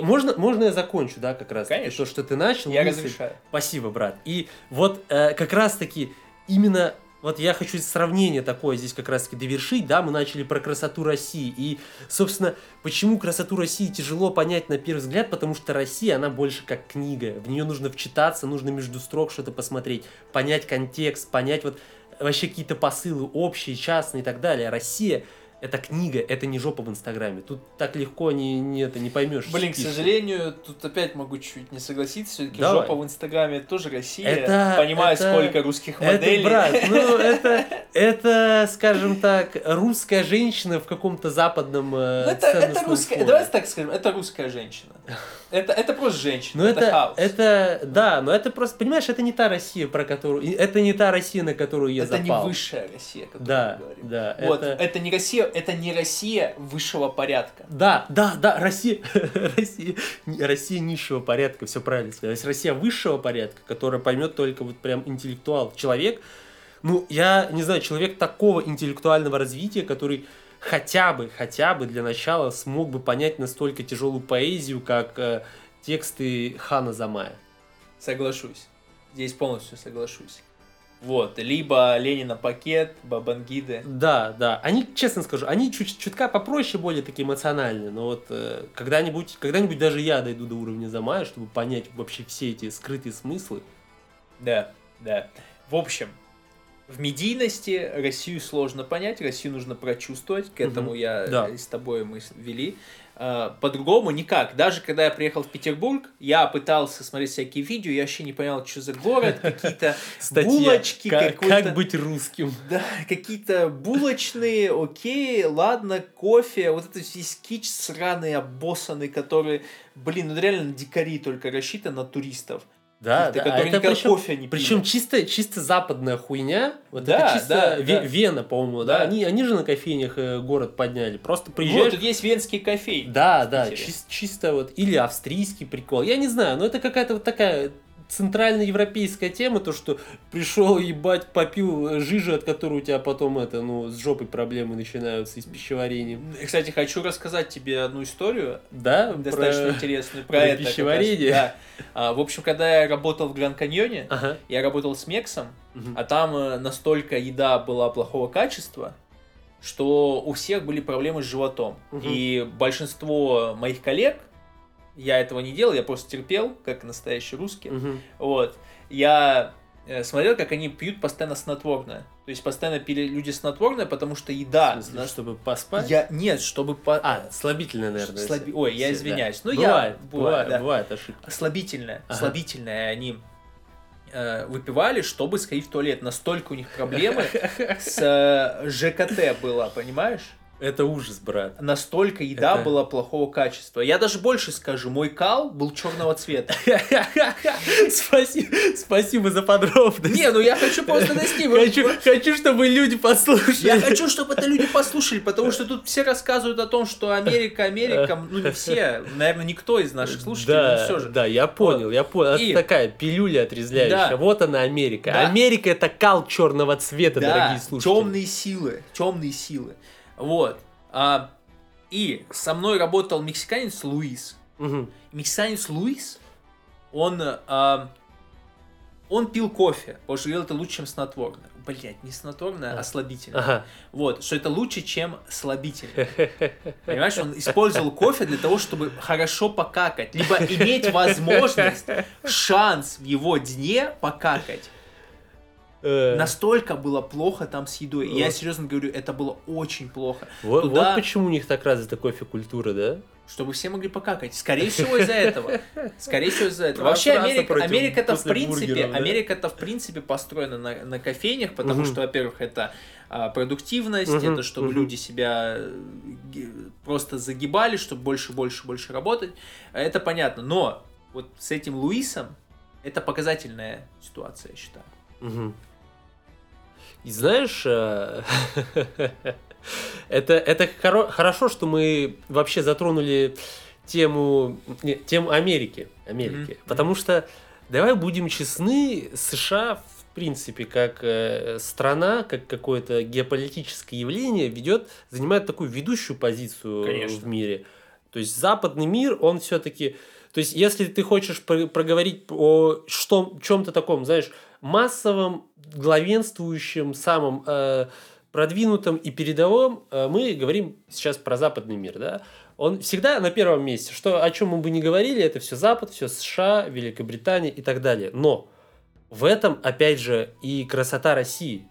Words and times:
Можно, 0.02 0.36
можно 0.38 0.66
я 0.66 0.72
закончу, 0.72 1.20
да, 1.20 1.34
как 1.34 1.52
раз? 1.52 1.68
Конечно. 1.68 2.06
То, 2.06 2.10
что 2.10 2.24
ты 2.24 2.36
начал. 2.36 2.72
Я 2.72 2.84
мысль. 2.84 3.00
разрешаю. 3.00 3.34
Спасибо, 3.50 3.90
брат. 3.90 4.18
И 4.26 4.48
вот 4.70 5.04
э, 5.10 5.34
как 5.34 5.54
раз-таки 5.54 6.14
именно 6.48 6.96
вот 7.26 7.40
я 7.40 7.56
хочу 7.56 7.80
сравнение 7.80 8.44
такое 8.44 8.78
здесь 8.78 8.94
как 8.94 9.10
раз-таки 9.10 9.36
довершить, 9.36 9.88
да, 9.88 10.04
мы 10.04 10.12
начали 10.12 10.44
про 10.44 10.60
красоту 10.60 11.04
России, 11.04 11.52
и, 11.58 11.80
собственно, 12.08 12.54
почему 12.84 13.18
красоту 13.18 13.56
России 13.56 13.88
тяжело 13.88 14.30
понять 14.30 14.70
на 14.70 14.78
первый 14.78 15.00
взгляд, 15.00 15.32
потому 15.32 15.56
что 15.56 15.74
Россия, 15.74 16.18
она 16.18 16.30
больше 16.30 16.64
как 16.68 16.86
книга, 16.86 17.40
в 17.40 17.50
нее 17.50 17.64
нужно 17.64 17.90
вчитаться, 17.90 18.46
нужно 18.46 18.70
между 18.70 19.00
строк 19.00 19.32
что-то 19.32 19.52
посмотреть, 19.52 20.04
понять 20.34 20.68
контекст, 20.68 21.32
понять 21.32 21.64
вот 21.64 21.80
вообще 22.20 22.48
какие-то 22.48 22.76
посылы 22.76 23.28
общие, 23.34 23.76
частные 23.76 24.22
и 24.22 24.24
так 24.24 24.40
далее. 24.40 24.70
Россия 24.70 25.24
это 25.62 25.78
книга, 25.78 26.20
это 26.20 26.46
не 26.46 26.60
жопа 26.60 26.84
в 26.84 26.90
Инстаграме. 26.90 27.42
Тут 27.42 27.60
так 27.78 27.96
легко 27.96 28.32
не, 28.32 28.60
не, 28.60 28.82
это, 28.82 29.00
не 29.00 29.10
поймешь. 29.10 29.48
Блин, 29.52 29.74
к 29.74 29.76
сожалению, 29.76 30.54
тут 30.54 30.84
опять 30.86 31.16
могу 31.16 31.38
чуть 31.38 31.72
не 31.72 31.80
согласиться. 31.80 32.34
Все-таки 32.44 32.62
жопа 32.62 32.94
в 32.96 33.04
Инстаграме 33.04 33.58
это 33.58 33.68
тоже 33.68 33.90
Россия. 33.90 34.28
Это- 34.28 34.76
Понимаю, 34.78 35.16
это- 35.16 35.32
сколько 35.32 35.62
русских 35.64 36.00
моделей. 36.02 36.42
Это, 36.42 36.50
брат, 36.50 36.76
ну 36.90 37.18
это, 37.18 37.66
это, 37.96 38.70
скажем 38.72 39.16
так, 39.22 39.58
русская 39.66 40.24
женщина 40.24 40.80
в 40.80 40.86
каком-то 40.86 41.30
западном 41.30 41.96
э, 41.96 42.26
Ну, 42.26 42.32
это, 42.32 42.48
это 42.48 42.84
русская, 42.86 43.16
фоне. 43.16 43.26
давайте 43.28 43.52
так 43.52 43.66
скажем, 43.68 43.92
это 43.92 44.12
русская 44.12 44.50
женщина. 44.50 44.92
Это, 45.52 45.72
это 45.72 45.94
просто 45.94 46.20
женщина, 46.20 46.64
Ну 46.64 46.70
это, 46.70 46.82
это, 46.82 46.92
хаос. 46.92 47.14
это, 47.18 47.80
да, 47.86 48.22
но 48.22 48.34
это 48.34 48.50
просто, 48.52 48.78
понимаешь, 48.78 49.08
это 49.08 49.22
не 49.22 49.32
та 49.32 49.48
Россия, 49.48 49.88
про 49.88 50.04
которую, 50.04 50.44
это 50.58 50.82
не 50.82 50.92
та 50.92 51.12
Россия, 51.12 51.44
на 51.44 51.54
которую 51.54 51.94
я 51.94 52.04
Это 52.04 52.18
не 52.20 52.28
запал. 52.28 52.48
высшая 52.48 52.90
Россия, 52.92 53.28
о 53.34 53.38
Да, 53.40 53.78
мы 53.80 53.86
говорим. 53.86 54.08
да, 54.10 54.38
Вот, 54.42 54.64
это- 54.64 54.84
это... 54.84 55.00
не 55.00 55.12
Россия, 55.12 55.46
это 55.46 55.72
не 55.74 55.94
Россия 55.94 56.54
высшего 56.58 57.08
порядка. 57.08 57.64
Да, 57.70 58.06
да, 58.10 58.34
да, 58.42 58.58
Россия, 58.60 59.00
Россия, 59.56 59.96
не- 60.26 60.42
Россия 60.44 60.80
низшего 60.82 61.22
порядка, 61.22 61.66
все 61.66 61.80
правильно 61.80 62.12
сказать. 62.12 62.44
Россия 62.44 62.74
высшего 62.74 63.18
порядка, 63.18 63.62
которая 63.68 64.02
поймет 64.02 64.36
только 64.36 64.64
вот 64.64 64.76
прям 64.78 65.04
интеллектуал. 65.06 65.72
Человек, 65.76 66.22
ну, 66.86 67.04
я 67.10 67.50
не 67.52 67.64
знаю, 67.64 67.82
человек 67.82 68.20
такого 68.20 68.62
интеллектуального 68.62 69.40
развития, 69.40 69.82
который 69.82 70.28
хотя 70.60 71.14
бы, 71.14 71.32
хотя 71.36 71.74
бы 71.74 71.88
для 71.88 72.04
начала 72.04 72.52
смог 72.52 72.92
бы 72.92 73.00
понять 73.00 73.40
настолько 73.40 73.82
тяжелую 73.82 74.22
поэзию, 74.22 74.82
как 74.82 75.18
э, 75.18 75.44
тексты 75.82 76.56
Хана 76.60 76.94
Замая. 76.94 77.36
Соглашусь. 77.98 78.68
Здесь 79.16 79.34
полностью 79.34 79.80
соглашусь. 79.80 80.44
Вот, 81.02 81.40
либо 81.40 81.98
Ленина 81.98 82.36
пакет, 82.36 82.94
Бабангиды. 83.02 83.82
Да, 83.84 84.36
да. 84.38 84.60
Они, 84.60 84.88
честно 84.94 85.24
скажу, 85.24 85.48
они 85.48 85.72
чуть 85.72 85.98
чутка 85.98 86.30
попроще, 86.30 86.80
более 86.80 87.02
такие 87.02 87.26
эмоциональные. 87.26 87.90
Но 87.90 88.06
вот 88.06 88.28
э, 88.30 88.68
когда-нибудь, 88.76 89.38
когда-нибудь 89.40 89.80
даже 89.80 90.02
я 90.02 90.22
дойду 90.22 90.46
до 90.46 90.54
уровня 90.54 90.88
Замая, 90.88 91.26
чтобы 91.26 91.48
понять 91.48 91.86
вообще 91.96 92.24
все 92.26 92.52
эти 92.52 92.70
скрытые 92.70 93.12
смыслы. 93.12 93.64
Да, 94.40 94.72
да. 95.00 95.30
В 95.72 95.76
общем, 95.76 96.10
в 96.88 97.00
медийности 97.00 97.92
Россию 97.96 98.40
сложно 98.40 98.84
понять, 98.84 99.22
Россию 99.22 99.54
нужно 99.54 99.76
прочувствовать. 99.76 100.54
К 100.54 100.62
этому 100.62 100.94
я 100.94 101.28
Да. 101.28 101.50
с 101.58 101.66
тобой 101.66 102.06
мы 102.06 102.22
вели. 102.36 102.78
А, 103.18 103.58
По-другому 103.62 104.12
никак. 104.12 104.58
Даже 104.58 104.82
когда 104.82 105.06
я 105.06 105.10
приехал 105.12 105.42
в 105.42 105.48
Петербург, 105.48 106.10
я 106.20 106.46
пытался 106.48 107.04
смотреть 107.04 107.32
всякие 107.32 107.64
видео, 107.64 107.92
я 107.92 108.02
вообще 108.02 108.24
не 108.24 108.34
понял, 108.34 108.66
что 108.66 108.82
за 108.82 108.94
город, 108.94 109.40
какие-то 109.42 109.96
булочки, 110.44 111.10
как, 111.10 111.40
как 111.40 111.74
быть 111.74 111.96
русским. 111.96 112.54
Да, 112.70 112.84
какие-то 113.08 113.70
булочные, 113.70 114.70
окей, 114.72 115.46
ладно, 115.46 116.04
кофе, 116.16 116.72
вот 116.72 116.90
этот 116.90 117.16
весь 117.16 117.36
кич 117.42 117.70
сраный, 117.70 118.36
обоссанный, 118.36 119.08
который, 119.08 119.62
блин, 119.96 120.28
ну 120.28 120.40
реально 120.40 120.66
на 120.66 120.74
дикари 120.74 121.18
только 121.18 121.50
рассчитан 121.52 121.96
на 121.96 122.04
туристов. 122.04 122.64
Да, 123.02 123.30
да. 123.32 123.42
А 123.44 123.60
это 123.60 123.80
причем, 123.82 124.10
кофе 124.10 124.36
не 124.38 124.48
причем 124.48 124.78
пили. 124.82 124.86
чисто, 124.90 125.26
чисто 125.26 125.62
западная 125.62 126.18
хуйня. 126.18 126.74
Вот 126.92 127.04
Да, 127.04 127.18
это 127.30 127.34
чисто 127.38 127.50
да, 127.50 127.78
Ве- 127.80 127.86
да. 128.00 128.06
Вена, 128.06 128.44
по-моему, 128.44 128.84
да. 128.84 129.00
Да. 129.00 129.04
Они, 129.04 129.24
они 129.24 129.44
же 129.44 129.54
на 129.54 129.64
кофейнях 129.64 130.18
э, 130.18 130.40
город 130.40 130.76
подняли. 130.76 131.18
Просто 131.18 131.48
Вот, 131.52 131.56
приезжаешь. 131.56 131.94
тут 131.94 132.02
есть 132.02 132.24
венский 132.24 132.60
кофей. 132.60 133.06
Да, 133.08 133.46
да, 133.46 133.70
чис- 133.70 134.06
чисто 134.08 134.54
вот. 134.54 134.72
Или 134.76 134.96
австрийский 134.96 135.66
прикол. 135.68 136.02
Я 136.02 136.16
не 136.18 136.28
знаю, 136.28 136.58
но 136.58 136.66
это 136.66 136.80
какая-то 136.80 137.14
вот 137.16 137.24
такая 137.24 137.72
центральноевропейская 138.08 139.30
тема, 139.30 139.60
то, 139.60 139.72
что 139.74 139.98
пришел, 140.32 140.78
ебать, 140.78 141.28
попил 141.28 142.00
жижи, 142.00 142.34
от 142.36 142.44
которой 142.44 142.80
у 142.80 142.82
тебя 142.82 143.00
потом 143.00 143.38
это, 143.40 143.62
ну, 143.62 143.88
с 143.90 143.98
жопой 143.98 144.28
проблемы 144.28 144.76
начинаются 144.76 145.40
и 145.40 145.42
с 145.42 145.46
пищеварением. 145.46 146.34
Кстати, 146.46 146.72
хочу 146.72 147.02
рассказать 147.04 147.50
тебе 147.50 147.82
одну 147.82 148.04
историю, 148.04 148.60
Да? 148.72 149.14
достаточно 149.14 149.64
Про- 149.64 149.72
интересную, 149.72 150.26
про, 150.26 150.38
про 150.38 150.46
это. 150.46 150.64
пищеварение? 150.64 151.30
Да. 151.32 151.56
А, 151.94 152.14
в 152.14 152.20
общем, 152.20 152.44
когда 152.44 152.82
я 152.84 152.88
работал 152.88 153.28
в 153.30 153.34
Гранд-Каньоне, 153.34 154.08
Ага. 154.10 154.38
я 154.50 154.62
работал 154.62 154.96
с 154.96 155.08
Мексом, 155.08 155.48
Мгм. 155.74 155.94
а 155.98 156.04
там 156.04 156.36
э, 156.36 156.58
настолько 156.60 157.18
еда 157.18 157.60
была 157.60 157.90
плохого 157.90 158.28
качества, 158.28 158.94
что 159.62 160.22
у 160.22 160.34
всех 160.34 160.64
были 160.66 160.80
проблемы 160.80 161.24
с 161.24 161.26
животом. 161.26 161.78
Мгм. 161.92 162.02
И 162.08 162.48
большинство 162.58 163.56
моих 163.60 163.82
коллег, 163.82 164.18
я 164.96 165.20
этого 165.20 165.40
не 165.40 165.52
делал, 165.52 165.74
я 165.74 165.84
просто 165.84 166.10
терпел, 166.10 166.56
как 166.64 166.84
настоящий 166.84 167.36
русский. 167.36 167.70
Мгм. 167.70 168.02
Вот. 168.20 168.58
Я 168.90 169.54
э, 169.88 170.04
смотрел, 170.04 170.36
как 170.36 170.52
они 170.52 170.70
пьют 170.70 171.02
постоянно 171.02 171.36
снотворное. 171.36 172.06
То 172.26 172.30
есть 172.30 172.42
постоянно 172.44 172.80
пили 172.80 173.08
люди 173.08 173.32
снотворное, 173.32 173.86
потому 173.86 174.16
что 174.16 174.32
еда... 174.32 174.74
Смысле, 174.74 175.00
на- 175.02 175.08
чтобы 175.08 175.36
поспать? 175.36 175.90
Я... 175.90 176.08
Нет, 176.10 176.42
чтобы... 176.42 176.76
По... 176.76 176.96
А, 176.98 177.30
слабительное, 177.32 177.92
наверное. 177.92 178.26
Слаби- 178.26 178.54
Ой, 178.54 178.76
я 178.76 178.92
извиняюсь. 178.92 179.42
да. 179.42 179.52
Ну, 179.52 179.56
бывает, 179.56 179.98
я... 180.02 180.08
бывает, 180.10 180.50
да. 180.50 180.60
бывает 180.60 180.92
ошибка. 180.92 181.30
Слабительное. 181.30 182.02
Ага. 182.08 182.18
Слабительное 182.18 182.90
они 182.90 183.20
э, 184.12 184.46
выпивали, 184.48 185.02
чтобы 185.02 185.38
сходить 185.38 185.68
в 185.68 185.70
туалет. 185.70 186.02
Настолько 186.02 186.54
у 186.54 186.56
них 186.56 186.68
проблемы 186.70 187.26
с 187.80 188.00
э, 188.02 188.70
ЖКТ 188.70 189.40
была, 189.42 189.70
понимаешь? 189.70 190.24
Это 190.60 190.86
ужас, 190.86 191.20
брат. 191.20 191.62
Настолько 191.62 192.24
еда 192.24 192.54
Это- 192.56 192.64
была 192.64 192.86
плохого 192.86 193.30
качества. 193.30 193.82
Я 193.82 193.98
даже 193.98 194.20
больше 194.20 194.52
скажу, 194.54 194.90
мой 194.90 195.10
кал 195.10 195.50
был 195.50 195.72
черного 195.72 196.14
цвета. 196.16 196.54
Спасибо, 197.90 198.56
спасибо 198.78 199.32
за 199.32 199.42
подробность. 199.42 200.16
Не, 200.16 200.32
ну 200.32 200.40
я 200.40 200.56
хочу 200.56 200.84
просто 200.84 201.14
донести. 201.14 201.48
Хочу, 201.48 201.90
хочу, 202.04 202.36
чтобы 202.36 202.68
люди 202.68 202.96
послушали. 202.96 203.56
Я 203.68 203.80
хочу, 203.80 204.08
чтобы 204.10 204.34
это 204.34 204.48
люди 204.48 204.66
послушали, 204.68 205.20
потому 205.20 205.52
что 205.52 205.66
тут 205.66 205.86
все 205.88 206.04
рассказывают 206.04 206.60
о 206.60 206.68
том, 206.68 206.86
что 206.86 207.12
Америка, 207.12 207.64
Америка, 207.64 208.16
ну 208.32 208.40
не 208.40 208.52
все, 208.52 209.04
наверное, 209.16 209.46
никто 209.46 209.80
из 209.80 209.94
наших 209.94 210.22
слушателей, 210.22 210.78
но 210.78 210.86
все 210.86 211.00
же. 211.00 211.10
да, 211.10 211.26
я 211.26 211.48
понял, 211.48 211.92
я 211.92 212.04
понял. 212.04 212.36
И- 212.38 212.52
Это 212.52 212.62
такая 212.62 212.88
пилюля 212.88 213.44
отрезвляющая. 213.44 214.10
Да. 214.12 214.18
Вот 214.18 214.42
она 214.42 214.62
Америка. 214.62 215.12
Да. 215.12 215.28
Америка 215.28 215.70
это 215.70 215.90
кал 215.90 216.26
черного 216.28 216.76
цвета, 216.78 217.20
Да, 217.20 217.34
дорогие 217.34 217.60
слушатели. 217.62 217.94
темные 217.94 218.26
силы, 218.26 218.84
темные 218.94 219.32
силы. 219.32 219.76
Вот. 220.18 220.60
А, 220.92 221.32
и 221.92 222.26
со 222.32 222.54
мной 222.54 222.78
работал 222.78 223.22
мексиканец 223.22 223.84
Луис. 223.84 224.38
Мгм. 224.58 224.92
Мексиканец 225.12 225.70
Луис, 225.70 226.20
он, 226.92 227.22
а, 227.22 227.90
он 229.10 229.28
пил 229.28 229.50
кофе, 229.50 229.98
потому 230.02 230.18
что 230.18 230.30
говорил, 230.30 230.44
это 230.44 230.54
лучше, 230.54 230.78
чем 230.78 230.86
снотворное. 230.86 231.50
Блять, 231.66 232.04
не 232.04 232.12
снотворное, 232.12 232.76
а 232.76 232.80
А. 232.80 232.84
слабительное. 232.84 233.42
Ага. 233.42 233.66
Вот, 233.92 234.24
что 234.24 234.36
это 234.36 234.50
лучше, 234.50 234.82
чем 234.82 235.18
слабительное. 235.28 236.08
Понимаешь, 236.86 237.18
он 237.18 237.38
использовал 237.38 237.92
кофе 237.92 238.26
для 238.26 238.38
того, 238.38 238.60
чтобы 238.60 238.92
хорошо 239.00 239.50
покакать, 239.50 240.14
либо 240.14 240.36
иметь 240.38 240.92
возможность, 240.92 241.88
шанс 242.24 243.00
в 243.00 243.04
его 243.04 243.38
дне 243.38 243.92
покакать. 244.00 244.70
Э, 245.88 246.16
Настолько 246.16 246.76
было 246.76 247.00
плохо 247.02 247.46
там 247.46 247.68
с 247.68 247.76
едой. 247.76 248.10
Я 248.12 248.32
серьезно 248.32 248.68
говорю, 248.68 248.90
это 248.92 249.14
было 249.14 249.38
очень 249.46 249.88
плохо. 249.88 250.28
Вот, 250.42 250.64
туда- 250.64 250.90
вот 250.90 250.96
почему 250.96 251.28
у 251.28 251.30
них 251.30 251.46
так 251.46 251.64
развита 251.64 251.96
кофе-культура, 251.96 252.74
да? 252.74 252.98
Чтобы 253.28 253.54
все 253.54 253.70
могли 253.70 253.88
покакать. 253.88 254.34
Скорее 254.34 254.70
всего 254.72 254.98
из-за 254.98 255.14
этого. 255.14 255.60
Скорее 256.00 256.32
всего 256.32 256.48
из-за 256.48 256.66
этого. 256.66 256.86
Вообще 256.86 257.12
Америка, 257.14 257.54
против- 257.54 257.66
Америка-то 257.72 258.16
в 258.16 258.24
принципе, 258.24 258.88
да? 258.88 258.98
Америка-то 258.98 259.50
в 259.50 259.56
принципе 259.56 260.02
построена 260.02 260.58
на, 260.58 260.86
на 260.86 260.98
кофейнях, 261.00 261.54
потому 261.54 261.86
что, 261.86 262.02
во-первых, 262.02 262.42
это 262.42 262.74
а, 263.08 263.30
продуктивность, 263.30 264.12
это 264.12 264.42
чтобы 264.42 264.74
люди 264.74 264.96
себя 264.96 265.58
э, 265.60 266.46
просто 266.84 267.20
загибали, 267.20 267.78
чтобы 267.78 268.02
больше, 268.02 268.34
больше, 268.34 268.66
больше 268.66 268.92
работать. 268.92 269.32
Это 269.74 270.00
понятно. 270.00 270.42
Но 270.42 270.84
вот 271.14 271.30
с 271.38 271.52
этим 271.52 271.76
Луисом 271.76 272.36
это 272.84 273.02
показательная 273.02 273.88
ситуация, 274.02 274.52
я 274.52 274.56
считаю. 274.58 274.86
Мгм. 275.22 275.54
И 277.06 277.12
знаешь, 277.12 277.64
э, 277.66 278.24
это, 280.10 280.34
это 280.34 280.70
хоро- 280.82 281.10
хорошо, 281.10 281.50
что 281.50 281.68
мы 281.68 282.18
вообще 282.30 282.64
затронули 282.64 283.36
тему, 283.86 284.60
не, 284.84 284.96
тему 284.96 285.30
Америки. 285.30 285.88
Америки. 286.08 286.52
Мгм. 286.54 286.58
Потому 286.68 286.96
что, 286.96 287.28
давай 287.70 287.94
будем 287.96 288.28
честны, 288.28 289.10
США, 289.14 289.76
в 289.76 290.16
принципе, 290.16 290.66
как 290.66 291.00
э, 291.04 291.60
страна, 291.60 292.24
как 292.24 292.48
какое-то 292.48 293.04
геополитическое 293.04 294.00
явление, 294.00 294.48
ведет, 294.48 294.88
занимает 295.12 295.46
такую 295.46 295.70
ведущую 295.70 296.18
позицию 296.18 296.86
Конечно. 296.86 297.18
в 297.20 297.28
мире. 297.28 297.66
То 298.12 298.20
есть 298.20 298.36
западный 298.36 298.86
мир, 298.86 299.18
он 299.22 299.40
все-таки... 299.40 299.96
То 300.32 300.40
есть, 300.40 300.54
если 300.54 300.86
ты 300.86 301.02
хочешь 301.04 301.42
про- 301.42 301.68
проговорить 301.68 302.24
о 302.30 302.84
что, 302.88 303.38
чем-то 303.42 303.72
таком, 303.72 304.06
знаешь, 304.06 304.32
массовом, 304.62 305.48
главенствующем, 305.76 306.94
самом 306.94 307.44
э, 307.46 307.88
продвинутом 308.32 308.98
и 308.98 309.12
передовом, 309.12 309.86
э, 309.92 310.08
мы 310.08 310.34
говорим 310.34 310.78
сейчас 310.90 311.18
про 311.18 311.38
западный 311.38 311.78
мир, 311.78 311.98
да? 311.98 312.22
Он 312.58 312.80
всегда 312.80 313.20
на 313.20 313.32
первом 313.32 313.64
месте. 313.64 313.94
Что, 313.94 314.24
о 314.24 314.32
чем 314.32 314.50
мы 314.50 314.58
бы 314.58 314.70
ни 314.70 314.82
говорили, 314.82 315.22
это 315.22 315.40
все 315.40 315.56
Запад, 315.56 315.90
все 315.92 316.08
США, 316.08 316.68
Великобритания 316.68 317.50
и 317.50 317.62
так 317.62 317.82
далее. 317.82 318.12
Но 318.14 318.50
в 319.10 319.26
этом, 319.26 319.60
опять 319.64 320.00
же, 320.00 320.34
и 320.42 320.66
красота 320.66 321.16
России. 321.16 321.68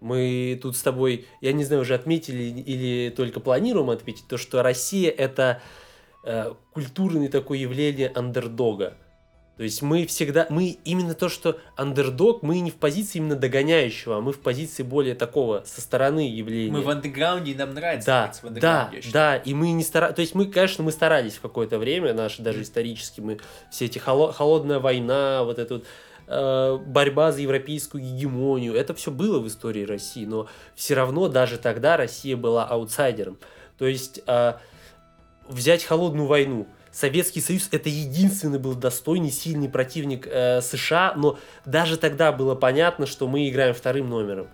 Мы 0.00 0.58
тут 0.60 0.76
с 0.76 0.82
тобой, 0.82 1.26
я 1.40 1.52
не 1.52 1.64
знаю, 1.64 1.82
уже 1.82 1.94
отметили 1.94 2.42
или 2.42 3.10
только 3.10 3.40
планируем 3.40 3.90
отметить, 3.90 4.28
то, 4.28 4.36
что 4.36 4.62
Россия 4.62 5.10
это 5.10 5.62
э, 6.24 6.52
культурное 6.72 7.30
такое 7.30 7.58
явление 7.58 8.12
андердога. 8.14 8.98
То 9.56 9.62
есть 9.62 9.82
мы 9.82 10.04
всегда, 10.06 10.48
мы 10.50 10.78
именно 10.84 11.14
то, 11.14 11.28
что 11.28 11.58
андердог, 11.76 12.42
мы 12.42 12.58
не 12.58 12.72
в 12.72 12.74
позиции 12.74 13.18
именно 13.18 13.36
догоняющего, 13.36 14.16
а 14.16 14.20
мы 14.20 14.32
в 14.32 14.40
позиции 14.40 14.82
более 14.82 15.14
такого, 15.14 15.62
со 15.64 15.80
стороны 15.80 16.28
явления. 16.28 16.72
Мы 16.72 16.80
в 16.82 16.88
андеграунде, 16.88 17.52
и 17.52 17.54
нам 17.54 17.72
нравится 17.72 18.06
Да, 18.06 18.32
в 18.42 18.52
да, 18.54 18.86
андеграунде, 18.86 19.10
да, 19.12 19.36
и 19.36 19.54
мы 19.54 19.70
не 19.70 19.84
старались, 19.84 20.16
то 20.16 20.20
есть 20.22 20.34
мы, 20.34 20.46
конечно, 20.46 20.82
мы 20.82 20.90
старались 20.90 21.34
в 21.34 21.40
какое-то 21.40 21.78
время, 21.78 22.14
наши 22.14 22.42
даже 22.42 22.62
исторически, 22.62 23.20
мы 23.20 23.38
все 23.70 23.84
эти 23.84 23.98
холо- 23.98 24.32
холодная 24.32 24.80
война, 24.80 25.44
вот 25.44 25.60
эта 25.60 25.74
вот 25.74 25.84
э, 26.26 26.78
борьба 26.86 27.30
за 27.30 27.42
европейскую 27.42 28.02
гегемонию, 28.02 28.74
это 28.74 28.92
все 28.92 29.12
было 29.12 29.38
в 29.38 29.46
истории 29.46 29.84
России, 29.84 30.24
но 30.24 30.48
все 30.74 30.94
равно 30.94 31.28
даже 31.28 31.58
тогда 31.58 31.96
Россия 31.96 32.36
была 32.36 32.64
аутсайдером. 32.64 33.38
То 33.78 33.86
есть 33.86 34.20
э, 34.26 34.54
взять 35.48 35.84
холодную 35.84 36.26
войну, 36.26 36.66
Советский 36.94 37.40
Союз 37.40 37.68
это 37.72 37.88
единственный 37.88 38.60
был 38.60 38.76
достойный, 38.76 39.32
сильный 39.32 39.68
противник 39.68 40.28
э, 40.30 40.60
США, 40.60 41.14
но 41.16 41.38
даже 41.66 41.96
тогда 41.96 42.30
было 42.30 42.54
понятно, 42.54 43.04
что 43.06 43.26
мы 43.26 43.48
играем 43.48 43.74
вторым 43.74 44.08
номером. 44.08 44.46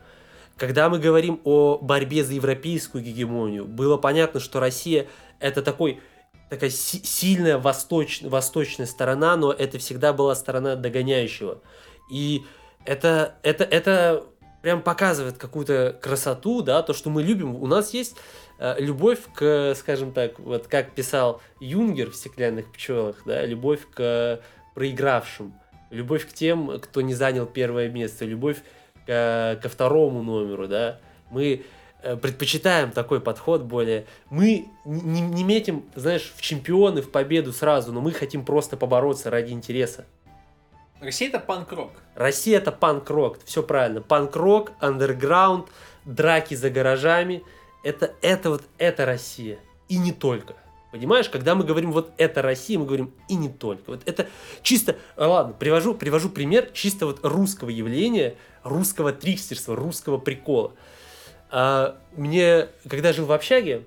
Когда 0.57 0.88
мы 0.88 0.99
говорим 0.99 1.41
о 1.45 1.76
борьбе 1.76 2.24
за 2.24 2.32
европейскую 2.32 3.05
гегемонию, 3.05 3.66
было 3.66 3.99
понятно, 3.99 4.41
что 4.41 4.59
Россия 4.59 5.07
это 5.38 5.61
такой 5.61 6.01
такая 6.49 6.70
си- 6.70 7.03
сильная 7.05 7.59
восточ- 7.59 8.26
восточная 8.26 8.86
сторона, 8.86 9.36
но 9.36 9.53
это 9.53 9.78
всегда 9.78 10.14
была 10.14 10.34
сторона 10.34 10.76
догоняющего. 10.76 11.61
И 12.11 12.43
это, 12.86 13.34
это, 13.43 13.64
это 13.64 14.24
прям 14.62 14.80
показывает 14.82 15.36
какую-то 15.36 15.99
красоту, 16.01 16.62
да, 16.62 16.82
то, 16.82 16.95
что 16.95 17.11
мы 17.11 17.22
любим. 17.22 17.55
У 17.57 17.66
нас 17.66 17.93
есть 17.93 18.16
любовь 18.79 19.21
к, 19.35 19.75
скажем 19.75 20.13
так, 20.13 20.39
вот 20.39 20.67
как 20.67 20.93
писал 20.93 21.41
Юнгер 21.61 22.11
в 22.11 22.17
«Стеклянных 22.17 22.71
пчелах», 22.73 23.23
да, 23.25 23.45
любовь 23.47 23.81
к 23.95 24.41
проигравшим, 24.75 25.55
любовь 25.91 26.29
к 26.29 26.33
тем, 26.33 26.79
кто 26.81 27.01
не 27.01 27.15
занял 27.15 27.47
первое 27.47 27.89
место, 27.89 28.25
любовь 28.25 28.59
ко, 29.07 29.59
ко 29.63 29.69
второму 29.69 30.23
номеру, 30.23 30.69
да. 30.69 31.01
Мы 31.31 31.65
э, 32.03 32.17
предпочитаем 32.17 32.93
такой 32.93 33.21
подход 33.21 33.63
более... 33.63 34.07
Мы 34.29 34.69
не, 34.85 35.21
не 35.21 35.45
метим, 35.45 35.85
знаешь, 35.95 36.33
в 36.37 36.43
чемпионы, 36.43 37.03
в 37.03 37.11
победу 37.11 37.53
сразу, 37.53 37.93
но 37.93 38.01
мы 38.01 38.13
хотим 38.13 38.45
просто 38.45 38.77
побороться 38.77 39.31
ради 39.31 39.53
интереса. 39.53 40.05
Россия 41.01 41.29
это 41.29 41.41
панк-рок. 41.41 41.93
Россия 42.15 42.59
это 42.59 42.73
панк-рок, 42.73 43.39
все 43.45 43.63
правильно. 43.63 44.03
Панк-рок, 44.03 44.73
андерграунд, 44.81 45.67
драки 46.05 46.55
за 46.55 46.69
гаражами. 46.69 47.43
Это, 47.83 48.14
это 48.22 48.51
вот, 48.51 48.62
это 48.78 49.07
Россия. 49.07 49.59
И 49.89 49.99
не 49.99 50.12
только. 50.12 50.55
Понимаешь, 50.93 51.28
когда 51.28 51.55
мы 51.55 51.64
говорим 51.64 51.93
вот 51.93 52.12
это 52.16 52.43
Россия, 52.43 52.78
мы 52.78 52.85
говорим 52.85 53.12
и 53.28 53.37
не 53.37 53.49
только. 53.49 53.91
Вот 53.91 54.03
это 54.07 54.28
чисто, 54.62 54.97
а, 55.16 55.28
ладно, 55.28 55.55
привожу, 55.55 55.95
привожу 55.95 56.31
пример 56.31 56.70
чисто 56.72 57.07
вот 57.07 57.20
русского 57.22 57.70
явления, 57.70 58.37
русского 58.64 59.12
трикстерства, 59.12 59.76
русского 59.76 60.18
прикола. 60.18 60.72
А, 61.51 61.97
мне, 62.16 62.68
когда 62.89 63.12
жил 63.12 63.26
в 63.26 63.33
общаге, 63.33 63.85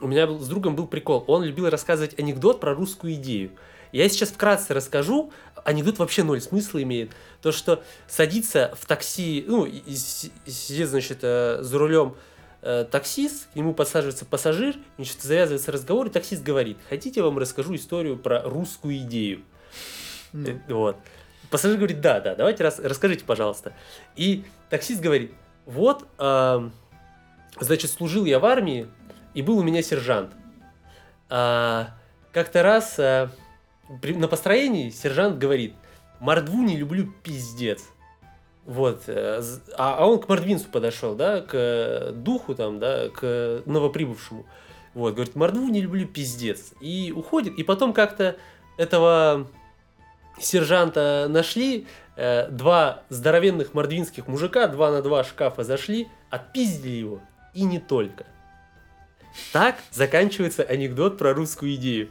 у 0.00 0.08
меня 0.08 0.26
был, 0.26 0.40
с 0.40 0.48
другом 0.48 0.74
был 0.76 0.86
прикол. 0.88 1.24
Он 1.28 1.44
любил 1.44 1.70
рассказывать 1.70 2.18
анекдот 2.18 2.60
про 2.60 2.74
русскую 2.74 3.14
идею. 3.14 3.52
Я 3.92 4.08
сейчас 4.08 4.30
вкратце 4.30 4.74
расскажу. 4.74 5.32
Анекдот 5.64 5.98
вообще 5.98 6.22
ноль 6.22 6.40
смысла 6.40 6.82
имеет. 6.82 7.12
То, 7.40 7.52
что 7.52 7.82
садится 8.08 8.74
в 8.78 8.84
такси, 8.86 9.44
ну, 9.46 9.64
и- 9.64 9.78
и 9.78 9.96
си- 9.96 10.32
сидит, 10.46 10.88
значит, 10.88 11.18
э, 11.22 11.58
за 11.62 11.78
рулем 11.78 12.16
э, 12.62 12.84
таксист, 12.90 13.48
к 13.52 13.56
нему 13.56 13.74
подсаживается 13.74 14.24
пассажир, 14.24 14.76
значит, 14.96 15.20
завязывается 15.22 15.72
разговор, 15.72 16.06
и 16.06 16.10
таксист 16.10 16.42
говорит, 16.42 16.78
хотите, 16.88 17.20
я 17.20 17.24
вам 17.26 17.38
расскажу 17.38 17.74
историю 17.74 18.16
про 18.18 18.42
русскую 18.42 18.96
идею? 18.98 19.42
Э, 20.32 20.58
Вот. 20.68 20.96
Пассажир 21.50 21.76
говорит, 21.78 22.00
да, 22.00 22.20
да, 22.20 22.34
давайте 22.34 22.64
рас- 22.64 22.80
расскажите, 22.80 23.24
пожалуйста. 23.24 23.72
И 24.16 24.44
таксист 24.68 25.00
говорит, 25.00 25.32
вот, 25.64 26.04
эм, 26.18 26.72
значит, 27.60 27.90
служил 27.90 28.24
я 28.24 28.40
в 28.40 28.44
армии, 28.46 28.88
и 29.34 29.42
был 29.42 29.58
у 29.58 29.62
меня 29.62 29.80
сержант. 29.82 30.32
А, 31.28 31.90
как-то 32.32 32.62
раз 32.62 32.96
а, 32.98 33.30
при- 34.02 34.14
на 34.14 34.26
построении 34.28 34.90
сержант 34.90 35.38
говорит, 35.38 35.74
мордву 36.18 36.62
не 36.62 36.76
люблю, 36.76 37.12
пиздец. 37.22 37.84
Вот, 38.66 39.04
э, 39.06 39.40
а, 39.78 39.96
а 39.98 40.06
он 40.06 40.18
к 40.18 40.28
мордвинцу 40.28 40.68
подошел, 40.68 41.14
да, 41.14 41.40
к 41.40 41.54
э, 41.54 42.12
духу 42.12 42.56
там, 42.56 42.80
да, 42.80 43.08
к 43.10 43.62
новоприбывшему. 43.64 44.44
Вот, 44.92 45.14
говорит, 45.14 45.36
мордву 45.36 45.68
не 45.68 45.80
люблю, 45.80 46.06
пиздец. 46.08 46.72
И 46.80 47.12
уходит, 47.14 47.56
и 47.58 47.62
потом 47.62 47.92
как-то 47.92 48.36
этого 48.76 49.46
сержанта 50.40 51.26
нашли, 51.28 51.86
э, 52.16 52.48
два 52.50 53.04
здоровенных 53.08 53.72
мордвинских 53.72 54.26
мужика, 54.26 54.66
два 54.66 54.90
на 54.90 55.00
два 55.00 55.22
шкафа 55.22 55.62
зашли, 55.62 56.08
отпиздили 56.30 56.94
его. 56.94 57.20
И 57.54 57.62
не 57.62 57.78
только. 57.78 58.26
Так 59.52 59.76
заканчивается 59.92 60.64
анекдот 60.64 61.18
про 61.18 61.34
русскую 61.34 61.72
идею. 61.76 62.10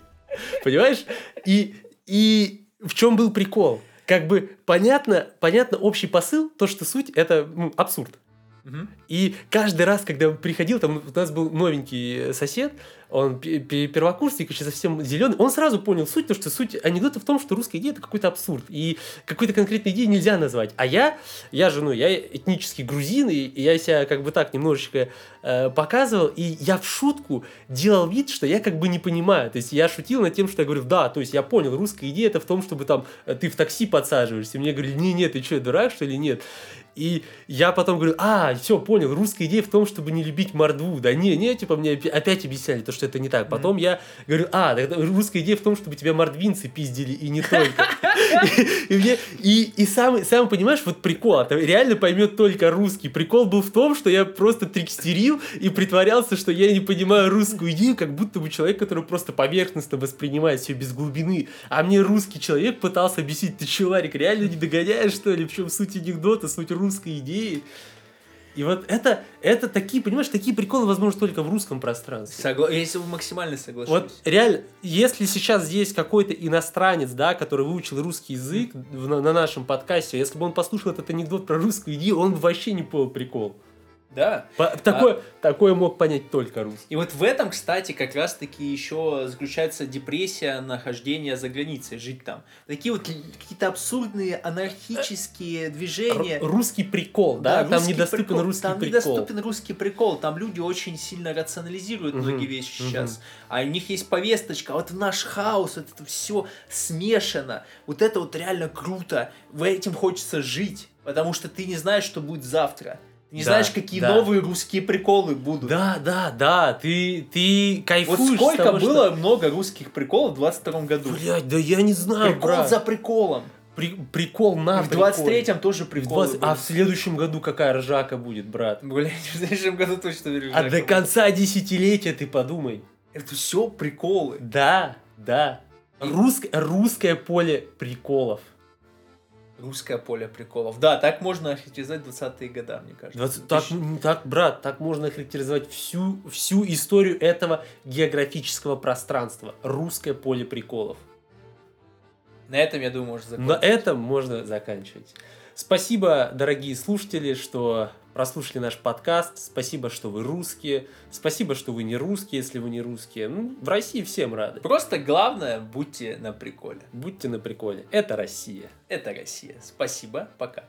Понимаешь? 0.64 1.06
И, 1.45 1.76
и 2.06 2.66
в 2.80 2.93
чем 2.93 3.18
был 3.18 3.32
прикол? 3.32 3.82
Как 4.06 4.28
бы 4.28 4.58
понятно, 4.66 5.28
понятно 5.39 5.78
общий 5.78 6.08
посыл, 6.08 6.49
то, 6.49 6.68
что 6.68 6.86
суть, 6.86 7.10
это 7.12 7.45
ну, 7.45 7.74
абсурд. 7.76 8.18
Мгм. 8.66 8.89
И 9.07 9.36
каждый 9.51 9.86
раз, 9.86 10.01
когда 10.01 10.32
приходил, 10.32 10.80
там 10.80 10.97
у 10.97 11.20
нас 11.20 11.30
был 11.30 11.51
новенький 11.51 12.34
сосед, 12.34 12.74
он 13.11 13.39
пе- 13.39 13.59
пе- 13.59 13.86
первокурсник, 13.86 14.49
еще 14.49 14.63
совсем 14.63 15.03
зеленый, 15.03 15.38
он 15.38 15.51
сразу 15.51 15.80
понял 15.80 16.07
суть, 16.07 16.26
то, 16.26 16.34
что 16.34 16.49
суть 16.49 16.76
анекдота 16.84 17.20
в 17.20 17.24
том, 17.24 17.39
что 17.39 17.53
русская 17.55 17.78
идея 17.78 17.91
это 17.91 18.01
какой-то 18.01 18.28
абсурд, 18.28 18.63
и 18.70 18.97
какой-то 19.26 19.53
конкретной 19.53 19.91
идеи 19.91 20.05
нельзя 20.05 20.39
назвать. 20.39 20.74
А 20.78 20.86
я, 20.88 21.16
я 21.51 21.70
же, 21.70 21.84
ну, 21.84 21.91
я 21.91 22.13
этнический 22.16 22.84
грузин, 22.84 23.30
и, 23.30 23.36
и 23.36 23.61
я 23.61 23.78
себя 23.78 24.05
как 24.05 24.24
бы 24.24 24.32
так 24.32 24.51
немножечко 24.55 25.09
э, 25.43 25.70
показывал, 25.70 26.28
и 26.28 26.41
я 26.59 26.80
в 26.80 26.88
шутку 26.88 27.45
делал 27.70 28.09
вид, 28.09 28.32
что 28.32 28.47
я 28.47 28.59
как 28.59 28.80
бы 28.80 28.88
не 28.88 28.97
понимаю. 28.97 29.51
То 29.51 29.57
есть 29.57 29.74
я 29.74 29.88
шутил 29.88 30.22
над 30.22 30.34
тем, 30.34 30.47
что 30.47 30.63
я 30.63 30.66
говорю, 30.66 30.82
да, 30.84 31.09
то 31.09 31.20
есть 31.20 31.36
я 31.36 31.43
понял, 31.43 31.78
русская 31.78 32.09
идея 32.09 32.30
это 32.30 32.39
в 32.39 32.45
том, 32.45 32.63
чтобы 32.63 32.86
там 32.86 33.05
э, 33.28 33.36
ты 33.36 33.51
в 33.51 33.55
такси 33.55 33.86
подсаживаешься. 33.86 34.57
Мне 34.57 34.72
говорили, 34.74 34.97
не, 34.97 35.13
нет, 35.13 35.34
ты 35.34 35.43
что, 35.43 35.59
дурак, 35.59 35.91
что 35.91 36.05
ли, 36.05 36.18
нет? 36.18 36.41
И 36.96 37.24
я 37.48 37.72
потом 37.72 37.98
говорю, 37.98 38.16
а, 38.18 38.56
все, 38.56 38.80
понял, 38.80 39.14
русская 39.14 39.46
идея 39.46 39.62
в 39.62 39.68
том, 39.68 39.86
чтобы 39.86 40.12
не 40.12 40.24
любить 40.24 40.54
мордву. 40.54 41.00
Да 41.00 41.14
не, 41.14 41.36
не, 41.36 41.56
типа, 41.56 41.76
мне 41.76 41.93
опять 41.93 42.46
объясняли, 42.46 42.82
то, 42.82 42.91
что 42.91 43.06
это 43.06 43.20
не 43.20 43.30
так. 43.30 43.50
Потом 43.50 43.78
я 43.78 44.00
говорю, 44.28 44.48
а, 44.52 44.76
русская 44.98 45.41
идея 45.41 45.58
в 45.58 45.62
том, 45.62 45.76
чтобы 45.76 45.96
тебя 45.96 46.14
мордвинцы 46.14 46.68
пиздили, 46.70 47.12
и 47.12 47.30
не 47.30 47.41
только. 47.41 47.86
И, 49.39 49.86
самый, 49.86 50.24
самый, 50.26 50.50
понимаешь, 50.50 50.82
вот 50.86 51.02
прикол, 51.02 51.39
это 51.39 51.56
реально 51.56 51.96
поймет 51.96 52.36
только 52.36 52.72
русский. 52.72 53.10
Прикол 53.10 53.46
был 53.46 53.62
в 53.62 53.72
том, 53.72 53.96
что 53.96 54.10
я 54.10 54.26
просто 54.26 54.66
трикстерил 54.66 55.41
и 55.60 55.70
притворялся, 55.70 56.36
что 56.38 56.52
я 56.52 56.72
не 56.72 56.80
понимаю 56.80 57.30
русскую 57.30 57.72
идею, 57.72 57.96
как 57.96 58.16
будто 58.16 58.39
бы 58.39 58.50
человек, 58.50 58.80
который 58.80 59.04
просто 59.04 59.32
поверхностно 59.34 59.98
воспринимает 59.98 60.62
все 60.62 60.74
без 60.74 60.93
глубины. 60.93 61.50
А 61.70 61.84
мне 61.84 62.02
русский 62.02 62.39
человек 62.39 62.80
пытался 62.80 63.22
объяснить, 63.22 63.58
ты 63.58 63.66
че, 63.66 63.86
Ларик, 63.86 64.16
реально 64.16 64.48
не 64.48 64.56
догоняешь, 64.56 65.14
что 65.14 65.32
ли? 65.34 65.46
В 65.46 65.54
чем 65.54 65.70
суть 65.70 65.96
анекдота, 65.96 66.48
суть 66.48 66.72
русской 66.86 67.19
идеи? 67.19 67.63
И 68.55 68.63
вот 68.63 68.86
это, 68.88 69.21
это 69.41 69.67
такие, 69.67 70.01
понимаешь, 70.01 70.29
такие 70.29 70.55
приколы, 70.55 70.86
возможно, 70.86 71.19
только 71.19 71.43
в 71.43 71.49
русском 71.49 71.81
пространстве. 71.81 72.41
Согла- 72.41 72.73
Я 72.73 72.86
тобой 72.93 73.09
максимально 73.09 73.57
соглашусь. 73.57 73.89
Вот 73.89 74.13
реально, 74.23 74.61
если 74.81 75.25
сейчас 75.25 75.65
здесь 75.65 75.91
какой-то 75.91 76.31
иностранец, 76.31 77.09
да, 77.09 77.33
который 77.33 77.65
выучил 77.65 78.01
русский 78.01 78.33
язык 78.33 78.71
на, 78.73 79.19
на 79.21 79.33
нашем 79.33 79.65
подкасте, 79.65 80.17
если 80.17 80.38
бы 80.38 80.45
он 80.45 80.53
послушал 80.53 80.91
этот 80.93 81.09
анекдот 81.09 81.45
про 81.45 81.57
русскую 81.57 81.97
идею, 81.97 82.17
он 82.17 82.31
бы 82.31 82.38
вообще 82.38 82.71
не 82.71 82.83
понял 82.83 83.09
прикол. 83.09 83.57
Да. 84.16 84.45
По- 84.57 84.76
такое, 84.78 85.22
такое 85.41 85.76
мог 85.76 85.97
понять 85.97 86.32
только 86.32 86.63
русский. 86.63 86.86
И 86.89 86.95
вот 86.95 87.13
в 87.13 87.22
этом, 87.24 87.49
кстати, 87.49 87.91
как 87.91 88.16
раз-таки 88.16 88.63
еще 88.66 89.28
заключается 89.28 89.86
депрессия 89.86 90.61
нахождения 90.61 91.36
за 91.38 91.49
границей, 91.49 91.97
жить 91.99 92.24
там. 92.24 92.43
Такие 92.68 92.93
вот 92.93 93.01
какие-то 93.03 93.68
абсурдные 93.68 94.38
анархические 94.38 95.70
движения. 95.70 96.38
Р- 96.38 96.45
русский 96.45 96.84
прикол, 96.84 97.39
да, 97.39 97.63
там 97.63 97.74
русский 97.74 97.93
недоступен 97.93 98.26
прикол. 98.26 98.41
русский 98.43 98.61
там 98.61 98.80
прикол. 98.80 98.88
недоступен 98.88 99.39
русский 99.39 99.74
прикол. 99.74 100.16
Там 100.18 100.38
люди 100.38 100.59
очень 100.59 100.97
сильно 100.97 101.34
рационализируют 101.34 102.16
Мгм, 102.16 102.24
многие 102.30 102.45
вещи 102.45 102.82
мгм. 102.82 102.89
сейчас. 102.91 103.22
А 103.49 103.61
у 103.61 103.66
них 103.66 103.89
есть 103.89 104.07
повесточка, 104.09 104.74
вот 104.74 104.91
наш 104.91 105.24
хаос, 105.24 105.76
вот 105.76 105.88
это 105.93 106.05
все 106.05 106.47
смешано. 106.70 107.63
Вот 107.86 108.01
это 108.01 108.20
вот 108.20 108.36
реально 108.36 108.70
круто. 108.70 109.32
В 109.51 109.63
этим 109.63 109.93
хочется 109.93 110.41
жить, 110.41 110.88
потому 111.03 111.34
что 111.34 111.49
ты 111.49 111.66
не 111.66 111.76
знаешь, 111.76 112.03
что 112.03 112.22
будет 112.22 112.43
завтра. 112.43 112.99
Не 113.36 113.43
Да, 113.43 113.51
знаешь, 113.51 113.69
какие 113.69 113.99
да. 113.99 114.15
новые 114.15 114.39
русские 114.39 114.81
приколы 114.81 115.36
будут. 115.36 115.69
Да, 115.69 115.97
да, 116.03 116.31
да, 116.31 116.71
ты, 116.71 117.27
ты 117.33 117.79
Вот 117.79 117.86
кайфуешь 117.86 118.29
с 118.31 118.36
сколько 118.36 118.63
того, 118.63 118.79
что- 118.79 118.88
было 118.88 119.11
много 119.11 119.49
русских 119.49 119.91
приколов 119.91 120.31
в 120.31 120.36
22 120.36 120.81
году. 120.83 121.09
Блядь, 121.09 121.45
да 121.45 121.57
я 121.57 121.81
не 121.81 121.91
знаю, 121.91 122.31
Прикол 122.36 122.47
брат. 122.49 122.69
за 122.69 122.79
приколом. 122.79 123.43
При- 123.75 123.97
прикол 124.13 124.55
на 124.55 124.81
в 124.81 124.89
23-м 124.89 125.59
тоже 125.59 125.83
приколы 125.83 126.27
20 126.27 126.39
А 126.41 126.55
в 126.55 126.61
следующем 126.61 127.17
году 127.17 127.41
какая 127.41 127.73
ржака 127.73 128.15
будет, 128.15 128.45
брат? 128.45 128.79
Блять, 128.81 129.11
в 129.33 129.38
следующем 129.38 129.75
году 129.75 129.97
точно 129.97 130.29
верю. 130.29 130.51
А 130.55 130.69
до 130.69 130.81
конца 130.81 131.29
десятилетия 131.29 132.13
ты 132.13 132.25
подумай. 132.27 132.83
Это 133.11 133.36
все 133.36 133.67
приколы. 133.67 134.38
Да, 134.39 134.95
да. 135.17 135.59
Русское, 135.99 136.49
русское 136.53 137.15
поле 137.15 137.67
приколов. 137.77 138.39
Русское 139.60 139.97
поле 139.97 140.28
приколов. 140.28 140.80
Да, 140.80 140.97
так 140.97 141.22
можно 141.22 141.51
охарактеризовать 141.53 142.03
20-е 142.06 142.49
года, 142.49 142.82
мне 142.84 142.93
кажется. 142.93 143.18
20 143.18 143.47
так, 143.47 143.64
так, 144.01 144.22
брат, 144.28 144.62
так 144.62 144.80
можно 144.82 145.10
характеризовать 145.10 145.70
всю, 145.70 146.20
всю 146.30 146.66
историю 146.66 147.22
этого 147.22 147.64
географического 147.86 148.76
пространства. 148.76 149.56
Русское 149.64 150.14
поле 150.14 150.43
приколов. 150.43 150.97
На 152.49 152.58
этом, 152.58 152.82
я 152.82 152.89
думаю, 152.89 153.12
можно 153.12 153.38
На 153.38 153.47
закончить. 153.47 153.64
этом 153.70 153.97
можно 153.97 154.45
заканчивать. 154.45 155.16
Спасибо, 155.56 156.32
дорогие 156.34 156.76
слушатели, 156.76 157.34
что 157.34 157.91
прослушали 158.16 158.59
наш 158.59 158.78
подкаст. 158.78 159.38
Спасибо, 159.38 159.89
что 159.89 160.09
вы 160.09 160.24
русские. 160.24 160.88
Спасибо, 161.11 161.53
что 161.53 161.74
вы 161.74 161.84
не 161.84 161.97
русские, 161.97 162.39
если 162.39 162.59
вы 162.59 162.70
не 162.70 162.82
русские. 162.82 163.28
Ну, 163.28 163.57
в 163.61 163.68
России 163.68 164.03
всем 164.03 164.34
рады. 164.34 164.61
Просто 164.61 164.97
главное, 164.97 165.59
будьте 165.59 166.16
на 166.16 166.32
приколе. 166.32 166.80
Будьте 166.93 167.28
на 167.28 167.39
приколе. 167.39 167.86
Это 167.91 168.16
Россия. 168.16 168.70
Это 168.88 169.13
Россия. 169.13 169.57
Спасибо, 169.61 170.30
пока. 170.38 170.63